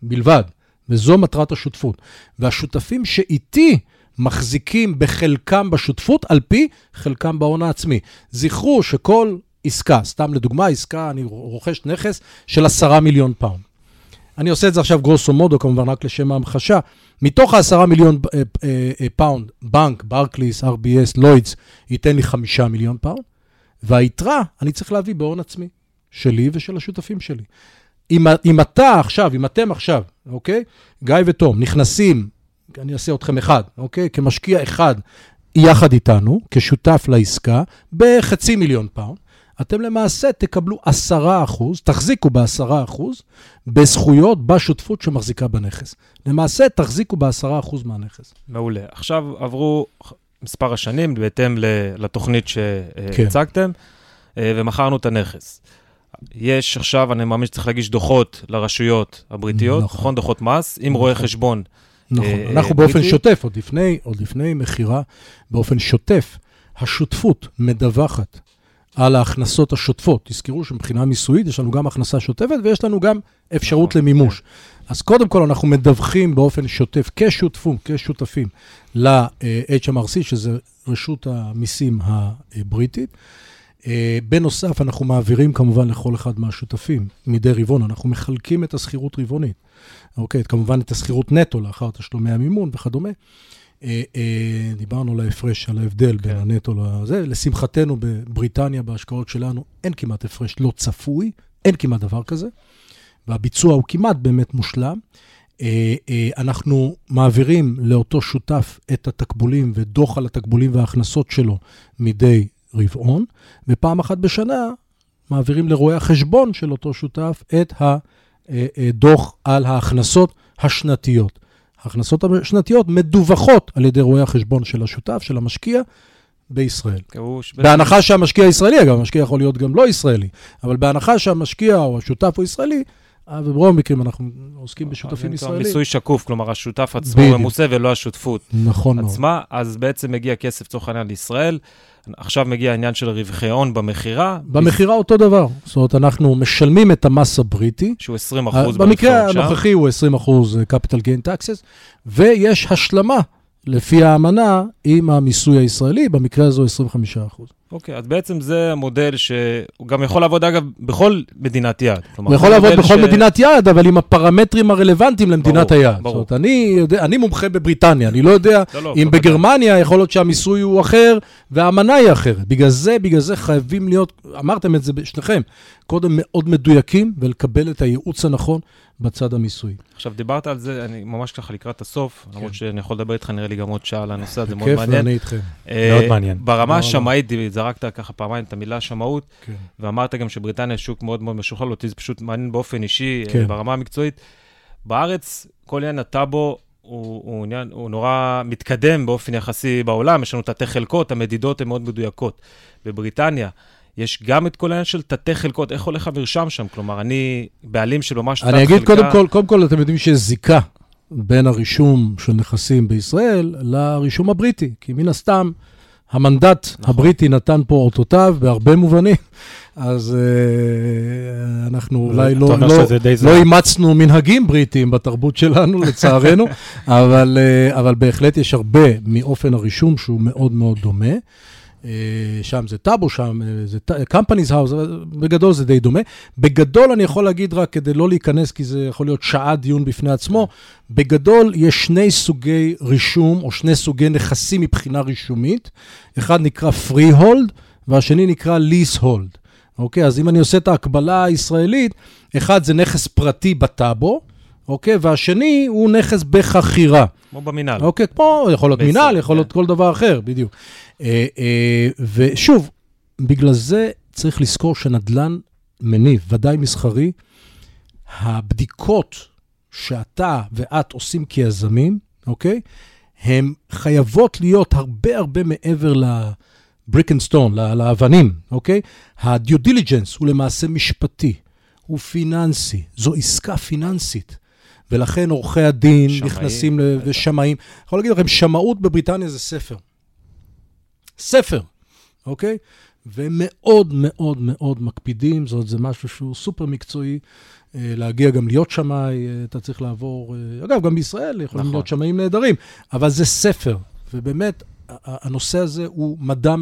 בלבד, 0.01 0.43
וזו 0.89 1.17
מטרת 1.17 1.51
השותפות. 1.51 2.01
והשותפים 2.39 3.05
שאיתי, 3.05 3.79
מחזיקים 4.19 4.99
בחלקם 4.99 5.69
בשותפות 5.69 6.25
על 6.29 6.39
פי 6.39 6.67
חלקם 6.93 7.39
בהון 7.39 7.61
העצמי. 7.61 7.99
זכרו 8.31 8.83
שכל 8.83 9.37
עסקה, 9.63 10.01
סתם 10.03 10.33
לדוגמה, 10.33 10.67
עסקה, 10.67 11.09
אני 11.09 11.23
רוכש 11.23 11.81
נכס 11.85 12.21
של 12.47 12.65
עשרה 12.65 12.99
מיליון 12.99 13.33
פאונד. 13.37 13.61
אני 14.37 14.49
עושה 14.49 14.67
את 14.67 14.73
זה 14.73 14.79
עכשיו 14.79 15.01
grosso 15.01 15.33
modo, 15.33 15.59
כמובן, 15.59 15.89
רק 15.89 16.03
לשם 16.03 16.31
ההמחשה. 16.31 16.79
מתוך 17.21 17.53
העשרה 17.53 17.85
מיליון 17.85 18.19
אה, 18.33 18.41
אה, 18.63 18.91
אה, 19.01 19.07
פאונד, 19.15 19.51
בנק, 19.61 20.03
ברקליס, 20.03 20.63
RBS, 20.63 21.11
לוידס, 21.17 21.55
ייתן 21.89 22.15
לי 22.15 22.23
חמישה 22.23 22.67
מיליון 22.67 22.97
פאונד, 23.01 23.19
והיתרה 23.83 24.41
אני 24.61 24.71
צריך 24.71 24.91
להביא 24.91 25.15
בהון 25.15 25.39
עצמי, 25.39 25.67
שלי 26.11 26.49
ושל 26.53 26.77
השותפים 26.77 27.19
שלי. 27.19 27.43
אם, 28.11 28.27
אם 28.45 28.59
אתה 28.59 28.99
עכשיו, 28.99 29.31
אם 29.35 29.45
אתם 29.45 29.71
עכשיו, 29.71 30.03
אוקיי? 30.29 30.63
גיא 31.03 31.15
ותום, 31.25 31.59
נכנסים 31.59 32.27
אני 32.77 32.93
אעשה 32.93 33.15
אתכם 33.15 33.37
אחד, 33.37 33.63
אוקיי? 33.77 34.09
כמשקיע 34.09 34.63
אחד 34.63 34.95
יחד 35.55 35.93
איתנו, 35.93 36.41
כשותף 36.51 37.05
לעסקה, 37.07 37.63
בחצי 37.93 38.55
מיליון 38.55 38.87
פאונד, 38.93 39.17
אתם 39.61 39.81
למעשה 39.81 40.31
תקבלו 40.31 40.79
עשרה 40.85 41.43
אחוז, 41.43 41.81
תחזיקו 41.81 42.29
בעשרה 42.29 42.83
אחוז, 42.83 43.21
בזכויות 43.67 44.47
בשותפות 44.47 45.01
שמחזיקה 45.01 45.47
בנכס. 45.47 45.95
למעשה, 46.25 46.69
תחזיקו 46.69 47.17
בעשרה 47.17 47.59
אחוז 47.59 47.83
מהנכס. 47.83 48.33
מעולה. 48.47 48.81
עכשיו 48.91 49.23
עברו 49.39 49.85
מספר 50.43 50.73
השנים 50.73 51.13
בהתאם 51.13 51.55
לתוכנית 51.97 52.47
שהצגתם, 52.47 53.71
כן. 54.35 54.41
ומכרנו 54.55 54.97
את 54.97 55.05
הנכס. 55.05 55.61
יש 56.35 56.77
עכשיו, 56.77 57.13
אני 57.13 57.25
מאמין 57.25 57.45
שצריך 57.45 57.67
להגיש 57.67 57.89
דוחות 57.89 58.45
לרשויות 58.49 59.23
הבריטיות, 59.31 59.83
נכון, 59.83 59.99
נכון 59.99 60.15
דוחות 60.15 60.41
מס, 60.41 60.79
עם 60.81 60.93
נכון. 60.93 61.01
רואה 61.01 61.15
חשבון 61.15 61.63
נכון, 62.11 62.25
אה, 62.25 62.51
אנחנו 62.51 62.75
באופן 62.75 63.03
שוטף, 63.03 63.39
עוד 63.43 63.57
לפני, 63.57 63.99
עוד 64.03 64.21
לפני 64.21 64.53
מכירה, 64.53 65.01
באופן 65.51 65.79
שוטף, 65.79 66.37
השותפות 66.77 67.47
מדווחת 67.59 68.39
על 68.95 69.15
ההכנסות 69.15 69.73
השוטפות. 69.73 70.21
תזכרו 70.23 70.65
שמבחינה 70.65 71.05
מיסויית 71.05 71.47
יש 71.47 71.59
לנו 71.59 71.71
גם 71.71 71.87
הכנסה 71.87 72.19
שוטפת 72.19 72.55
ויש 72.63 72.83
לנו 72.83 72.99
גם 72.99 73.19
אפשרות 73.55 73.89
נכון, 73.89 74.01
למימוש. 74.01 74.39
כן. 74.39 74.45
אז 74.89 75.01
קודם 75.01 75.27
כל 75.27 75.41
אנחנו 75.41 75.67
מדווחים 75.67 76.35
באופן 76.35 76.67
שוטף 76.67 77.09
כשותפים, 77.15 77.77
כשותפים 77.85 78.47
ל-HMRC, 78.95 80.21
שזה 80.23 80.57
רשות 80.87 81.27
המיסים 81.27 81.99
הבריטית. 82.01 83.09
אה, 83.87 84.19
בנוסף, 84.29 84.81
אנחנו 84.81 85.05
מעבירים 85.05 85.53
כמובן 85.53 85.89
לכל 85.89 86.15
אחד 86.15 86.39
מהשותפים 86.39 87.07
מדי 87.27 87.51
רבעון, 87.51 87.81
אנחנו 87.81 88.09
מחלקים 88.09 88.63
את 88.63 88.73
השכירות 88.73 89.19
רבעונית. 89.19 89.55
אוקיי, 90.17 90.43
כמובן 90.43 90.79
את 90.81 90.91
השכירות 90.91 91.31
נטו 91.31 91.61
לאחר 91.61 91.91
תשלומי 91.91 92.31
המימון 92.31 92.69
וכדומה. 92.73 93.09
אה, 93.83 94.01
אה, 94.15 94.73
דיברנו 94.77 95.11
על 95.11 95.19
ההפרש, 95.19 95.69
על 95.69 95.77
ההבדל 95.77 96.17
כן. 96.17 96.27
בין 96.27 96.37
הנטו 96.37 96.73
לזה. 96.73 97.27
לשמחתנו, 97.27 97.97
בבריטניה, 97.99 98.81
בהשקעות 98.81 99.29
שלנו, 99.29 99.63
אין 99.83 99.93
כמעט 99.93 100.25
הפרש 100.25 100.55
לא 100.59 100.71
צפוי, 100.75 101.31
אין 101.65 101.75
כמעט 101.75 102.01
דבר 102.01 102.23
כזה, 102.23 102.47
והביצוע 103.27 103.73
הוא 103.73 103.83
כמעט 103.87 104.15
באמת 104.15 104.53
מושלם. 104.53 104.97
אה, 105.61 105.95
אנחנו 106.37 106.95
מעבירים 107.09 107.75
לאותו 107.79 108.21
שותף 108.21 108.79
את 108.93 109.07
התקבולים 109.07 109.71
ודוח 109.75 110.17
על 110.17 110.25
התקבולים 110.25 110.75
וההכנסות 110.75 111.31
שלו 111.31 111.57
מדי 111.99 112.47
רבעון, 112.73 113.25
ופעם 113.67 113.99
אחת 113.99 114.17
בשנה 114.17 114.69
מעבירים 115.29 115.69
לרואי 115.69 115.95
החשבון 115.95 116.53
של 116.53 116.71
אותו 116.71 116.93
שותף 116.93 117.43
את 117.61 117.81
ה... 117.81 117.97
אה, 118.49 118.67
אה, 118.77 118.89
דוח 118.93 119.33
על 119.43 119.65
ההכנסות 119.65 120.33
השנתיות. 120.59 121.39
ההכנסות 121.83 122.23
השנתיות 122.23 122.87
מדווחות 122.87 123.71
על 123.75 123.85
ידי 123.85 124.01
רואי 124.01 124.21
החשבון 124.21 124.63
של 124.63 124.83
השותף, 124.83 125.21
של 125.21 125.37
המשקיע, 125.37 125.81
בישראל. 126.49 126.99
כבוש. 127.11 127.53
בהנחה 127.53 128.01
שהמשקיע 128.01 128.45
ישראלי, 128.45 128.81
אגב, 128.81 128.97
המשקיע 128.97 129.21
יכול 129.21 129.39
להיות 129.39 129.57
גם 129.57 129.75
לא 129.75 129.87
ישראלי, 129.87 130.27
אבל 130.63 130.77
בהנחה 130.77 131.19
שהמשקיע 131.19 131.77
או 131.77 131.97
השותף 131.97 132.33
הוא 132.37 132.43
ישראלי, 132.43 132.83
וברוב 133.45 133.67
המקרים 133.67 134.01
אנחנו 134.01 134.29
עוסקים 134.55 134.89
בשותפים 134.89 135.33
ישראלים. 135.33 135.57
מיסוי 135.57 135.85
שקוף, 135.85 136.23
כלומר, 136.23 136.51
השותף 136.51 136.95
עצמו 136.95 137.21
ממוסה 137.37 137.65
ולא 137.69 137.91
השותפות. 137.91 138.41
נכון 138.63 138.95
מאוד. 138.95 139.07
עצמה, 139.09 139.41
אז 139.49 139.77
בעצם 139.77 140.11
מגיע 140.11 140.35
כסף, 140.35 140.65
לצורך 140.65 140.87
העניין, 140.87 141.07
לישראל. 141.07 141.59
עכשיו 142.17 142.45
מגיע 142.45 142.71
העניין 142.71 142.93
של 142.93 143.09
רווחי 143.09 143.49
הון 143.49 143.73
במכירה. 143.73 144.39
במכירה 144.45 144.95
אותו 144.95 145.17
דבר. 145.17 145.47
זאת 145.65 145.75
אומרת, 145.75 145.95
אנחנו 145.95 146.35
משלמים 146.35 146.91
את 146.91 147.05
המס 147.05 147.39
הבריטי. 147.39 147.95
שהוא 147.99 148.15
20 148.15 148.47
אחוז 148.47 148.77
במקרה 148.77 149.29
הנוכחי 149.29 149.71
הוא 149.71 149.87
20 149.87 150.13
אחוז 150.13 150.57
capital 150.73 150.97
gain 150.97 151.27
taxes, 151.27 151.63
ויש 152.05 152.67
השלמה 152.71 153.17
לפי 153.67 154.03
האמנה 154.03 154.63
עם 154.83 155.09
המיסוי 155.09 155.57
הישראלי, 155.57 156.09
במקרה 156.09 156.45
הזו 156.45 156.63
25 156.63 157.17
אחוז. 157.17 157.47
אוקיי, 157.71 157.95
אז 157.95 158.07
בעצם 158.07 158.41
זה 158.41 158.71
המודל 158.71 159.17
שהוא 159.17 159.87
גם 159.87 160.03
יכול 160.03 160.21
לעבוד, 160.21 160.43
אגב, 160.43 160.63
בכל 160.79 161.21
מדינת 161.39 161.81
יעד. 161.81 162.01
הוא 162.17 162.35
יכול 162.35 162.49
לעבוד 162.49 162.73
בכל 162.73 162.97
ש... 162.97 163.03
מדינת 163.03 163.39
יעד, 163.39 163.67
אבל 163.67 163.87
עם 163.87 163.97
הפרמטרים 163.97 164.71
הרלוונטיים 164.71 165.31
למדינת 165.31 165.71
ברור, 165.71 165.81
היעד. 165.81 166.03
ברור. 166.03 166.17
זאת 166.17 166.31
אומרת, 166.31 166.41
אני, 166.41 166.73
יודע, 166.77 167.05
אני 167.05 167.17
מומחה 167.17 167.49
בבריטניה, 167.49 168.09
אני 168.09 168.21
לא 168.21 168.29
יודע 168.29 168.63
לא, 168.73 168.83
לא, 168.83 168.93
אם 168.97 169.11
בגרמניה 169.11 169.79
יכול 169.79 169.99
להיות 169.99 170.11
שהמיסוי 170.11 170.61
הוא 170.61 170.81
אחר 170.81 171.17
והאמנה 171.51 171.93
היא 171.93 172.11
אחרת. 172.11 172.47
בגלל 172.47 172.69
זה, 172.69 172.99
בגלל 173.01 173.19
זה 173.19 173.35
חייבים 173.35 173.87
להיות, 173.87 174.13
אמרתם 174.39 174.75
את 174.75 174.83
זה 174.83 174.93
בשניכם, 174.93 175.41
קודם 175.89 176.09
מאוד 176.13 176.49
מדויקים 176.49 177.13
ולקבל 177.17 177.71
את 177.71 177.81
הייעוץ 177.81 178.25
הנכון 178.25 178.61
בצד 178.99 179.33
המיסוי. 179.33 179.75
עכשיו, 179.95 180.13
דיברת 180.15 180.47
על 180.47 180.59
זה, 180.59 180.85
אני 180.85 181.03
ממש 181.03 181.31
ככה 181.31 181.53
לקראת 181.53 181.81
הסוף, 181.81 182.25
כן. 182.31 182.37
למרות 182.37 182.53
שאני 182.53 182.79
יכול 182.79 182.95
לדבר 182.95 183.13
איתך, 183.13 183.29
נראה 183.29 183.47
לי 183.47 183.55
גם 183.55 183.69
עוד 183.69 183.85
שעה 183.85 184.03
על 184.03 184.11
הנושא 184.11 184.41
הזה, 184.41 184.55
מאוד 184.55 184.69
מעניין. 184.75 184.87
כיף, 184.87 184.97
ואני 184.97 185.13
איתכם. 185.13 185.39
אה, 185.69 185.89
מאוד 185.93 186.09
מעניין. 186.09 186.37
ברמה 186.41 186.77
השמאית, 186.77 187.31
זרקת 187.49 187.95
ככה 187.95 188.13
פעמיים 188.13 188.45
את 188.45 188.53
המילה 188.53 188.81
שמאות, 188.81 189.25
כן. 189.45 189.53
ואמרת 189.79 190.15
גם 190.15 190.29
שבריטניה 190.29 190.77
שוק 190.77 191.03
מאוד 191.03 191.23
מאוד 191.23 191.35
משוכלל, 191.35 191.71
אותי 191.71 191.89
זה 191.89 191.95
פשוט 191.95 192.21
מעניין 192.21 192.51
באופן 192.51 192.83
אישי, 192.83 193.23
אה, 193.27 193.33
כן. 193.33 193.47
ברמה 193.47 193.73
המקצועית. 193.73 194.21
בארץ, 194.85 195.47
כל 195.65 195.77
עניין 195.77 195.99
הטאבו 195.99 196.57
הוא, 196.81 197.21
הוא, 197.25 197.43
עניין, 197.43 197.69
הוא 197.71 197.89
נורא 197.89 198.41
מתקדם 198.45 199.05
באופן 199.05 199.33
יחסי 199.33 199.83
בעולם, 199.83 200.23
יש 200.23 200.33
לנו 200.33 200.43
תתי 200.43 200.65
חלקות, 200.65 201.11
המדידות 201.11 201.61
הן 201.61 201.67
מאוד 201.67 201.81
מדויקות. 201.81 202.41
בבריטניה, 202.85 203.49
יש 203.97 204.19
גם 204.23 204.47
את 204.47 204.55
כל 204.55 204.71
העניין 204.71 204.85
של 204.85 205.01
תתי 205.01 205.35
חלקות, 205.35 205.71
איך 205.71 205.83
הולך 205.83 206.07
המרשם 206.07 206.49
שם? 206.49 206.67
כלומר, 206.67 207.01
אני 207.01 207.47
בעלים 207.63 208.01
של 208.01 208.15
ממש 208.15 208.39
תת 208.39 208.45
חלקה... 208.45 208.57
אני 208.57 208.65
אגיד 208.65 208.85
קודם 208.85 209.11
כל, 209.11 209.27
קודם 209.29 209.47
כל, 209.47 209.65
אתם 209.65 209.79
יודעים 209.79 209.97
שיש 209.97 210.17
זיקה 210.17 210.59
בין 211.11 211.47
הרישום 211.47 212.15
של 212.19 212.33
נכסים 212.33 212.87
בישראל 212.87 213.55
לרישום 213.61 214.29
הבריטי, 214.29 214.73
כי 214.81 214.93
מן 214.93 215.07
הסתם 215.07 215.51
המנדט 216.11 216.67
נכון. 216.79 216.93
הבריטי 216.95 217.29
נתן 217.29 217.61
פה 217.67 217.75
אותותיו 217.75 218.35
בהרבה 218.39 218.75
מובנים, 218.75 219.15
אז 219.75 220.15
uh, 220.15 221.67
אנחנו 221.67 222.09
אולי 222.11 222.35
לא, 222.35 222.57
לא, 222.59 222.67
לא 223.23 223.35
אימצנו 223.35 223.93
מנהגים 223.93 224.47
בריטיים 224.47 224.91
בתרבות 224.91 225.37
שלנו, 225.37 225.81
לצערנו, 225.87 226.45
אבל, 226.87 227.37
uh, 227.71 227.79
אבל 227.79 227.95
בהחלט 227.95 228.37
יש 228.37 228.53
הרבה 228.53 228.89
מאופן 229.05 229.53
הרישום 229.53 229.97
שהוא 229.97 230.21
מאוד 230.21 230.51
מאוד 230.51 230.79
דומה. 230.79 231.13
אה, 231.85 231.91
שם 232.41 232.67
זה 232.67 232.77
טאבו, 232.77 233.09
שם 233.09 233.41
אה, 233.41 233.47
זה 233.65 233.77
companies 234.13 234.49
house, 234.49 234.73
בגדול 235.19 235.53
זה 235.53 235.65
די 235.65 235.79
דומה. 235.79 235.99
בגדול 236.37 236.91
אני 236.91 237.03
יכול 237.03 237.23
להגיד 237.23 237.53
רק 237.53 237.69
כדי 237.73 237.93
לא 237.93 238.09
להיכנס, 238.09 238.51
כי 238.51 238.63
זה 238.63 238.85
יכול 238.85 239.07
להיות 239.07 239.23
שעה 239.23 239.55
דיון 239.55 239.85
בפני 239.85 240.11
עצמו, 240.11 240.47
בגדול 240.91 241.51
יש 241.55 241.85
שני 241.85 242.11
סוגי 242.11 242.75
רישום, 242.81 243.43
או 243.43 243.51
שני 243.51 243.75
סוגי 243.75 244.09
נכסים 244.09 244.61
מבחינה 244.61 245.01
רישומית. 245.01 245.71
אחד 246.17 246.41
נקרא 246.41 246.71
freehold, 246.89 247.51
והשני 247.87 248.25
נקרא 248.25 248.59
leasehold. 248.59 249.37
אוקיי, 249.79 250.05
אז 250.05 250.19
אם 250.19 250.29
אני 250.29 250.39
עושה 250.39 250.57
את 250.57 250.67
ההקבלה 250.67 251.23
הישראלית, 251.23 251.95
אחד 252.37 252.63
זה 252.63 252.73
נכס 252.73 253.07
פרטי 253.07 253.53
בטאבו, 253.53 254.21
אוקיי? 254.69 254.97
והשני 255.01 255.65
הוא 255.69 255.91
נכס 255.91 256.23
בחכירה. 256.23 257.05
כמו 257.29 257.41
במינהל. 257.41 257.81
אוקיי, 257.81 258.07
כמו, 258.07 258.47
יכול 258.53 258.69
להיות 258.69 258.81
מינהל, 258.81 259.17
יכול 259.17 259.35
להיות 259.35 259.47
כן. 259.47 259.53
כל 259.53 259.65
דבר 259.65 259.91
אחר, 259.91 260.21
בדיוק. 260.21 260.51
אה, 261.01 261.25
אה, 261.37 261.89
ושוב, 262.15 262.69
בגלל 263.21 263.53
זה 263.53 263.91
צריך 264.11 264.41
לזכור 264.41 264.75
שנדל"ן 264.75 265.37
מניב, 265.81 266.25
ודאי 266.29 266.57
מסחרי, 266.57 267.11
הבדיקות 268.19 269.15
שאתה 269.71 270.41
ואת 270.51 270.91
עושים 270.91 271.25
כיזמים, 271.25 271.99
אוקיי? 272.27 272.61
הן 273.23 273.53
חייבות 273.71 274.41
להיות 274.41 274.73
הרבה 274.73 275.17
הרבה 275.17 275.43
מעבר 275.43 275.93
ל 275.93 276.13
brick 276.13 277.11
and 277.11 277.21
stone, 277.21 277.55
לאבנים, 277.55 278.33
אוקיי? 278.51 278.81
ה 279.19 279.28
due 279.28 279.57
diligence 279.57 280.15
הוא 280.15 280.27
למעשה 280.27 280.67
משפטי, 280.67 281.33
הוא 281.85 281.97
פיננסי, 281.97 282.83
זו 282.95 283.13
עסקה 283.13 283.57
פיננסית. 283.57 284.37
ולכן 284.91 285.29
עורכי 285.29 285.61
הדין 285.61 286.09
שמאי, 286.09 286.29
נכנסים, 286.29 286.79
ל... 286.79 286.99
ושמאים. 287.05 287.57
אני 287.59 287.83
יכול 287.85 287.99
להגיד 287.99 288.11
לכם, 288.11 288.27
שמאות 288.27 288.81
בבריטניה 288.81 289.29
זה 289.29 289.39
ספר. 289.39 289.75
ספר, 291.19 291.61
אוקיי? 292.25 292.57
ומאוד 293.05 293.93
מאוד 293.93 294.37
מאוד 294.41 294.83
מקפידים, 294.83 295.47
זאת 295.47 295.67
זה 295.67 295.77
משהו 295.77 296.09
שהוא 296.09 296.35
סופר 296.35 296.65
מקצועי. 296.65 297.19
אה, 297.75 297.93
להגיע 297.95 298.29
גם 298.29 298.47
להיות 298.47 298.71
שמאי, 298.71 299.27
אה, 299.27 299.43
אתה 299.43 299.59
צריך 299.59 299.81
לעבור, 299.81 300.35
אה, 300.35 300.65
אגב, 300.65 300.83
גם 300.83 300.95
בישראל 300.95 301.41
יכולים 301.41 301.65
נכון. 301.65 301.75
להיות 301.75 301.87
שמאים 301.87 302.17
נהדרים, 302.17 302.55
אבל 302.93 303.09
זה 303.09 303.25
ספר, 303.25 303.77
ובאמת, 304.13 304.63
הנושא 305.05 305.57
הזה 305.57 305.85
הוא 305.85 306.17
מדע, 306.19 306.55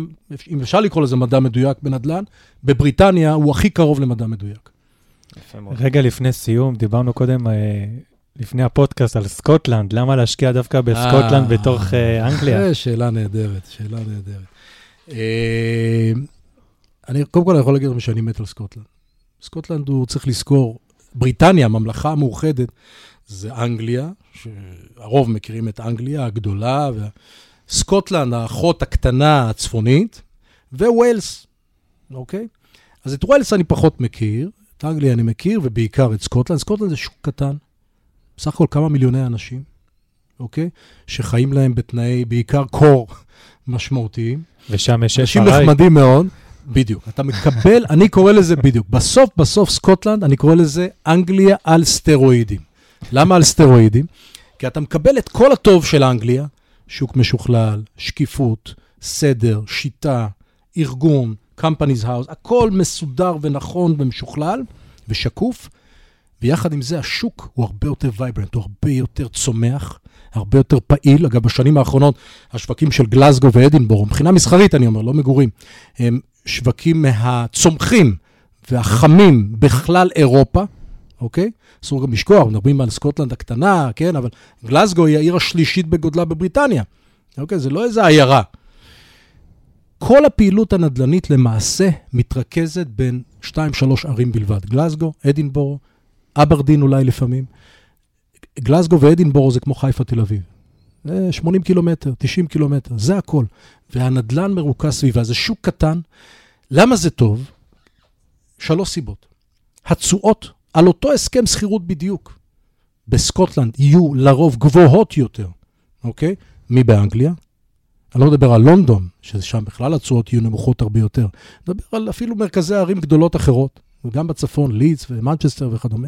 אם 0.50 0.62
אפשר 0.62 0.82
לקרוא 0.82 1.04
לזה 1.04 1.16
מדע 1.16 1.40
מדויק 1.40 1.78
בנדל"ן, 1.82 2.24
בבריטניה 2.64 3.34
הוא 3.34 3.52
הכי 3.52 3.70
קרוב 3.70 4.00
למדע 4.00 4.28
מדויק. 4.28 4.70
רגע 5.72 6.02
לפני 6.02 6.34
סיום, 6.34 6.76
דיברנו 6.76 7.14
קודם 7.14 7.48
לפני 8.40 8.64
הפודקאסט 8.64 9.16
על 9.16 9.28
סקוטלנד, 9.28 9.94
למה 9.94 10.16
להשקיע 10.16 10.52
דווקא 10.52 10.82
בסקוטלנד 10.82 11.52
אה, 11.52 11.58
בתוך 11.58 11.94
אה, 11.94 12.28
אנגליה? 12.28 12.74
שאלה 12.74 13.10
נהדרת, 13.10 13.66
שאלה 13.70 13.98
נהדרת. 13.98 14.46
אה, 15.12 16.12
אני 17.10 17.26
קודם 17.26 17.46
כל 17.46 17.58
יכול 17.60 17.74
להגיד 17.74 17.90
לכם 17.90 18.00
שאני 18.00 18.22
מת 18.22 18.40
על 18.40 18.46
סקוטלנד. 18.46 18.86
סקוטלנד 19.42 19.90
הוא 19.90 20.06
צריך 20.06 20.28
לזכור, 20.28 20.80
בריטניה, 21.16 21.66
הממלכה 21.66 22.12
המאוחדת, 22.12 22.70
זה 23.28 23.54
אנגליה, 23.54 24.10
שהרוב 24.34 25.32
מכירים 25.32 25.68
את 25.68 25.80
אנגליה 25.80 26.26
הגדולה, 26.26 26.90
סקוטלנד, 27.70 28.34
האחות 28.34 28.82
הקטנה 28.82 29.50
הצפונית, 29.50 30.22
וווילס, 30.74 31.48
אוקיי? 32.14 32.48
אז 33.06 33.14
את 33.14 33.24
ווילס 33.24 33.54
אני 33.54 33.64
פחות 33.64 34.02
מכיר, 34.02 34.50
את 34.78 34.86
אנגליה 34.86 35.14
אני 35.14 35.24
מכיר, 35.24 35.60
ובעיקר 35.64 36.14
את 36.14 36.22
סקוטלנד. 36.22 36.60
סקוטלנד 36.60 36.90
זה 36.90 36.96
שוק 36.96 37.14
קטן. 37.22 37.56
בסך 38.38 38.54
הכל 38.54 38.66
כמה 38.72 38.90
מיליוני 38.90 39.26
אנשים, 39.26 39.64
אוקיי? 40.40 40.70
שחיים 41.08 41.54
להם 41.54 41.76
בתנאי, 41.76 42.26
בעיקר 42.26 42.64
קור 42.72 43.08
משמעותיים. 43.68 44.44
ושם 44.70 45.04
יש 45.04 45.20
אנשים 45.20 45.44
נחמדים 45.44 45.94
מאוד. 45.94 46.28
בדיוק. 46.68 47.08
אתה 47.10 47.24
מקבל, 47.24 47.86
אני 47.90 48.10
קורא 48.10 48.32
לזה 48.32 48.56
בדיוק, 48.56 48.88
בסוף 48.90 49.30
בסוף 49.38 49.70
סקוטלנד, 49.70 50.24
אני 50.24 50.36
קורא 50.36 50.56
לזה 50.56 50.88
אנגליה 51.08 51.56
על 51.64 51.84
סטרואידים. 51.84 52.62
למה 53.12 53.36
על 53.36 53.44
סטרואידים? 53.44 54.06
כי 54.60 54.68
אתה 54.68 54.80
מקבל 54.80 55.18
את 55.18 55.30
כל 55.30 55.52
הטוב 55.52 55.86
של 55.86 56.04
אנגליה, 56.04 56.46
שוק 56.88 57.16
משוכלל, 57.16 57.82
שקיפות, 57.98 58.74
סדר, 59.02 59.62
שיטה, 59.68 60.28
ארגון, 60.78 61.36
companies 61.62 62.04
house, 62.04 62.30
הכל 62.30 62.72
מסודר 62.72 63.36
ונכון 63.42 63.96
ומשוכלל 63.98 64.62
ושקוף, 65.08 65.70
ויחד 66.42 66.74
עם 66.74 66.82
זה 66.82 67.00
השוק 67.00 67.50
הוא 67.54 67.66
הרבה 67.66 67.88
יותר 67.88 68.10
vibrant, 68.18 68.56
הוא 68.56 68.62
הרבה 68.62 68.92
יותר 68.92 69.28
צומח, 69.28 70.00
הרבה 70.34 70.58
יותר 70.58 70.78
פעיל. 70.88 71.26
אגב, 71.26 71.44
בשנים 71.44 71.78
האחרונות 71.78 72.16
השווקים 72.52 72.92
של 72.92 73.06
גלסגו 73.06 73.54
ואדינבורו, 73.54 74.06
מבחינה 74.06 74.32
מסחרית 74.32 74.76
אני 74.76 74.88
אומר, 74.88 75.02
לא 75.02 75.14
מגורים, 75.14 75.50
הם 76.00 76.20
שווקים 76.46 77.02
מהצומחים 77.02 78.16
והחמים 78.72 79.56
בכלל 79.60 80.10
אירופה, 80.16 80.64
אוקיי? 81.22 81.52
אסור 81.84 82.02
גם 82.04 82.14
לשכוח, 82.14 82.48
מדברים 82.48 82.82
על 82.82 82.90
סקוטלנד 82.90 83.34
הקטנה, 83.34 83.90
כן? 83.96 84.16
אבל 84.16 84.30
גלסגו 84.66 85.06
היא 85.06 85.18
העיר 85.18 85.36
השלישית 85.36 85.88
בגודלה 85.88 86.26
בבריטניה, 86.26 86.84
אוקיי? 87.38 87.60
זה 87.60 87.70
לא 87.70 87.84
איזה 87.84 88.06
עיירה. 88.06 88.42
כל 90.00 90.26
הפעילות 90.26 90.74
הנדל"נית 90.74 91.30
למעשה 91.30 91.90
מתרכזת 92.14 92.88
בין 92.88 93.22
2-3 93.44 93.48
ערים 94.06 94.32
בלבד, 94.32 94.66
גלסגו, 94.66 95.14
אדינבורו, 95.30 95.80
אברדין 96.42 96.82
אולי 96.82 97.04
לפעמים. 97.04 97.46
גלסגו 98.60 99.00
ואדינבורו 99.00 99.52
זה 99.52 99.60
כמו 99.60 99.76
חיפה 99.76 100.04
תל 100.04 100.20
אביב. 100.20 100.42
80 101.32 101.62
קילומטר, 101.62 102.14
90 102.18 102.48
קילומטר, 102.48 102.98
זה 102.98 103.18
הכל. 103.18 103.46
והנדלן 103.96 104.54
מרוכז 104.54 104.94
סביבה, 104.94 105.24
זה 105.24 105.34
שוק 105.34 105.58
קטן. 105.62 106.00
למה 106.72 106.96
זה 106.96 107.10
טוב? 107.10 107.52
שלוש 108.60 108.90
סיבות. 108.90 109.26
התשואות 109.86 110.50
על 110.74 110.88
אותו 110.88 111.14
הסכם 111.14 111.46
שכירות 111.46 111.88
בדיוק 111.88 112.40
בסקוטלנד 113.08 113.74
יהיו 113.80 114.14
לרוב 114.14 114.56
גבוהות 114.56 115.18
יותר, 115.18 115.48
אוקיי? 116.04 116.36
מבאנגליה. 116.70 117.34
אני 118.16 118.22
לא 118.22 118.32
מדבר 118.32 118.54
על 118.54 118.62
לונדון, 118.62 119.08
ששם 119.22 119.66
בכלל 119.66 119.94
התשואות 119.94 120.34
יהיו 120.34 120.42
נמוכות 120.42 120.82
הרבה 120.82 121.00
יותר. 121.00 121.22
אני 121.22 121.30
מדבר 121.68 121.84
על 121.92 122.10
אפילו 122.10 122.36
מרכזי 122.36 122.76
ערים 122.76 123.00
גדולות 123.00 123.36
אחרות, 123.36 123.80
וגם 124.06 124.28
בצפון, 124.28 124.72
לידס 124.78 125.06
ומנצ'סטר 125.10 125.70
וכדומה. 125.74 126.08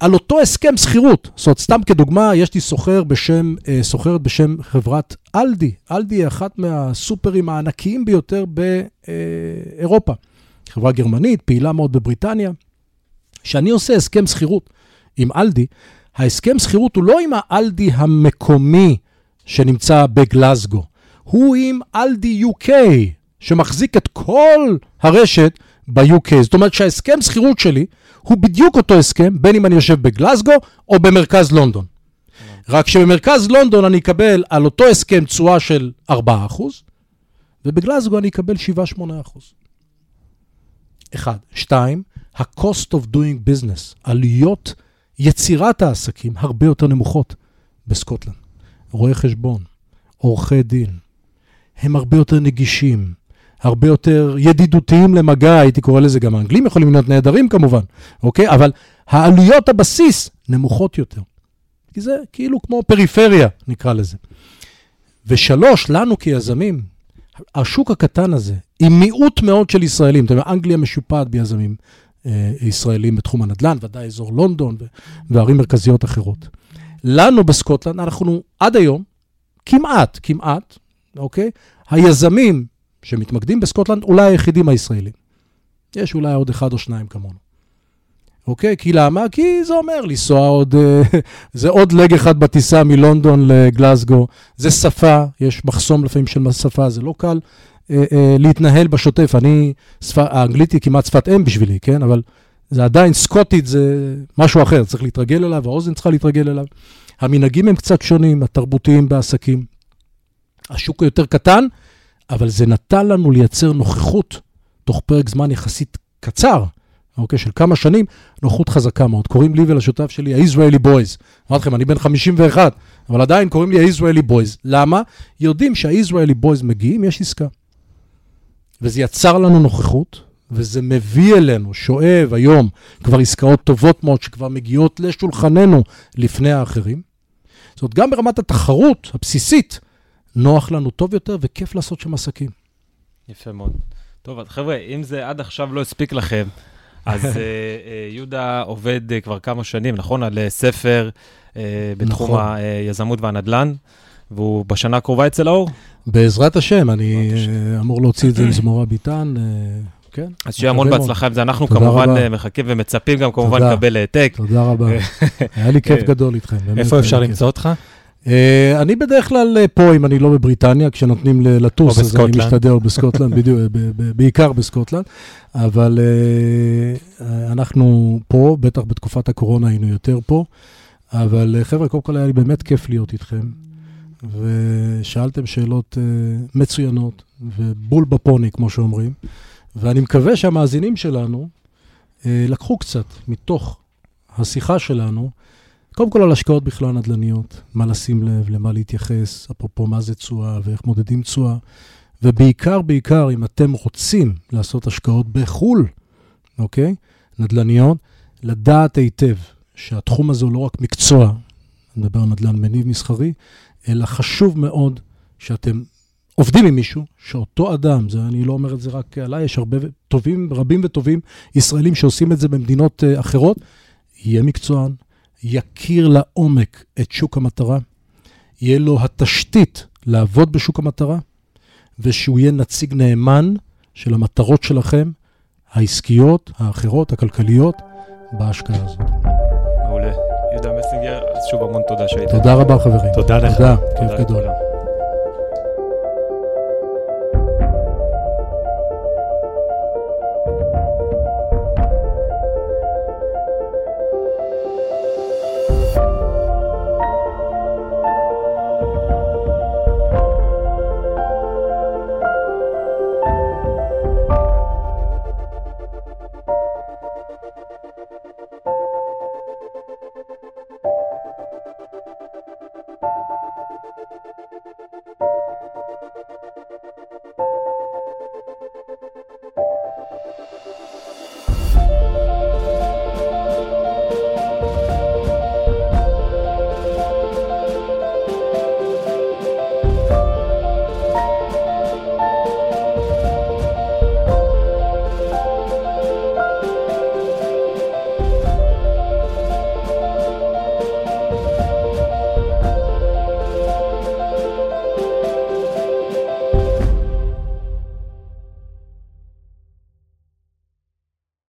על 0.00 0.14
אותו 0.14 0.40
הסכם 0.40 0.76
שכירות. 0.76 1.30
זאת 1.36 1.46
אומרת, 1.46 1.58
סתם 1.58 1.80
כדוגמה, 1.86 2.34
יש 2.34 2.54
לי 2.54 2.60
סוחר 2.60 3.04
בשם, 3.04 3.54
אה, 3.68 3.78
סוחרת 3.82 4.20
בשם 4.20 4.56
חברת 4.62 5.16
אלדי. 5.36 5.72
אלדי 5.92 6.14
היא 6.14 6.26
אחת 6.26 6.58
מהסופרים 6.58 7.48
הענקיים 7.48 8.04
ביותר 8.04 8.44
באירופה. 8.44 10.12
חברה 10.70 10.92
גרמנית, 10.92 11.42
פעילה 11.42 11.72
מאוד 11.72 11.92
בבריטניה. 11.92 12.50
כשאני 13.42 13.70
עושה 13.70 13.94
הסכם 13.96 14.26
שכירות 14.26 14.70
עם 15.16 15.28
אלדי, 15.36 15.66
ההסכם 16.16 16.58
שכירות 16.58 16.96
הוא 16.96 17.04
לא 17.04 17.20
עם 17.20 17.30
האלדי 17.32 17.90
המקומי 17.94 18.96
שנמצא 19.44 20.06
בגלסגו, 20.06 20.84
הוא 21.22 21.56
עם 21.56 21.80
אלדי 21.94 22.42
UK, 22.44 22.68
שמחזיק 23.40 23.96
את 23.96 24.08
כל 24.12 24.76
הרשת 25.02 25.58
ב-UK. 25.88 26.42
זאת 26.42 26.54
אומרת 26.54 26.74
שההסכם 26.74 27.20
שכירות 27.20 27.58
שלי 27.58 27.86
הוא 28.24 28.38
בדיוק 28.38 28.76
אותו 28.76 28.98
הסכם, 28.98 29.42
בין 29.42 29.56
אם 29.56 29.66
אני 29.66 29.74
יושב 29.74 30.02
בגלסגו 30.02 30.52
או 30.88 30.98
במרכז 30.98 31.52
לונדון. 31.52 31.84
רק 32.68 32.88
שבמרכז 32.88 33.50
לונדון 33.50 33.84
אני 33.84 33.98
אקבל 33.98 34.44
על 34.50 34.64
אותו 34.64 34.84
הסכם 34.84 35.24
תשואה 35.24 35.60
של 35.60 35.92
4%, 36.10 36.14
ובגלסגו 37.64 38.18
אני 38.18 38.28
אקבל 38.28 38.54
7-8%. 38.54 39.00
אחד. 41.14 41.36
שתיים, 41.54 42.02
ה-cost 42.36 42.94
of 42.94 43.06
doing 43.14 43.48
business, 43.50 43.94
עלויות 44.04 44.74
יצירת 45.18 45.82
העסקים 45.82 46.32
הרבה 46.36 46.66
יותר 46.66 46.86
נמוכות 46.86 47.34
בסקוטלנד. 47.86 48.36
רואי 48.90 49.14
חשבון, 49.14 49.62
עורכי 50.16 50.62
דין, 50.62 50.98
הם 51.76 51.96
הרבה 51.96 52.16
יותר 52.16 52.40
נגישים, 52.40 53.14
הרבה 53.62 53.86
יותר 53.86 54.36
ידידותיים 54.38 55.14
למגע, 55.14 55.60
הייתי 55.60 55.80
קורא 55.80 56.00
לזה, 56.00 56.20
גם 56.20 56.34
האנגלים 56.34 56.66
יכולים 56.66 56.92
להיות 56.92 57.08
נהדרים 57.08 57.48
כמובן, 57.48 57.80
אוקיי? 58.22 58.48
אבל 58.48 58.72
העלויות 59.06 59.68
הבסיס 59.68 60.30
נמוכות 60.48 60.98
יותר. 60.98 61.20
כי 61.94 62.00
זה 62.00 62.16
כאילו 62.32 62.62
כמו 62.62 62.82
פריפריה, 62.86 63.48
נקרא 63.68 63.92
לזה. 63.92 64.16
ושלוש, 65.26 65.90
לנו 65.90 66.18
כיזמים, 66.18 66.82
השוק 67.54 67.90
הקטן 67.90 68.32
הזה, 68.32 68.54
עם 68.80 69.00
מיעוט 69.00 69.42
מאוד 69.42 69.70
של 69.70 69.82
ישראלים, 69.82 70.24
אתה 70.24 70.32
יודע, 70.32 70.42
אנגליה 70.46 70.76
משופעת 70.76 71.28
ביזמים, 71.28 71.76
ישראלים 72.60 73.16
בתחום 73.16 73.42
הנדל"ן, 73.42 73.76
ודאי 73.80 74.06
אזור 74.06 74.32
לונדון 74.32 74.76
וערים 75.30 75.56
מרכזיות 75.56 76.04
אחרות. 76.04 76.48
לנו 77.04 77.44
בסקוטלנד, 77.44 78.00
אנחנו 78.00 78.42
עד 78.60 78.76
היום, 78.76 79.02
כמעט, 79.66 80.20
כמעט, 80.22 80.78
אוקיי? 81.16 81.50
היזמים 81.90 82.64
שמתמקדים 83.04 83.60
בסקוטלנד, 83.60 84.02
אולי 84.02 84.22
היחידים 84.22 84.68
הישראלים. 84.68 85.12
יש 85.96 86.14
אולי 86.14 86.34
עוד 86.34 86.50
אחד 86.50 86.72
או 86.72 86.78
שניים 86.78 87.06
כמונו. 87.06 87.44
אוקיי? 88.46 88.76
כי 88.76 88.92
למה? 88.92 89.28
כי 89.32 89.64
זה 89.64 89.74
אומר 89.74 90.00
לנסוע 90.00 90.48
עוד, 90.48 90.74
אה, 90.74 91.02
זה 91.52 91.68
עוד 91.68 91.92
לג 91.92 92.14
אחד 92.14 92.38
בטיסה 92.38 92.84
מלונדון 92.84 93.48
לגלסגו, 93.48 94.26
זה 94.56 94.70
שפה, 94.70 95.24
יש 95.40 95.64
מחסום 95.64 96.04
לפעמים 96.04 96.26
של 96.26 96.52
שפה, 96.52 96.90
זה 96.90 97.00
לא 97.00 97.14
קל 97.18 97.40
אה, 97.90 98.04
אה, 98.12 98.36
להתנהל 98.38 98.86
בשוטף. 98.86 99.34
אני, 99.34 99.72
שפה, 100.00 100.24
האנגלית 100.30 100.72
היא 100.72 100.80
כמעט 100.80 101.06
שפת 101.06 101.28
אם 101.28 101.44
בשבילי, 101.44 101.78
כן? 101.82 102.02
אבל 102.02 102.22
זה 102.70 102.84
עדיין, 102.84 103.12
סקוטית 103.12 103.66
זה 103.66 104.14
משהו 104.38 104.62
אחר, 104.62 104.84
צריך 104.84 105.02
להתרגל 105.02 105.44
אליו, 105.44 105.62
האוזן 105.66 105.94
צריכה 105.94 106.10
להתרגל 106.10 106.48
אליו. 106.48 106.64
המנהגים 107.20 107.68
הם 107.68 107.76
קצת 107.76 108.02
שונים, 108.02 108.42
התרבותיים 108.42 109.08
בעסקים. 109.08 109.64
השוק 110.70 111.02
יותר 111.02 111.26
קטן, 111.26 111.66
אבל 112.30 112.48
זה 112.48 112.66
נתן 112.66 113.06
לנו 113.06 113.30
לייצר 113.30 113.72
נוכחות 113.72 114.40
תוך 114.84 115.02
פרק 115.06 115.28
זמן 115.28 115.50
יחסית 115.50 115.98
קצר, 116.20 116.64
אוקיי, 117.18 117.38
של 117.38 117.50
כמה 117.56 117.76
שנים, 117.76 118.04
נוכחות 118.42 118.68
חזקה 118.68 119.06
מאוד. 119.06 119.26
קוראים 119.26 119.54
לי 119.54 119.62
ולשותף 119.66 120.10
שלי 120.10 120.34
ה-Israeli 120.34 120.78
Boys. 120.86 121.18
אמרתי 121.50 121.62
לכם, 121.62 121.74
אני 121.74 121.84
בן 121.84 121.98
51, 121.98 122.76
אבל 123.10 123.20
עדיין 123.20 123.48
קוראים 123.48 123.70
לי 123.70 123.80
ה-Israeli 123.80 124.22
Boys. 124.30 124.58
למה? 124.64 125.02
יודעים 125.40 125.74
שה-Israeli 125.74 126.44
Boys 126.44 126.62
מגיעים, 126.62 127.04
יש 127.04 127.20
עסקה. 127.20 127.46
וזה 128.82 129.00
יצר 129.00 129.38
לנו 129.38 129.60
נוכחות, 129.60 130.20
וזה 130.50 130.82
מביא 130.82 131.34
אלינו, 131.34 131.74
שואב 131.74 132.34
היום, 132.34 132.68
כבר 133.04 133.18
עסקאות 133.18 133.64
טובות 133.64 134.04
מאוד 134.04 134.22
שכבר 134.22 134.48
מגיעות 134.48 135.00
לשולחננו 135.00 135.82
לפני 136.16 136.52
האחרים. 136.52 137.02
זאת 137.74 137.82
אומרת, 137.82 137.94
גם 137.94 138.10
ברמת 138.10 138.38
התחרות 138.38 139.10
הבסיסית, 139.14 139.80
נוח 140.36 140.72
לנו 140.72 140.90
טוב 140.90 141.14
יותר 141.14 141.36
וכיף 141.40 141.74
לעשות 141.74 142.00
שם 142.00 142.14
עסקים. 142.14 142.50
יפה 143.28 143.52
מאוד. 143.52 143.72
טוב, 144.22 144.38
אז 144.38 144.48
חבר'ה, 144.48 144.76
אם 144.76 145.02
זה 145.02 145.28
עד 145.28 145.40
עכשיו 145.40 145.74
לא 145.74 145.80
הספיק 145.80 146.12
לכם, 146.12 146.44
אז 147.06 147.24
uh, 147.24 147.26
uh, 147.34 148.14
יהודה 148.14 148.60
עובד 148.60 149.00
uh, 149.10 149.24
כבר 149.24 149.38
כמה 149.38 149.64
שנים, 149.64 149.94
נכון? 149.94 150.22
על 150.22 150.38
ספר 150.48 151.10
בתחום 151.98 152.30
נכון. 152.30 152.54
היזמות 152.56 153.20
והנדל"ן, 153.20 153.72
והוא 154.30 154.64
בשנה 154.66 154.96
הקרובה 154.96 155.26
אצל 155.26 155.48
האור? 155.48 155.68
בעזרת 156.06 156.56
השם, 156.56 156.90
אני 156.90 157.32
אמור 157.80 158.02
להוציא 158.02 158.28
את 158.28 158.34
זה 158.34 158.42
עם 158.42 158.52
זמורה 158.60 158.86
ביטן. 158.86 159.34
כן. 160.12 160.28
אז 160.46 160.54
שיהיה 160.54 160.70
המון 160.70 160.90
בהצלחה 160.90 161.26
עם 161.26 161.32
זה. 161.32 161.42
אנחנו 161.42 161.68
כמובן 161.68 162.10
רבה. 162.10 162.28
מחכים 162.28 162.64
ומצפים 162.68 163.18
גם 163.18 163.32
כמובן 163.32 163.62
לקבל 163.62 163.96
העתק. 163.96 164.32
תודה 164.36 164.62
רבה. 164.62 164.86
היה 165.56 165.70
לי 165.70 165.82
כיף 165.82 166.02
גדול 166.02 166.34
איתכם. 166.34 166.56
איפה 166.76 166.98
אפשר 166.98 167.20
למצוא 167.20 167.46
אותך? 167.46 167.68
Uh, 168.24 168.26
אני 168.82 168.96
בדרך 168.96 169.28
כלל 169.28 169.56
uh, 169.64 169.68
פה, 169.68 169.96
אם 169.96 170.04
אני 170.04 170.18
לא 170.18 170.30
בבריטניה, 170.30 170.90
כשנותנים 170.90 171.40
לטוס, 171.40 171.98
אז 171.98 172.16
אני 172.16 172.38
משתדל, 172.38 172.70
או 172.70 172.80
בסקוטלנד, 172.86 173.34
בדיוק, 173.34 173.58
בעיקר 174.16 174.52
בסקוטלנד, 174.52 175.04
אבל 175.54 175.98
uh, 177.18 177.22
אנחנו 177.52 178.18
פה, 178.28 178.56
בטח 178.60 178.82
בתקופת 178.86 179.28
הקורונה 179.28 179.68
היינו 179.68 179.88
יותר 179.88 180.18
פה, 180.26 180.44
אבל 181.12 181.56
חבר'ה, 181.62 181.88
קודם 181.88 182.02
כל 182.02 182.16
היה 182.16 182.26
לי 182.26 182.32
באמת 182.32 182.62
כיף 182.62 182.88
להיות 182.88 183.12
איתכם, 183.12 183.50
ושאלתם 184.40 185.46
שאלות 185.46 185.98
מצוינות, 186.54 187.22
ובול 187.56 188.04
בפוני, 188.04 188.50
כמו 188.50 188.70
שאומרים, 188.70 189.12
ואני 189.76 190.00
מקווה 190.00 190.36
שהמאזינים 190.36 190.96
שלנו 190.96 191.48
לקחו 192.24 192.78
קצת 192.78 193.06
מתוך 193.28 193.78
השיחה 194.38 194.78
שלנו, 194.78 195.30
קודם 195.94 196.10
כל 196.10 196.22
על 196.22 196.32
השקעות 196.32 196.64
בכלל 196.64 196.92
נדל"ניות, 196.92 197.60
מה 197.74 197.86
לשים 197.86 198.22
לב, 198.22 198.50
למה 198.50 198.72
להתייחס, 198.72 199.50
אפרופו 199.50 199.86
מה 199.86 200.00
זה 200.00 200.14
תשואה 200.14 200.58
ואיך 200.64 200.84
מודדים 200.84 201.22
תשואה, 201.22 201.56
ובעיקר, 202.22 202.82
בעיקר, 202.82 203.30
אם 203.30 203.44
אתם 203.44 203.72
רוצים 203.72 204.34
לעשות 204.52 204.86
השקעות 204.86 205.28
בחו"ל, 205.28 205.86
אוקיי? 206.58 206.94
נדל"ניות, 207.38 207.98
לדעת 208.42 208.98
היטב 208.98 209.36
שהתחום 209.74 210.30
הזה 210.30 210.44
הוא 210.44 210.52
לא 210.52 210.58
רק 210.58 210.80
מקצוע, 210.80 211.24
אני 211.26 212.04
מדבר 212.04 212.20
על 212.20 212.26
נדל"ן 212.26 212.56
מניב 212.56 212.88
מסחרי, 212.88 213.32
אלא 213.88 214.06
חשוב 214.06 214.58
מאוד 214.58 215.00
שאתם 215.38 215.82
עובדים 216.34 216.66
עם 216.66 216.74
מישהו, 216.74 217.04
שאותו 217.18 217.74
אדם, 217.74 218.08
זה, 218.08 218.20
אני 218.20 218.44
לא 218.44 218.52
אומר 218.52 218.74
את 218.74 218.80
זה 218.80 218.90
רק 218.90 219.18
עליי, 219.18 219.44
יש 219.44 219.58
הרבה 219.58 219.76
טובים, 220.08 220.48
רבים 220.52 220.80
וטובים 220.84 221.20
ישראלים 221.54 221.94
שעושים 221.94 222.32
את 222.32 222.38
זה 222.38 222.48
במדינות 222.48 223.02
uh, 223.02 223.20
אחרות, 223.20 223.56
יהיה 224.24 224.42
מקצוען, 224.42 224.92
יכיר 225.44 226.08
לעומק 226.08 226.84
את 227.00 227.12
שוק 227.12 227.36
המטרה, 227.36 227.78
יהיה 228.60 228.78
לו 228.78 228.98
התשתית 229.00 229.86
לעבוד 230.06 230.52
בשוק 230.52 230.78
המטרה, 230.78 231.18
ושהוא 231.98 232.38
יהיה 232.38 232.52
נציג 232.52 232.94
נאמן 232.94 233.54
של 233.94 234.14
המטרות 234.14 234.62
שלכם, 234.62 235.10
העסקיות, 235.72 236.50
האחרות, 236.58 237.12
הכלכליות, 237.12 237.74
בהשקעה 238.32 238.84
הזאת. 238.84 239.00
מעולה. 239.88 240.12
יהודה 240.52 240.70
מסינגר, 240.78 241.20
אז 241.34 241.42
שוב 241.50 241.62
המון 241.62 241.82
תודה 241.88 242.08
שהיית. 242.08 242.30
תודה 242.30 242.54
רבה, 242.54 242.78
חברים. 242.78 243.12
תודה 243.14 243.38
לך. 243.38 243.56
תודה, 243.56 243.76
כיף 243.98 244.20
גדול. 244.20 244.63